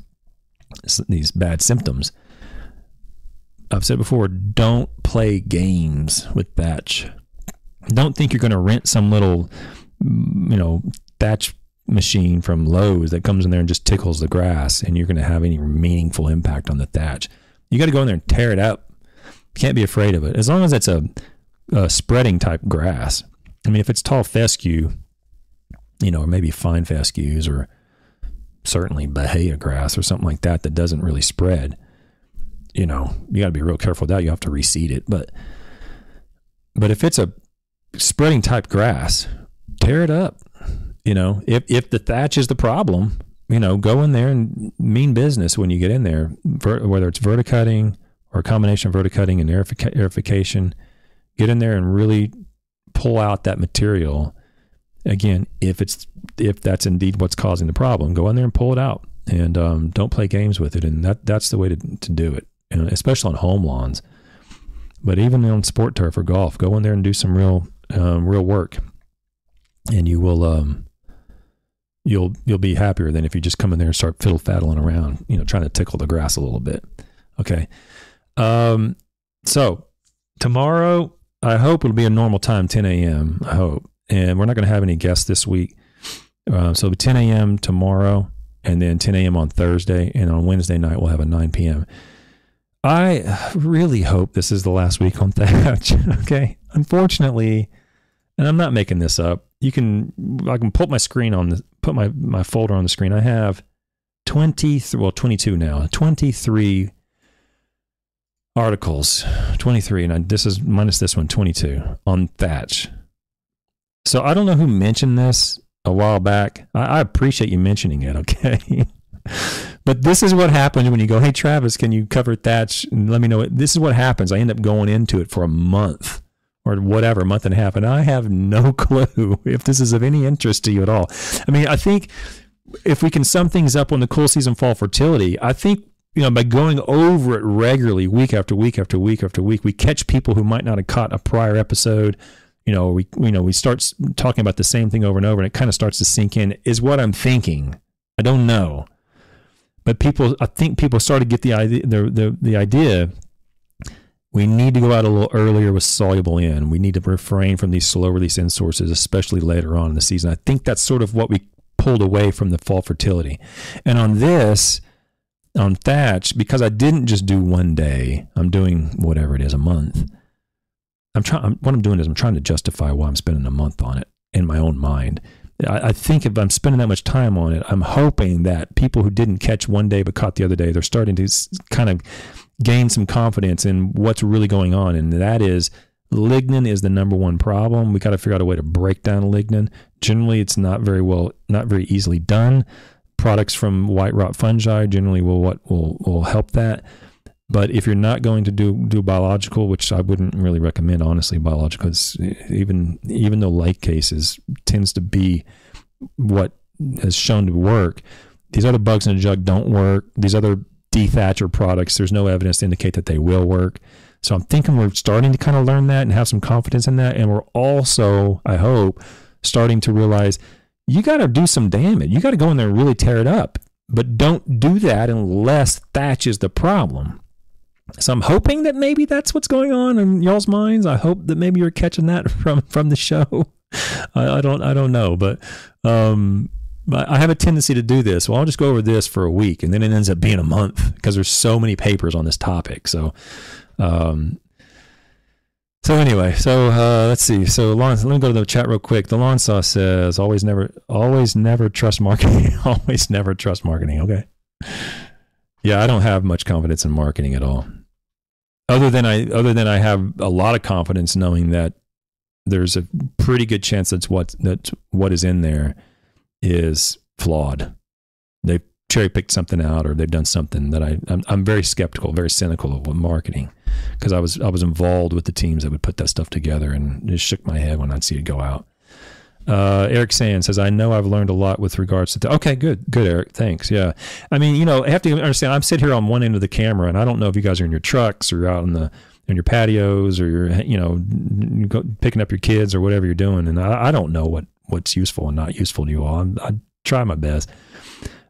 these 1.07 1.31
bad 1.31 1.61
symptoms, 1.61 2.11
I've 3.71 3.85
said 3.85 3.97
before, 3.97 4.27
don't 4.27 4.89
play 5.03 5.39
games 5.39 6.27
with 6.33 6.53
thatch. 6.55 7.07
Don't 7.87 8.15
think 8.15 8.33
you're 8.33 8.39
going 8.39 8.51
to 8.51 8.57
rent 8.57 8.87
some 8.87 9.11
little, 9.11 9.49
you 10.03 10.57
know, 10.57 10.81
thatch 11.19 11.55
machine 11.87 12.41
from 12.41 12.65
Lowe's 12.65 13.11
that 13.11 13.23
comes 13.23 13.45
in 13.45 13.51
there 13.51 13.59
and 13.59 13.69
just 13.69 13.85
tickles 13.85 14.19
the 14.19 14.27
grass 14.27 14.81
and 14.81 14.97
you're 14.97 15.07
going 15.07 15.17
to 15.17 15.23
have 15.23 15.43
any 15.43 15.57
meaningful 15.57 16.27
impact 16.27 16.69
on 16.69 16.77
the 16.77 16.85
thatch. 16.85 17.29
You 17.69 17.79
got 17.79 17.85
to 17.85 17.91
go 17.91 18.01
in 18.01 18.07
there 18.07 18.15
and 18.15 18.27
tear 18.27 18.51
it 18.51 18.59
up. 18.59 18.91
Can't 19.55 19.75
be 19.75 19.83
afraid 19.83 20.15
of 20.15 20.23
it. 20.23 20.35
As 20.35 20.49
long 20.49 20.63
as 20.63 20.73
it's 20.73 20.87
a, 20.87 21.03
a 21.71 21.89
spreading 21.89 22.39
type 22.39 22.61
grass. 22.67 23.23
I 23.65 23.69
mean, 23.69 23.81
if 23.81 23.89
it's 23.89 24.01
tall 24.01 24.23
fescue, 24.23 24.91
you 26.01 26.11
know, 26.11 26.21
or 26.21 26.27
maybe 26.27 26.49
fine 26.49 26.85
fescues 26.85 27.47
or 27.47 27.67
certainly 28.63 29.07
Bahia 29.07 29.57
grass 29.57 29.97
or 29.97 30.01
something 30.01 30.27
like 30.27 30.41
that 30.41 30.63
that 30.63 30.75
doesn't 30.75 31.01
really 31.01 31.21
spread 31.21 31.77
you 32.73 32.85
know, 32.85 33.13
you 33.31 33.41
got 33.41 33.47
to 33.47 33.51
be 33.51 33.61
real 33.61 33.77
careful 33.77 34.05
with 34.05 34.09
that. 34.09 34.23
You 34.23 34.29
have 34.29 34.39
to 34.41 34.49
reseed 34.49 34.91
it. 34.91 35.03
But, 35.07 35.31
but 36.75 36.91
if 36.91 37.03
it's 37.03 37.19
a 37.19 37.33
spreading 37.97 38.41
type 38.41 38.67
grass, 38.67 39.27
tear 39.81 40.03
it 40.03 40.09
up. 40.09 40.37
You 41.03 41.13
know, 41.13 41.41
if, 41.47 41.63
if 41.67 41.89
the 41.89 41.99
thatch 41.99 42.37
is 42.37 42.47
the 42.47 42.55
problem, 42.55 43.19
you 43.47 43.59
know, 43.59 43.77
go 43.77 44.03
in 44.03 44.11
there 44.11 44.27
and 44.27 44.71
mean 44.77 45.13
business 45.13 45.57
when 45.57 45.69
you 45.69 45.79
get 45.79 45.91
in 45.91 46.03
there, 46.03 46.27
whether 46.63 47.07
it's 47.07 47.19
verticutting 47.19 47.97
or 48.31 48.41
a 48.41 48.43
combination 48.43 48.89
of 48.89 48.93
verticutting 48.93 49.41
and 49.41 49.49
aerification, 49.49 50.73
get 51.37 51.49
in 51.49 51.59
there 51.59 51.75
and 51.75 51.93
really 51.93 52.31
pull 52.93 53.17
out 53.17 53.45
that 53.45 53.59
material. 53.59 54.35
Again, 55.05 55.47
if 55.61 55.81
it's 55.81 56.07
if 56.37 56.61
that's 56.61 56.85
indeed 56.85 57.21
what's 57.21 57.35
causing 57.35 57.67
the 57.67 57.73
problem, 57.73 58.13
go 58.13 58.29
in 58.29 58.35
there 58.35 58.45
and 58.45 58.53
pull 58.53 58.71
it 58.73 58.79
out, 58.79 59.07
and 59.27 59.57
um, 59.57 59.89
don't 59.89 60.09
play 60.09 60.27
games 60.27 60.59
with 60.59 60.75
it. 60.75 60.83
And 60.83 61.03
that 61.05 61.25
that's 61.25 61.49
the 61.49 61.57
way 61.57 61.69
to 61.69 61.75
to 61.75 62.11
do 62.11 62.33
it 62.33 62.47
know, 62.77 62.87
especially 62.87 63.29
on 63.29 63.35
home 63.35 63.63
lawns. 63.63 64.01
But 65.03 65.17
even 65.17 65.45
on 65.45 65.63
sport 65.63 65.95
turf 65.95 66.17
or 66.17 66.23
golf, 66.23 66.57
go 66.57 66.75
in 66.75 66.83
there 66.83 66.93
and 66.93 67.03
do 67.03 67.13
some 67.13 67.37
real, 67.37 67.67
um, 67.91 68.27
real 68.27 68.43
work, 68.43 68.77
and 69.91 70.09
you 70.09 70.19
will, 70.19 70.43
um, 70.43 70.87
you'll 72.03 72.33
you'll 72.45 72.57
be 72.57 72.75
happier 72.75 73.11
than 73.11 73.23
if 73.23 73.33
you 73.33 73.39
just 73.39 73.57
come 73.57 73.71
in 73.71 73.79
there 73.79 73.87
and 73.87 73.95
start 73.95 74.21
fiddle 74.21 74.39
faddling 74.39 74.77
around, 74.77 75.25
you 75.29 75.37
know, 75.37 75.45
trying 75.45 75.63
to 75.63 75.69
tickle 75.69 75.97
the 75.97 76.07
grass 76.07 76.35
a 76.35 76.41
little 76.41 76.59
bit. 76.59 76.83
Okay. 77.39 77.67
Um, 78.35 78.97
so 79.45 79.85
tomorrow, 80.39 81.13
I 81.41 81.55
hope 81.55 81.85
it'll 81.85 81.95
be 81.95 82.05
a 82.05 82.09
normal 82.09 82.39
time, 82.39 82.67
10 82.67 82.85
a.m. 82.85 83.39
I 83.45 83.55
hope, 83.55 83.88
and 84.09 84.39
we're 84.39 84.45
not 84.45 84.55
going 84.55 84.67
to 84.67 84.73
have 84.73 84.83
any 84.83 84.95
guests 84.95 85.25
this 85.25 85.45
week. 85.45 85.75
Uh, 86.51 86.73
so 86.73 86.91
10 86.91 87.15
a.m. 87.15 87.57
tomorrow, 87.57 88.31
and 88.63 88.81
then 88.81 88.97
10 88.97 89.15
a.m. 89.15 89.37
on 89.37 89.49
Thursday, 89.49 90.11
and 90.15 90.31
on 90.31 90.45
Wednesday 90.45 90.77
night 90.77 90.99
we'll 90.99 91.09
have 91.09 91.19
a 91.19 91.25
9 91.25 91.51
p.m. 91.51 91.85
I 92.83 93.51
really 93.55 94.03
hope 94.03 94.33
this 94.33 94.51
is 94.51 94.63
the 94.63 94.69
last 94.69 94.99
week 94.99 95.21
on 95.21 95.31
Thatch. 95.31 95.93
okay. 96.21 96.57
Unfortunately, 96.71 97.69
and 98.37 98.47
I'm 98.47 98.57
not 98.57 98.73
making 98.73 98.99
this 98.99 99.19
up. 99.19 99.47
You 99.59 99.71
can 99.71 100.13
I 100.49 100.57
can 100.57 100.71
put 100.71 100.89
my 100.89 100.97
screen 100.97 101.33
on 101.33 101.49
the 101.49 101.61
put 101.81 101.93
my 101.93 102.07
my 102.15 102.43
folder 102.43 102.73
on 102.73 102.83
the 102.83 102.89
screen. 102.89 103.11
I 103.11 103.19
have 103.19 103.63
20 104.27 104.81
well 104.95 105.11
22 105.11 105.57
now. 105.57 105.87
23 105.91 106.91
articles. 108.55 109.25
23 109.57 110.05
and 110.05 110.13
I, 110.13 110.19
this 110.19 110.45
is 110.45 110.61
minus 110.61 110.99
this 110.99 111.17
one 111.17 111.27
22 111.27 111.81
on 112.07 112.27
Thatch. 112.29 112.87
So 114.09 114.23
I 114.23 114.33
don't 114.33 114.47
know 114.47 114.55
who 114.55 114.67
mentioned 114.67 115.17
this 115.17 115.59
a 115.85 115.93
while 115.93 116.19
back. 116.19 116.67
I, 116.73 116.83
I 116.83 116.99
appreciate 116.99 117.51
you 117.51 117.59
mentioning 117.59 118.01
it, 118.01 118.15
okay? 118.15 118.59
But 119.85 120.03
this 120.03 120.21
is 120.21 120.35
what 120.35 120.49
happens 120.51 120.89
when 120.89 120.99
you 120.99 121.07
go, 121.07 121.19
hey, 121.19 121.31
Travis, 121.31 121.77
can 121.77 121.91
you 121.91 122.05
cover 122.05 122.35
thatch? 122.35 122.85
And 122.91 123.09
let 123.09 123.21
me 123.21 123.27
know. 123.27 123.45
This 123.45 123.71
is 123.71 123.79
what 123.79 123.95
happens. 123.95 124.31
I 124.31 124.37
end 124.37 124.51
up 124.51 124.61
going 124.61 124.87
into 124.87 125.19
it 125.19 125.31
for 125.31 125.43
a 125.43 125.47
month 125.47 126.21
or 126.63 126.75
whatever, 126.75 127.25
month 127.25 127.45
and 127.45 127.53
a 127.53 127.57
half. 127.57 127.75
And 127.75 127.85
I 127.85 128.01
have 128.01 128.29
no 128.29 128.71
clue 128.71 129.39
if 129.45 129.63
this 129.63 129.79
is 129.79 129.93
of 129.93 130.03
any 130.03 130.25
interest 130.25 130.63
to 130.65 130.71
you 130.71 130.83
at 130.83 130.89
all. 130.89 131.07
I 131.47 131.51
mean, 131.51 131.67
I 131.67 131.75
think 131.75 132.09
if 132.85 133.01
we 133.01 133.09
can 133.09 133.23
sum 133.23 133.49
things 133.49 133.75
up 133.75 133.91
on 133.91 133.99
the 133.99 134.07
cool 134.07 134.27
season 134.27 134.53
fall 134.53 134.75
fertility, 134.75 135.39
I 135.41 135.53
think 135.53 135.85
you 136.13 136.23
know, 136.23 136.31
by 136.31 136.43
going 136.43 136.81
over 136.87 137.37
it 137.37 137.43
regularly, 137.43 138.07
week 138.07 138.33
after 138.33 138.55
week 138.55 138.77
after 138.77 138.99
week 138.99 139.23
after 139.23 139.41
week, 139.41 139.63
we 139.63 139.73
catch 139.73 140.07
people 140.07 140.35
who 140.35 140.43
might 140.43 140.65
not 140.65 140.77
have 140.77 140.87
caught 140.87 141.13
a 141.13 141.19
prior 141.19 141.55
episode. 141.55 142.17
You 142.69 142.75
know, 142.75 142.91
we 142.91 143.07
you 143.19 143.31
know 143.31 143.41
we 143.41 143.51
start 143.51 143.91
talking 144.15 144.41
about 144.41 144.57
the 144.57 144.63
same 144.63 144.91
thing 144.91 145.03
over 145.03 145.17
and 145.17 145.25
over, 145.25 145.41
and 145.41 145.47
it 145.47 145.53
kind 145.53 145.69
of 145.69 145.73
starts 145.73 145.97
to 145.97 146.05
sink 146.05 146.37
in. 146.37 146.55
Is 146.65 146.83
what 146.83 146.99
I'm 146.99 147.11
thinking. 147.11 147.79
I 148.19 148.21
don't 148.21 148.45
know, 148.45 148.85
but 149.85 149.97
people, 149.97 150.35
I 150.39 150.45
think 150.45 150.77
people 150.77 150.99
start 150.99 151.21
to 151.21 151.25
get 151.25 151.41
the 151.41 151.53
idea, 151.53 151.81
the, 151.83 152.11
the, 152.11 152.37
the 152.39 152.55
idea 152.57 153.09
we 154.31 154.45
need 154.45 154.75
to 154.75 154.81
go 154.81 154.93
out 154.93 155.03
a 155.03 155.09
little 155.09 155.31
earlier 155.33 155.73
with 155.73 155.81
soluble 155.81 156.37
N. 156.37 156.69
We 156.69 156.77
need 156.77 156.93
to 156.93 156.99
refrain 156.99 157.57
from 157.57 157.71
these 157.71 157.87
slow 157.87 158.09
release 158.09 158.37
N 158.37 158.51
sources, 158.51 158.91
especially 158.91 159.39
later 159.39 159.75
on 159.75 159.89
in 159.89 159.95
the 159.95 160.01
season. 160.01 160.29
I 160.29 160.35
think 160.45 160.63
that's 160.63 160.81
sort 160.83 161.01
of 161.01 161.15
what 161.15 161.31
we 161.31 161.47
pulled 161.77 162.03
away 162.03 162.29
from 162.29 162.51
the 162.51 162.59
fall 162.59 162.83
fertility. 162.83 163.39
And 163.83 163.97
on 163.97 164.19
this, 164.19 164.81
on 165.57 165.73
thatch, 165.75 166.37
because 166.37 166.61
I 166.61 166.69
didn't 166.69 167.07
just 167.07 167.25
do 167.25 167.39
one 167.39 167.73
day, 167.73 168.27
I'm 168.35 168.51
doing 168.51 168.89
whatever 168.97 169.35
it 169.35 169.41
is, 169.41 169.53
a 169.53 169.57
month. 169.57 170.11
I'm 171.15 171.23
trying. 171.23 171.57
What 171.61 171.73
I'm 171.73 171.81
doing 171.81 171.99
is 171.99 172.07
I'm 172.07 172.13
trying 172.13 172.35
to 172.35 172.41
justify 172.41 172.91
why 172.91 173.07
I'm 173.07 173.15
spending 173.15 173.45
a 173.45 173.51
month 173.51 173.81
on 173.81 173.97
it 173.97 174.07
in 174.33 174.45
my 174.45 174.57
own 174.57 174.77
mind. 174.77 175.21
I, 175.67 175.89
I 175.89 175.91
think 175.91 176.25
if 176.25 176.37
I'm 176.37 176.49
spending 176.49 176.79
that 176.79 176.87
much 176.87 177.03
time 177.03 177.37
on 177.37 177.53
it, 177.53 177.63
I'm 177.67 177.81
hoping 177.81 178.43
that 178.43 178.75
people 178.75 179.03
who 179.03 179.09
didn't 179.09 179.39
catch 179.39 179.67
one 179.67 179.89
day 179.89 180.03
but 180.03 180.15
caught 180.15 180.35
the 180.35 180.43
other 180.43 180.55
day, 180.55 180.71
they're 180.71 180.81
starting 180.81 181.15
to 181.15 181.27
kind 181.69 181.89
of 181.89 182.01
gain 182.63 182.89
some 182.89 183.05
confidence 183.05 183.65
in 183.65 183.93
what's 183.93 184.21
really 184.23 184.47
going 184.47 184.73
on. 184.73 184.95
And 184.95 185.13
that 185.13 185.41
is 185.41 185.71
lignin 186.11 186.67
is 186.67 186.81
the 186.81 186.89
number 186.89 187.15
one 187.15 187.37
problem. 187.37 187.93
We 187.93 187.99
got 187.99 188.11
to 188.11 188.17
figure 188.17 188.33
out 188.33 188.41
a 188.41 188.45
way 188.45 188.55
to 188.55 188.63
break 188.63 189.03
down 189.03 189.23
lignin. 189.23 189.69
Generally, 190.01 190.41
it's 190.41 190.57
not 190.57 190.81
very 190.81 191.01
well, 191.01 191.31
not 191.47 191.67
very 191.67 191.85
easily 191.85 192.19
done. 192.19 192.65
Products 193.17 193.53
from 193.53 193.87
white 193.87 194.13
rot 194.13 194.35
fungi 194.35 194.85
generally 194.85 195.21
will 195.21 195.41
what 195.41 195.59
will 195.69 195.97
will 195.99 196.23
help 196.23 196.51
that. 196.51 196.85
But 197.49 197.71
if 197.71 197.87
you're 197.87 197.95
not 197.95 198.21
going 198.21 198.43
to 198.43 198.51
do 198.51 198.85
do 198.87 199.01
biological, 199.01 199.67
which 199.67 199.91
I 199.91 200.01
wouldn't 200.01 200.35
really 200.35 200.59
recommend, 200.59 201.01
honestly, 201.01 201.39
biological, 201.39 201.91
even 202.49 202.99
even 203.03 203.39
though 203.39 203.49
laccase 203.49 204.39
tends 204.65 204.93
to 204.93 205.01
be 205.01 205.43
what 206.15 206.53
has 207.01 207.15
shown 207.15 207.47
to 207.47 207.53
work, 207.53 208.01
these 208.51 208.65
other 208.65 208.77
bugs 208.77 209.07
in 209.07 209.17
a 209.17 209.19
jug 209.19 209.43
don't 209.45 209.69
work. 209.69 210.05
These 210.15 210.35
other 210.35 210.63
dethatcher 210.93 211.51
products, 211.51 211.97
there's 211.97 212.11
no 212.11 212.27
evidence 212.27 212.59
to 212.59 212.65
indicate 212.65 212.93
that 212.93 213.05
they 213.07 213.17
will 213.17 213.45
work. 213.45 213.79
So 214.21 214.35
I'm 214.35 214.41
thinking 214.41 214.77
we're 214.77 214.91
starting 214.91 215.31
to 215.31 215.37
kind 215.37 215.55
of 215.55 215.65
learn 215.65 215.87
that 215.87 216.03
and 216.03 216.11
have 216.11 216.27
some 216.27 216.41
confidence 216.41 216.87
in 216.87 216.97
that, 216.97 217.15
and 217.15 217.29
we're 217.31 217.45
also, 217.53 218.41
I 218.45 218.57
hope, 218.57 219.01
starting 219.41 219.79
to 219.81 219.93
realize 219.93 220.39
you 220.87 221.01
got 221.01 221.17
to 221.17 221.27
do 221.27 221.47
some 221.47 221.69
damage. 221.69 222.11
You 222.11 222.19
got 222.19 222.31
to 222.31 222.37
go 222.37 222.51
in 222.51 222.57
there 222.57 222.67
and 222.67 222.77
really 222.77 222.95
tear 222.95 223.17
it 223.17 223.27
up. 223.27 223.59
But 223.87 224.17
don't 224.17 224.59
do 224.59 224.77
that 224.79 225.09
unless 225.09 225.79
thatch 225.93 226.27
is 226.27 226.39
the 226.39 226.49
problem. 226.49 227.21
So 227.99 228.13
I'm 228.13 228.21
hoping 228.21 228.63
that 228.63 228.75
maybe 228.75 229.05
that's 229.05 229.33
what's 229.33 229.47
going 229.47 229.71
on 229.71 229.97
in 229.97 230.21
y'all's 230.21 230.47
minds. 230.47 230.85
I 230.85 230.97
hope 230.97 231.25
that 231.27 231.37
maybe 231.37 231.59
you're 231.59 231.71
catching 231.71 232.05
that 232.07 232.29
from 232.41 232.61
from 232.63 232.89
the 232.89 232.95
show. 232.95 233.47
I, 234.15 234.37
I 234.37 234.41
don't 234.41 234.61
I 234.61 234.73
don't 234.73 234.91
know, 234.91 235.15
but 235.15 235.39
um, 235.83 236.49
I 236.91 237.17
have 237.19 237.29
a 237.29 237.35
tendency 237.35 237.73
to 237.73 237.81
do 237.81 238.01
this. 238.01 238.27
Well, 238.27 238.39
I'll 238.39 238.45
just 238.45 238.57
go 238.57 238.69
over 238.69 238.81
this 238.81 239.07
for 239.07 239.23
a 239.23 239.31
week, 239.31 239.63
and 239.63 239.73
then 239.73 239.83
it 239.83 239.91
ends 239.91 240.09
up 240.09 240.19
being 240.19 240.39
a 240.39 240.43
month 240.43 240.95
because 240.95 241.15
there's 241.15 241.29
so 241.29 241.59
many 241.59 241.75
papers 241.75 242.15
on 242.15 242.25
this 242.25 242.37
topic. 242.37 242.87
So, 242.87 243.13
um, 243.77 244.39
so 245.83 245.95
anyway, 245.95 246.33
so 246.33 246.67
uh, 246.71 247.07
let's 247.07 247.21
see. 247.21 247.45
So 247.45 247.73
Lon, 247.73 247.95
let 247.97 248.05
me 248.05 248.19
go 248.19 248.27
to 248.27 248.39
the 248.39 248.45
chat 248.45 248.67
real 248.67 248.79
quick. 248.79 249.07
The 249.07 249.17
lawn 249.17 249.39
saw 249.39 249.61
says, 249.61 250.19
"Always, 250.19 250.43
never, 250.43 250.73
always, 250.87 251.35
never 251.35 251.69
trust 251.69 252.01
marketing. 252.01 252.57
always, 252.65 253.09
never 253.09 253.33
trust 253.35 253.63
marketing." 253.63 254.01
Okay. 254.01 254.25
Yeah, 255.63 255.83
I 255.83 255.87
don't 255.87 256.01
have 256.01 256.23
much 256.23 256.45
confidence 256.45 256.85
in 256.85 256.91
marketing 256.91 257.35
at 257.35 257.43
all. 257.43 257.65
Other 258.69 258.89
than 258.89 259.05
I, 259.05 259.25
other 259.31 259.53
than 259.53 259.67
I 259.67 259.77
have 259.77 260.19
a 260.19 260.29
lot 260.29 260.55
of 260.55 260.61
confidence 260.61 261.15
knowing 261.15 261.49
that 261.49 261.73
there's 262.45 262.77
a 262.77 262.87
pretty 263.17 263.45
good 263.45 263.63
chance 263.63 263.89
that's 263.89 264.09
what 264.09 264.35
that 264.39 264.71
what 264.91 265.11
is 265.11 265.23
in 265.23 265.41
there 265.41 265.75
is 266.41 266.97
flawed. 267.17 267.75
They've 268.43 268.61
cherry 268.89 269.09
picked 269.09 269.31
something 269.31 269.61
out, 269.61 269.85
or 269.85 269.93
they've 269.93 270.09
done 270.09 270.25
something 270.25 270.69
that 270.71 270.83
I 270.83 270.99
I'm, 271.07 271.23
I'm 271.27 271.43
very 271.43 271.63
skeptical, 271.63 272.13
very 272.13 272.29
cynical 272.29 272.75
of 272.75 272.95
marketing 272.95 273.49
because 273.93 274.13
I 274.13 274.19
was 274.19 274.39
I 274.39 274.49
was 274.49 274.63
involved 274.63 275.13
with 275.13 275.25
the 275.25 275.31
teams 275.31 275.63
that 275.63 275.71
would 275.71 275.83
put 275.83 275.97
that 275.97 276.09
stuff 276.09 276.29
together, 276.29 276.71
and 276.71 277.07
just 277.07 277.25
shook 277.25 277.45
my 277.45 277.57
head 277.57 277.79
when 277.79 277.91
I'd 277.91 278.03
see 278.03 278.17
it 278.17 278.23
go 278.23 278.39
out. 278.39 278.67
Uh, 279.49 279.87
Eric 279.89 280.13
Sand 280.13 280.45
says, 280.45 280.59
"I 280.59 280.69
know 280.69 280.93
I've 280.93 281.05
learned 281.05 281.29
a 281.29 281.33
lot 281.33 281.59
with 281.59 281.79
regards 281.79 282.13
to." 282.13 282.19
The, 282.19 282.33
okay, 282.35 282.55
good, 282.55 282.83
good, 282.89 283.07
Eric. 283.07 283.31
Thanks. 283.31 283.71
Yeah, 283.71 283.93
I 284.31 284.37
mean, 284.37 284.55
you 284.55 284.65
know, 284.65 284.85
I 284.85 284.89
have 284.89 285.01
to 285.03 285.11
understand. 285.13 285.53
I'm 285.53 285.63
sitting 285.63 285.85
here 285.85 285.93
on 285.93 286.07
one 286.07 286.23
end 286.23 286.35
of 286.35 286.41
the 286.41 286.47
camera, 286.47 286.87
and 286.87 286.97
I 286.97 287.03
don't 287.03 287.19
know 287.19 287.27
if 287.27 287.35
you 287.35 287.41
guys 287.41 287.59
are 287.59 287.65
in 287.65 287.71
your 287.71 287.79
trucks 287.79 288.31
or 288.31 288.47
out 288.47 288.63
in 288.63 288.73
the 288.73 288.91
in 289.27 289.35
your 289.35 289.43
patios 289.43 290.19
or 290.19 290.27
you're 290.27 290.51
you 290.61 290.77
know 290.77 291.83
picking 292.01 292.21
up 292.21 292.31
your 292.31 292.39
kids 292.39 292.75
or 292.75 292.81
whatever 292.81 293.05
you're 293.05 293.15
doing, 293.15 293.47
and 293.47 293.59
I, 293.59 293.87
I 293.87 293.91
don't 293.91 294.11
know 294.11 294.25
what 294.25 294.45
what's 294.65 294.95
useful 294.95 295.27
and 295.27 295.35
not 295.35 295.55
useful 295.55 295.85
to 295.85 295.91
you 295.91 296.03
all. 296.03 296.19
I'm, 296.19 296.37
I 296.41 296.55
try 296.83 297.03
my 297.03 297.15
best. 297.15 297.49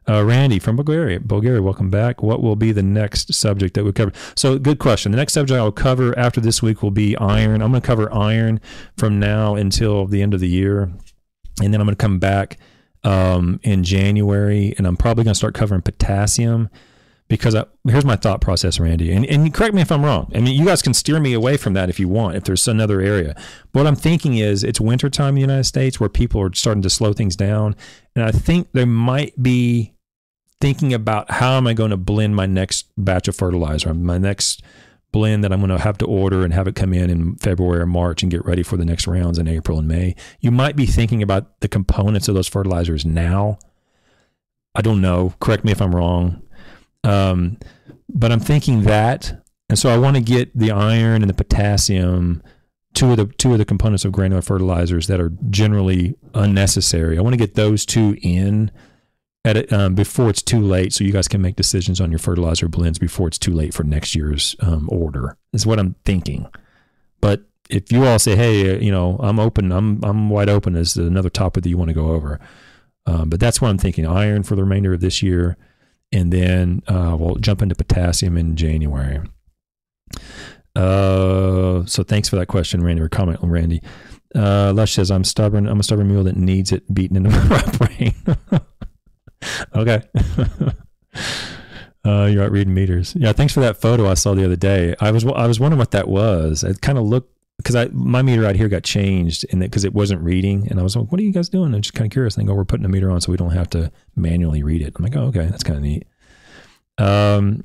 Uh, 0.08 0.24
Randy 0.24 0.58
from 0.58 0.76
Bulgaria, 0.76 1.20
Bulgaria, 1.20 1.62
welcome 1.62 1.88
back. 1.88 2.22
What 2.22 2.42
will 2.42 2.56
be 2.56 2.72
the 2.72 2.82
next 2.82 3.32
subject 3.32 3.74
that 3.74 3.84
we 3.84 3.92
cover? 3.92 4.12
So, 4.34 4.58
good 4.58 4.78
question. 4.78 5.12
The 5.12 5.18
next 5.18 5.34
subject 5.34 5.56
I'll 5.56 5.70
cover 5.70 6.18
after 6.18 6.40
this 6.40 6.62
week 6.62 6.82
will 6.82 6.90
be 6.90 7.16
iron. 7.18 7.62
I'm 7.62 7.70
going 7.70 7.82
to 7.82 7.86
cover 7.86 8.12
iron 8.12 8.60
from 8.96 9.20
now 9.20 9.54
until 9.54 10.06
the 10.06 10.22
end 10.22 10.34
of 10.34 10.40
the 10.40 10.48
year, 10.48 10.90
and 11.60 11.72
then 11.72 11.80
I'm 11.80 11.86
going 11.86 11.96
to 11.96 12.02
come 12.02 12.18
back 12.18 12.58
um, 13.04 13.60
in 13.62 13.84
January, 13.84 14.74
and 14.76 14.86
I'm 14.86 14.96
probably 14.96 15.24
going 15.24 15.34
to 15.34 15.38
start 15.38 15.54
covering 15.54 15.82
potassium 15.82 16.68
because 17.28 17.54
I, 17.54 17.64
here's 17.86 18.04
my 18.04 18.16
thought 18.16 18.40
process, 18.40 18.80
Randy, 18.80 19.12
and, 19.12 19.24
and 19.24 19.54
correct 19.54 19.72
me 19.72 19.80
if 19.80 19.92
I'm 19.92 20.04
wrong. 20.04 20.30
I 20.34 20.40
mean, 20.40 20.58
you 20.58 20.66
guys 20.66 20.82
can 20.82 20.92
steer 20.92 21.20
me 21.20 21.32
away 21.32 21.56
from 21.56 21.74
that 21.74 21.88
if 21.88 22.00
you 22.00 22.08
want, 22.08 22.36
if 22.36 22.42
there's 22.44 22.66
another 22.66 23.00
area. 23.00 23.34
But 23.72 23.80
what 23.80 23.86
I'm 23.86 23.94
thinking 23.94 24.36
is 24.36 24.64
it's 24.64 24.80
wintertime 24.80 25.30
in 25.30 25.34
the 25.36 25.40
United 25.42 25.64
States 25.64 26.00
where 26.00 26.08
people 26.08 26.42
are 26.42 26.52
starting 26.52 26.82
to 26.82 26.90
slow 26.90 27.12
things 27.12 27.36
down. 27.36 27.76
And 28.16 28.24
I 28.24 28.32
think 28.32 28.72
they 28.72 28.84
might 28.84 29.40
be 29.40 29.94
thinking 30.60 30.92
about 30.92 31.30
how 31.30 31.52
am 31.52 31.68
I 31.68 31.72
going 31.72 31.90
to 31.90 31.96
blend 31.96 32.34
my 32.34 32.46
next 32.46 32.90
batch 32.98 33.28
of 33.28 33.36
fertilizer, 33.36 33.94
my 33.94 34.18
next 34.18 34.62
blend 35.12 35.44
that 35.44 35.52
I'm 35.52 35.60
going 35.60 35.70
to 35.70 35.78
have 35.78 35.98
to 35.98 36.06
order 36.06 36.44
and 36.44 36.54
have 36.54 36.68
it 36.68 36.74
come 36.74 36.92
in 36.92 37.10
in 37.10 37.36
February 37.36 37.80
or 37.80 37.86
March 37.86 38.22
and 38.22 38.30
get 38.30 38.44
ready 38.44 38.62
for 38.62 38.76
the 38.76 38.84
next 38.84 39.06
rounds 39.06 39.38
in 39.38 39.48
April 39.48 39.78
and 39.78 39.88
May. 39.88 40.14
You 40.40 40.50
might 40.50 40.76
be 40.76 40.86
thinking 40.86 41.22
about 41.22 41.60
the 41.60 41.68
components 41.68 42.28
of 42.28 42.34
those 42.34 42.48
fertilizers 42.48 43.04
now. 43.04 43.58
I 44.74 44.82
don't 44.82 45.00
know. 45.00 45.34
Correct 45.40 45.64
me 45.64 45.72
if 45.72 45.82
I'm 45.82 45.94
wrong. 45.94 46.42
Um, 47.02 47.58
but 48.08 48.32
I'm 48.32 48.40
thinking 48.40 48.82
that, 48.82 49.42
and 49.68 49.78
so 49.78 49.88
I 49.88 49.98
want 49.98 50.16
to 50.16 50.22
get 50.22 50.56
the 50.56 50.70
iron 50.70 51.22
and 51.22 51.30
the 51.30 51.34
potassium, 51.34 52.42
two 52.94 53.12
of 53.12 53.16
the 53.16 53.26
two 53.26 53.52
of 53.52 53.58
the 53.58 53.64
components 53.64 54.04
of 54.04 54.12
granular 54.12 54.42
fertilizers 54.42 55.06
that 55.06 55.20
are 55.20 55.32
generally 55.48 56.16
unnecessary. 56.34 57.18
I 57.18 57.20
want 57.22 57.34
to 57.34 57.38
get 57.38 57.54
those 57.54 57.86
two 57.86 58.16
in 58.22 58.70
at 59.44 59.56
it 59.56 59.72
um, 59.72 59.94
before 59.94 60.28
it's 60.28 60.42
too 60.42 60.60
late, 60.60 60.92
so 60.92 61.04
you 61.04 61.12
guys 61.12 61.28
can 61.28 61.40
make 61.40 61.56
decisions 61.56 62.00
on 62.00 62.10
your 62.10 62.18
fertilizer 62.18 62.68
blends 62.68 62.98
before 62.98 63.28
it's 63.28 63.38
too 63.38 63.52
late 63.52 63.72
for 63.74 63.84
next 63.84 64.14
year's 64.14 64.54
um, 64.60 64.88
order. 64.90 65.36
Is 65.52 65.66
what 65.66 65.78
I'm 65.78 65.94
thinking. 66.04 66.46
But 67.20 67.44
if 67.68 67.90
you 67.90 68.04
all 68.06 68.18
say, 68.18 68.36
"Hey, 68.36 68.76
uh, 68.76 68.78
you 68.78 68.90
know, 68.90 69.16
I'm 69.20 69.38
open. 69.38 69.72
I'm 69.72 70.02
I'm 70.04 70.28
wide 70.28 70.48
open," 70.48 70.76
as 70.76 70.96
another 70.96 71.30
topic 71.30 71.62
that 71.64 71.68
you 71.70 71.78
want 71.78 71.88
to 71.88 71.94
go 71.94 72.10
over. 72.10 72.38
Um, 73.06 73.30
but 73.30 73.40
that's 73.40 73.60
what 73.60 73.68
I'm 73.68 73.78
thinking. 73.78 74.06
Iron 74.06 74.42
for 74.42 74.56
the 74.56 74.62
remainder 74.62 74.92
of 74.92 75.00
this 75.00 75.22
year 75.22 75.56
and 76.12 76.32
then 76.32 76.82
uh, 76.88 77.16
we'll 77.18 77.36
jump 77.36 77.62
into 77.62 77.74
potassium 77.74 78.36
in 78.36 78.56
January. 78.56 79.20
Uh, 80.74 81.84
so 81.84 82.02
thanks 82.02 82.28
for 82.28 82.36
that 82.36 82.46
question, 82.46 82.82
Randy, 82.82 83.02
or 83.02 83.08
comment, 83.08 83.38
Randy. 83.42 83.80
Uh, 84.34 84.72
Lush 84.74 84.92
says, 84.92 85.10
I'm 85.10 85.24
stubborn. 85.24 85.66
I'm 85.66 85.80
a 85.80 85.82
stubborn 85.82 86.08
mule 86.08 86.24
that 86.24 86.36
needs 86.36 86.72
it 86.72 86.92
beaten 86.92 87.16
into 87.16 87.30
my 87.30 87.62
brain. 87.78 88.14
okay. 89.74 90.02
uh, 92.04 92.28
you're 92.30 92.44
out 92.44 92.52
reading 92.52 92.74
meters. 92.74 93.14
Yeah. 93.16 93.32
Thanks 93.32 93.52
for 93.54 93.60
that 93.60 93.80
photo 93.80 94.08
I 94.08 94.14
saw 94.14 94.34
the 94.34 94.44
other 94.44 94.56
day. 94.56 94.94
I 95.00 95.10
was, 95.10 95.24
I 95.24 95.46
was 95.46 95.60
wondering 95.60 95.78
what 95.78 95.92
that 95.92 96.08
was. 96.08 96.64
It 96.64 96.80
kind 96.80 96.98
of 96.98 97.04
looked, 97.04 97.34
because 97.56 97.76
I 97.76 97.88
my 97.92 98.22
meter 98.22 98.46
out 98.46 98.56
here 98.56 98.68
got 98.68 98.84
changed 98.84 99.44
and 99.50 99.60
because 99.60 99.84
it 99.84 99.92
wasn't 99.92 100.22
reading, 100.22 100.66
and 100.70 100.80
I 100.80 100.82
was 100.82 100.96
like, 100.96 101.12
"What 101.12 101.20
are 101.20 101.24
you 101.24 101.32
guys 101.32 101.50
doing?" 101.50 101.74
I'm 101.74 101.82
just 101.82 101.92
kind 101.92 102.06
of 102.06 102.10
curious. 102.10 102.38
I 102.38 102.42
go, 102.42 102.54
"We're 102.54 102.64
putting 102.64 102.86
a 102.86 102.88
meter 102.88 103.10
on 103.10 103.20
so 103.20 103.30
we 103.30 103.36
don't 103.36 103.50
have 103.50 103.68
to 103.70 103.92
manually 104.16 104.62
read 104.62 104.80
it." 104.80 104.94
I'm 104.96 105.04
like, 105.04 105.14
"Oh, 105.14 105.24
okay, 105.24 105.44
that's 105.44 105.62
kind 105.62 105.76
of 105.76 105.82
neat." 105.82 106.06
Um, 106.96 107.64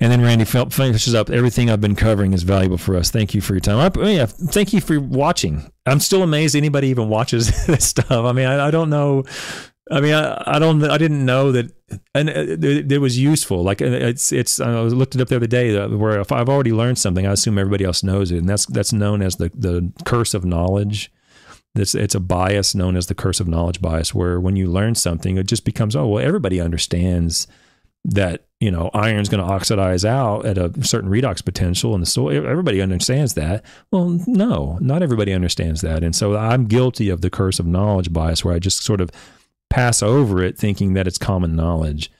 and 0.00 0.12
then 0.12 0.20
Randy 0.20 0.44
finishes 0.44 1.14
up. 1.14 1.30
Everything 1.30 1.70
I've 1.70 1.80
been 1.80 1.96
covering 1.96 2.32
is 2.32 2.42
valuable 2.42 2.78
for 2.78 2.96
us. 2.96 3.10
Thank 3.10 3.34
you 3.34 3.40
for 3.40 3.54
your 3.54 3.60
time. 3.60 3.78
I, 3.78 3.90
oh, 4.00 4.06
yeah, 4.06 4.26
thank 4.26 4.72
you 4.72 4.80
for 4.80 5.00
watching. 5.00 5.70
I'm 5.86 6.00
still 6.00 6.22
amazed 6.22 6.56
anybody 6.56 6.88
even 6.88 7.08
watches 7.08 7.66
this 7.66 7.86
stuff. 7.86 8.10
I 8.10 8.32
mean, 8.32 8.46
I, 8.46 8.68
I 8.68 8.70
don't 8.70 8.90
know 8.90 9.24
I 9.90 10.00
mean, 10.00 10.14
I, 10.14 10.42
I 10.46 10.58
don't, 10.58 10.82
I 10.84 10.96
didn't 10.96 11.24
know 11.26 11.52
that, 11.52 11.70
and 12.14 12.30
uh, 12.30 12.32
it, 12.32 12.90
it, 12.90 12.98
was 12.98 13.18
useful. 13.18 13.62
Like 13.62 13.82
uh, 13.82 13.86
it's, 13.86 14.32
it's. 14.32 14.58
I 14.58 14.80
looked 14.80 15.14
it 15.14 15.20
up 15.20 15.28
the 15.28 15.36
other 15.36 15.46
day 15.46 15.76
uh, 15.76 15.88
where 15.88 16.20
if 16.20 16.32
I've 16.32 16.48
already 16.48 16.72
learned 16.72 16.98
something, 16.98 17.26
I 17.26 17.32
assume 17.32 17.58
everybody 17.58 17.84
else 17.84 18.02
knows 18.02 18.32
it, 18.32 18.38
and 18.38 18.48
that's 18.48 18.64
that's 18.66 18.94
known 18.94 19.20
as 19.20 19.36
the 19.36 19.50
the 19.54 19.92
curse 20.06 20.32
of 20.32 20.44
knowledge. 20.44 21.12
It's 21.74 21.94
it's 21.94 22.14
a 22.14 22.20
bias 22.20 22.74
known 22.74 22.96
as 22.96 23.08
the 23.08 23.14
curse 23.14 23.40
of 23.40 23.48
knowledge 23.48 23.82
bias, 23.82 24.14
where 24.14 24.40
when 24.40 24.56
you 24.56 24.68
learn 24.68 24.94
something, 24.94 25.36
it 25.36 25.46
just 25.46 25.66
becomes 25.66 25.94
oh 25.94 26.06
well, 26.06 26.24
everybody 26.24 26.60
understands 26.60 27.46
that 28.06 28.46
you 28.60 28.70
know 28.70 28.90
iron's 28.94 29.28
going 29.28 29.44
to 29.44 29.52
oxidize 29.52 30.04
out 30.04 30.46
at 30.46 30.56
a 30.56 30.72
certain 30.82 31.10
redox 31.10 31.44
potential 31.44 31.94
in 31.94 32.00
the 32.00 32.06
soil. 32.06 32.46
Everybody 32.46 32.80
understands 32.80 33.34
that. 33.34 33.62
Well, 33.90 34.18
no, 34.26 34.78
not 34.80 35.02
everybody 35.02 35.34
understands 35.34 35.82
that, 35.82 36.02
and 36.02 36.16
so 36.16 36.36
I'm 36.38 36.66
guilty 36.66 37.10
of 37.10 37.20
the 37.20 37.28
curse 37.28 37.58
of 37.58 37.66
knowledge 37.66 38.14
bias, 38.14 38.44
where 38.46 38.54
I 38.54 38.58
just 38.58 38.82
sort 38.82 39.02
of 39.02 39.10
pass 39.70 40.02
over 40.02 40.42
it 40.42 40.58
thinking 40.58 40.94
that 40.94 41.06
it's 41.06 41.18
common 41.18 41.56
knowledge. 41.56 42.10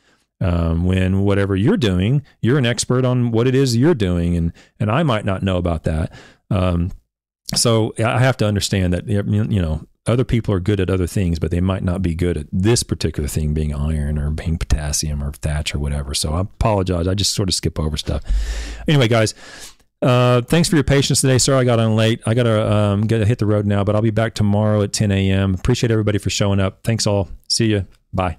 Um, 0.41 0.85
when 0.85 1.21
whatever 1.21 1.57
you're 1.57 1.77
doing, 1.77 2.23
you're 2.43 2.59
an 2.59 2.67
expert 2.67 3.05
on 3.05 3.31
what 3.31 3.47
it 3.47 3.55
is 3.55 3.77
you're 3.77 3.95
doing, 3.95 4.37
and 4.37 4.53
and 4.81 4.91
I 4.91 5.03
might 5.03 5.25
not 5.25 5.43
know 5.43 5.57
about 5.57 5.85
that. 5.85 6.13
Um, 6.51 6.91
so 7.55 7.95
I 7.99 8.19
have 8.19 8.37
to 8.39 8.47
understand 8.47 8.93
that 8.93 9.07
you 9.07 9.63
know 9.63 9.87
other 10.07 10.25
people 10.25 10.53
are 10.53 10.61
good 10.61 10.81
at 10.81 10.91
other 10.91 11.07
things, 11.07 11.39
but 11.39 11.51
they 11.51 11.61
might 11.61 11.83
not 11.83 12.03
be 12.03 12.15
good 12.15 12.37
at 12.37 12.47
this 12.53 12.83
particular 12.83 13.29
thing, 13.29 13.55
being 13.55 13.75
iron 13.75 14.19
or 14.19 14.31
being 14.31 14.59
potassium 14.59 15.23
or 15.23 15.33
thatch 15.33 15.75
or 15.75 15.79
whatever. 15.79 16.15
So 16.15 16.35
I 16.35 16.41
apologize. 16.41 17.09
I 17.09 17.15
just 17.15 17.35
sort 17.35 17.49
of 17.49 17.55
skip 17.55 17.79
over 17.79 17.97
stuff. 17.97 18.23
Anyway, 18.87 19.09
guys, 19.09 19.35
uh, 20.05 20.43
thanks 20.43 20.69
for 20.69 20.77
your 20.77 20.85
patience 20.85 21.21
today. 21.21 21.39
Sorry 21.39 21.59
I 21.59 21.65
got 21.65 21.79
on 21.81 21.97
late. 21.97 22.21
I 22.27 22.35
gotta 22.35 22.73
um, 22.73 23.07
gotta 23.07 23.25
hit 23.25 23.39
the 23.39 23.47
road 23.47 23.67
now, 23.67 23.83
but 23.85 23.97
I'll 23.97 24.03
be 24.03 24.11
back 24.11 24.35
tomorrow 24.35 24.83
at 24.83 24.93
10 24.93 25.11
a.m. 25.11 25.55
Appreciate 25.55 25.91
everybody 25.91 26.19
for 26.19 26.31
showing 26.31 26.61
up. 26.61 26.83
Thanks 26.85 27.07
all. 27.07 27.29
See 27.49 27.67
you. 27.67 27.87
Bye. 28.13 28.39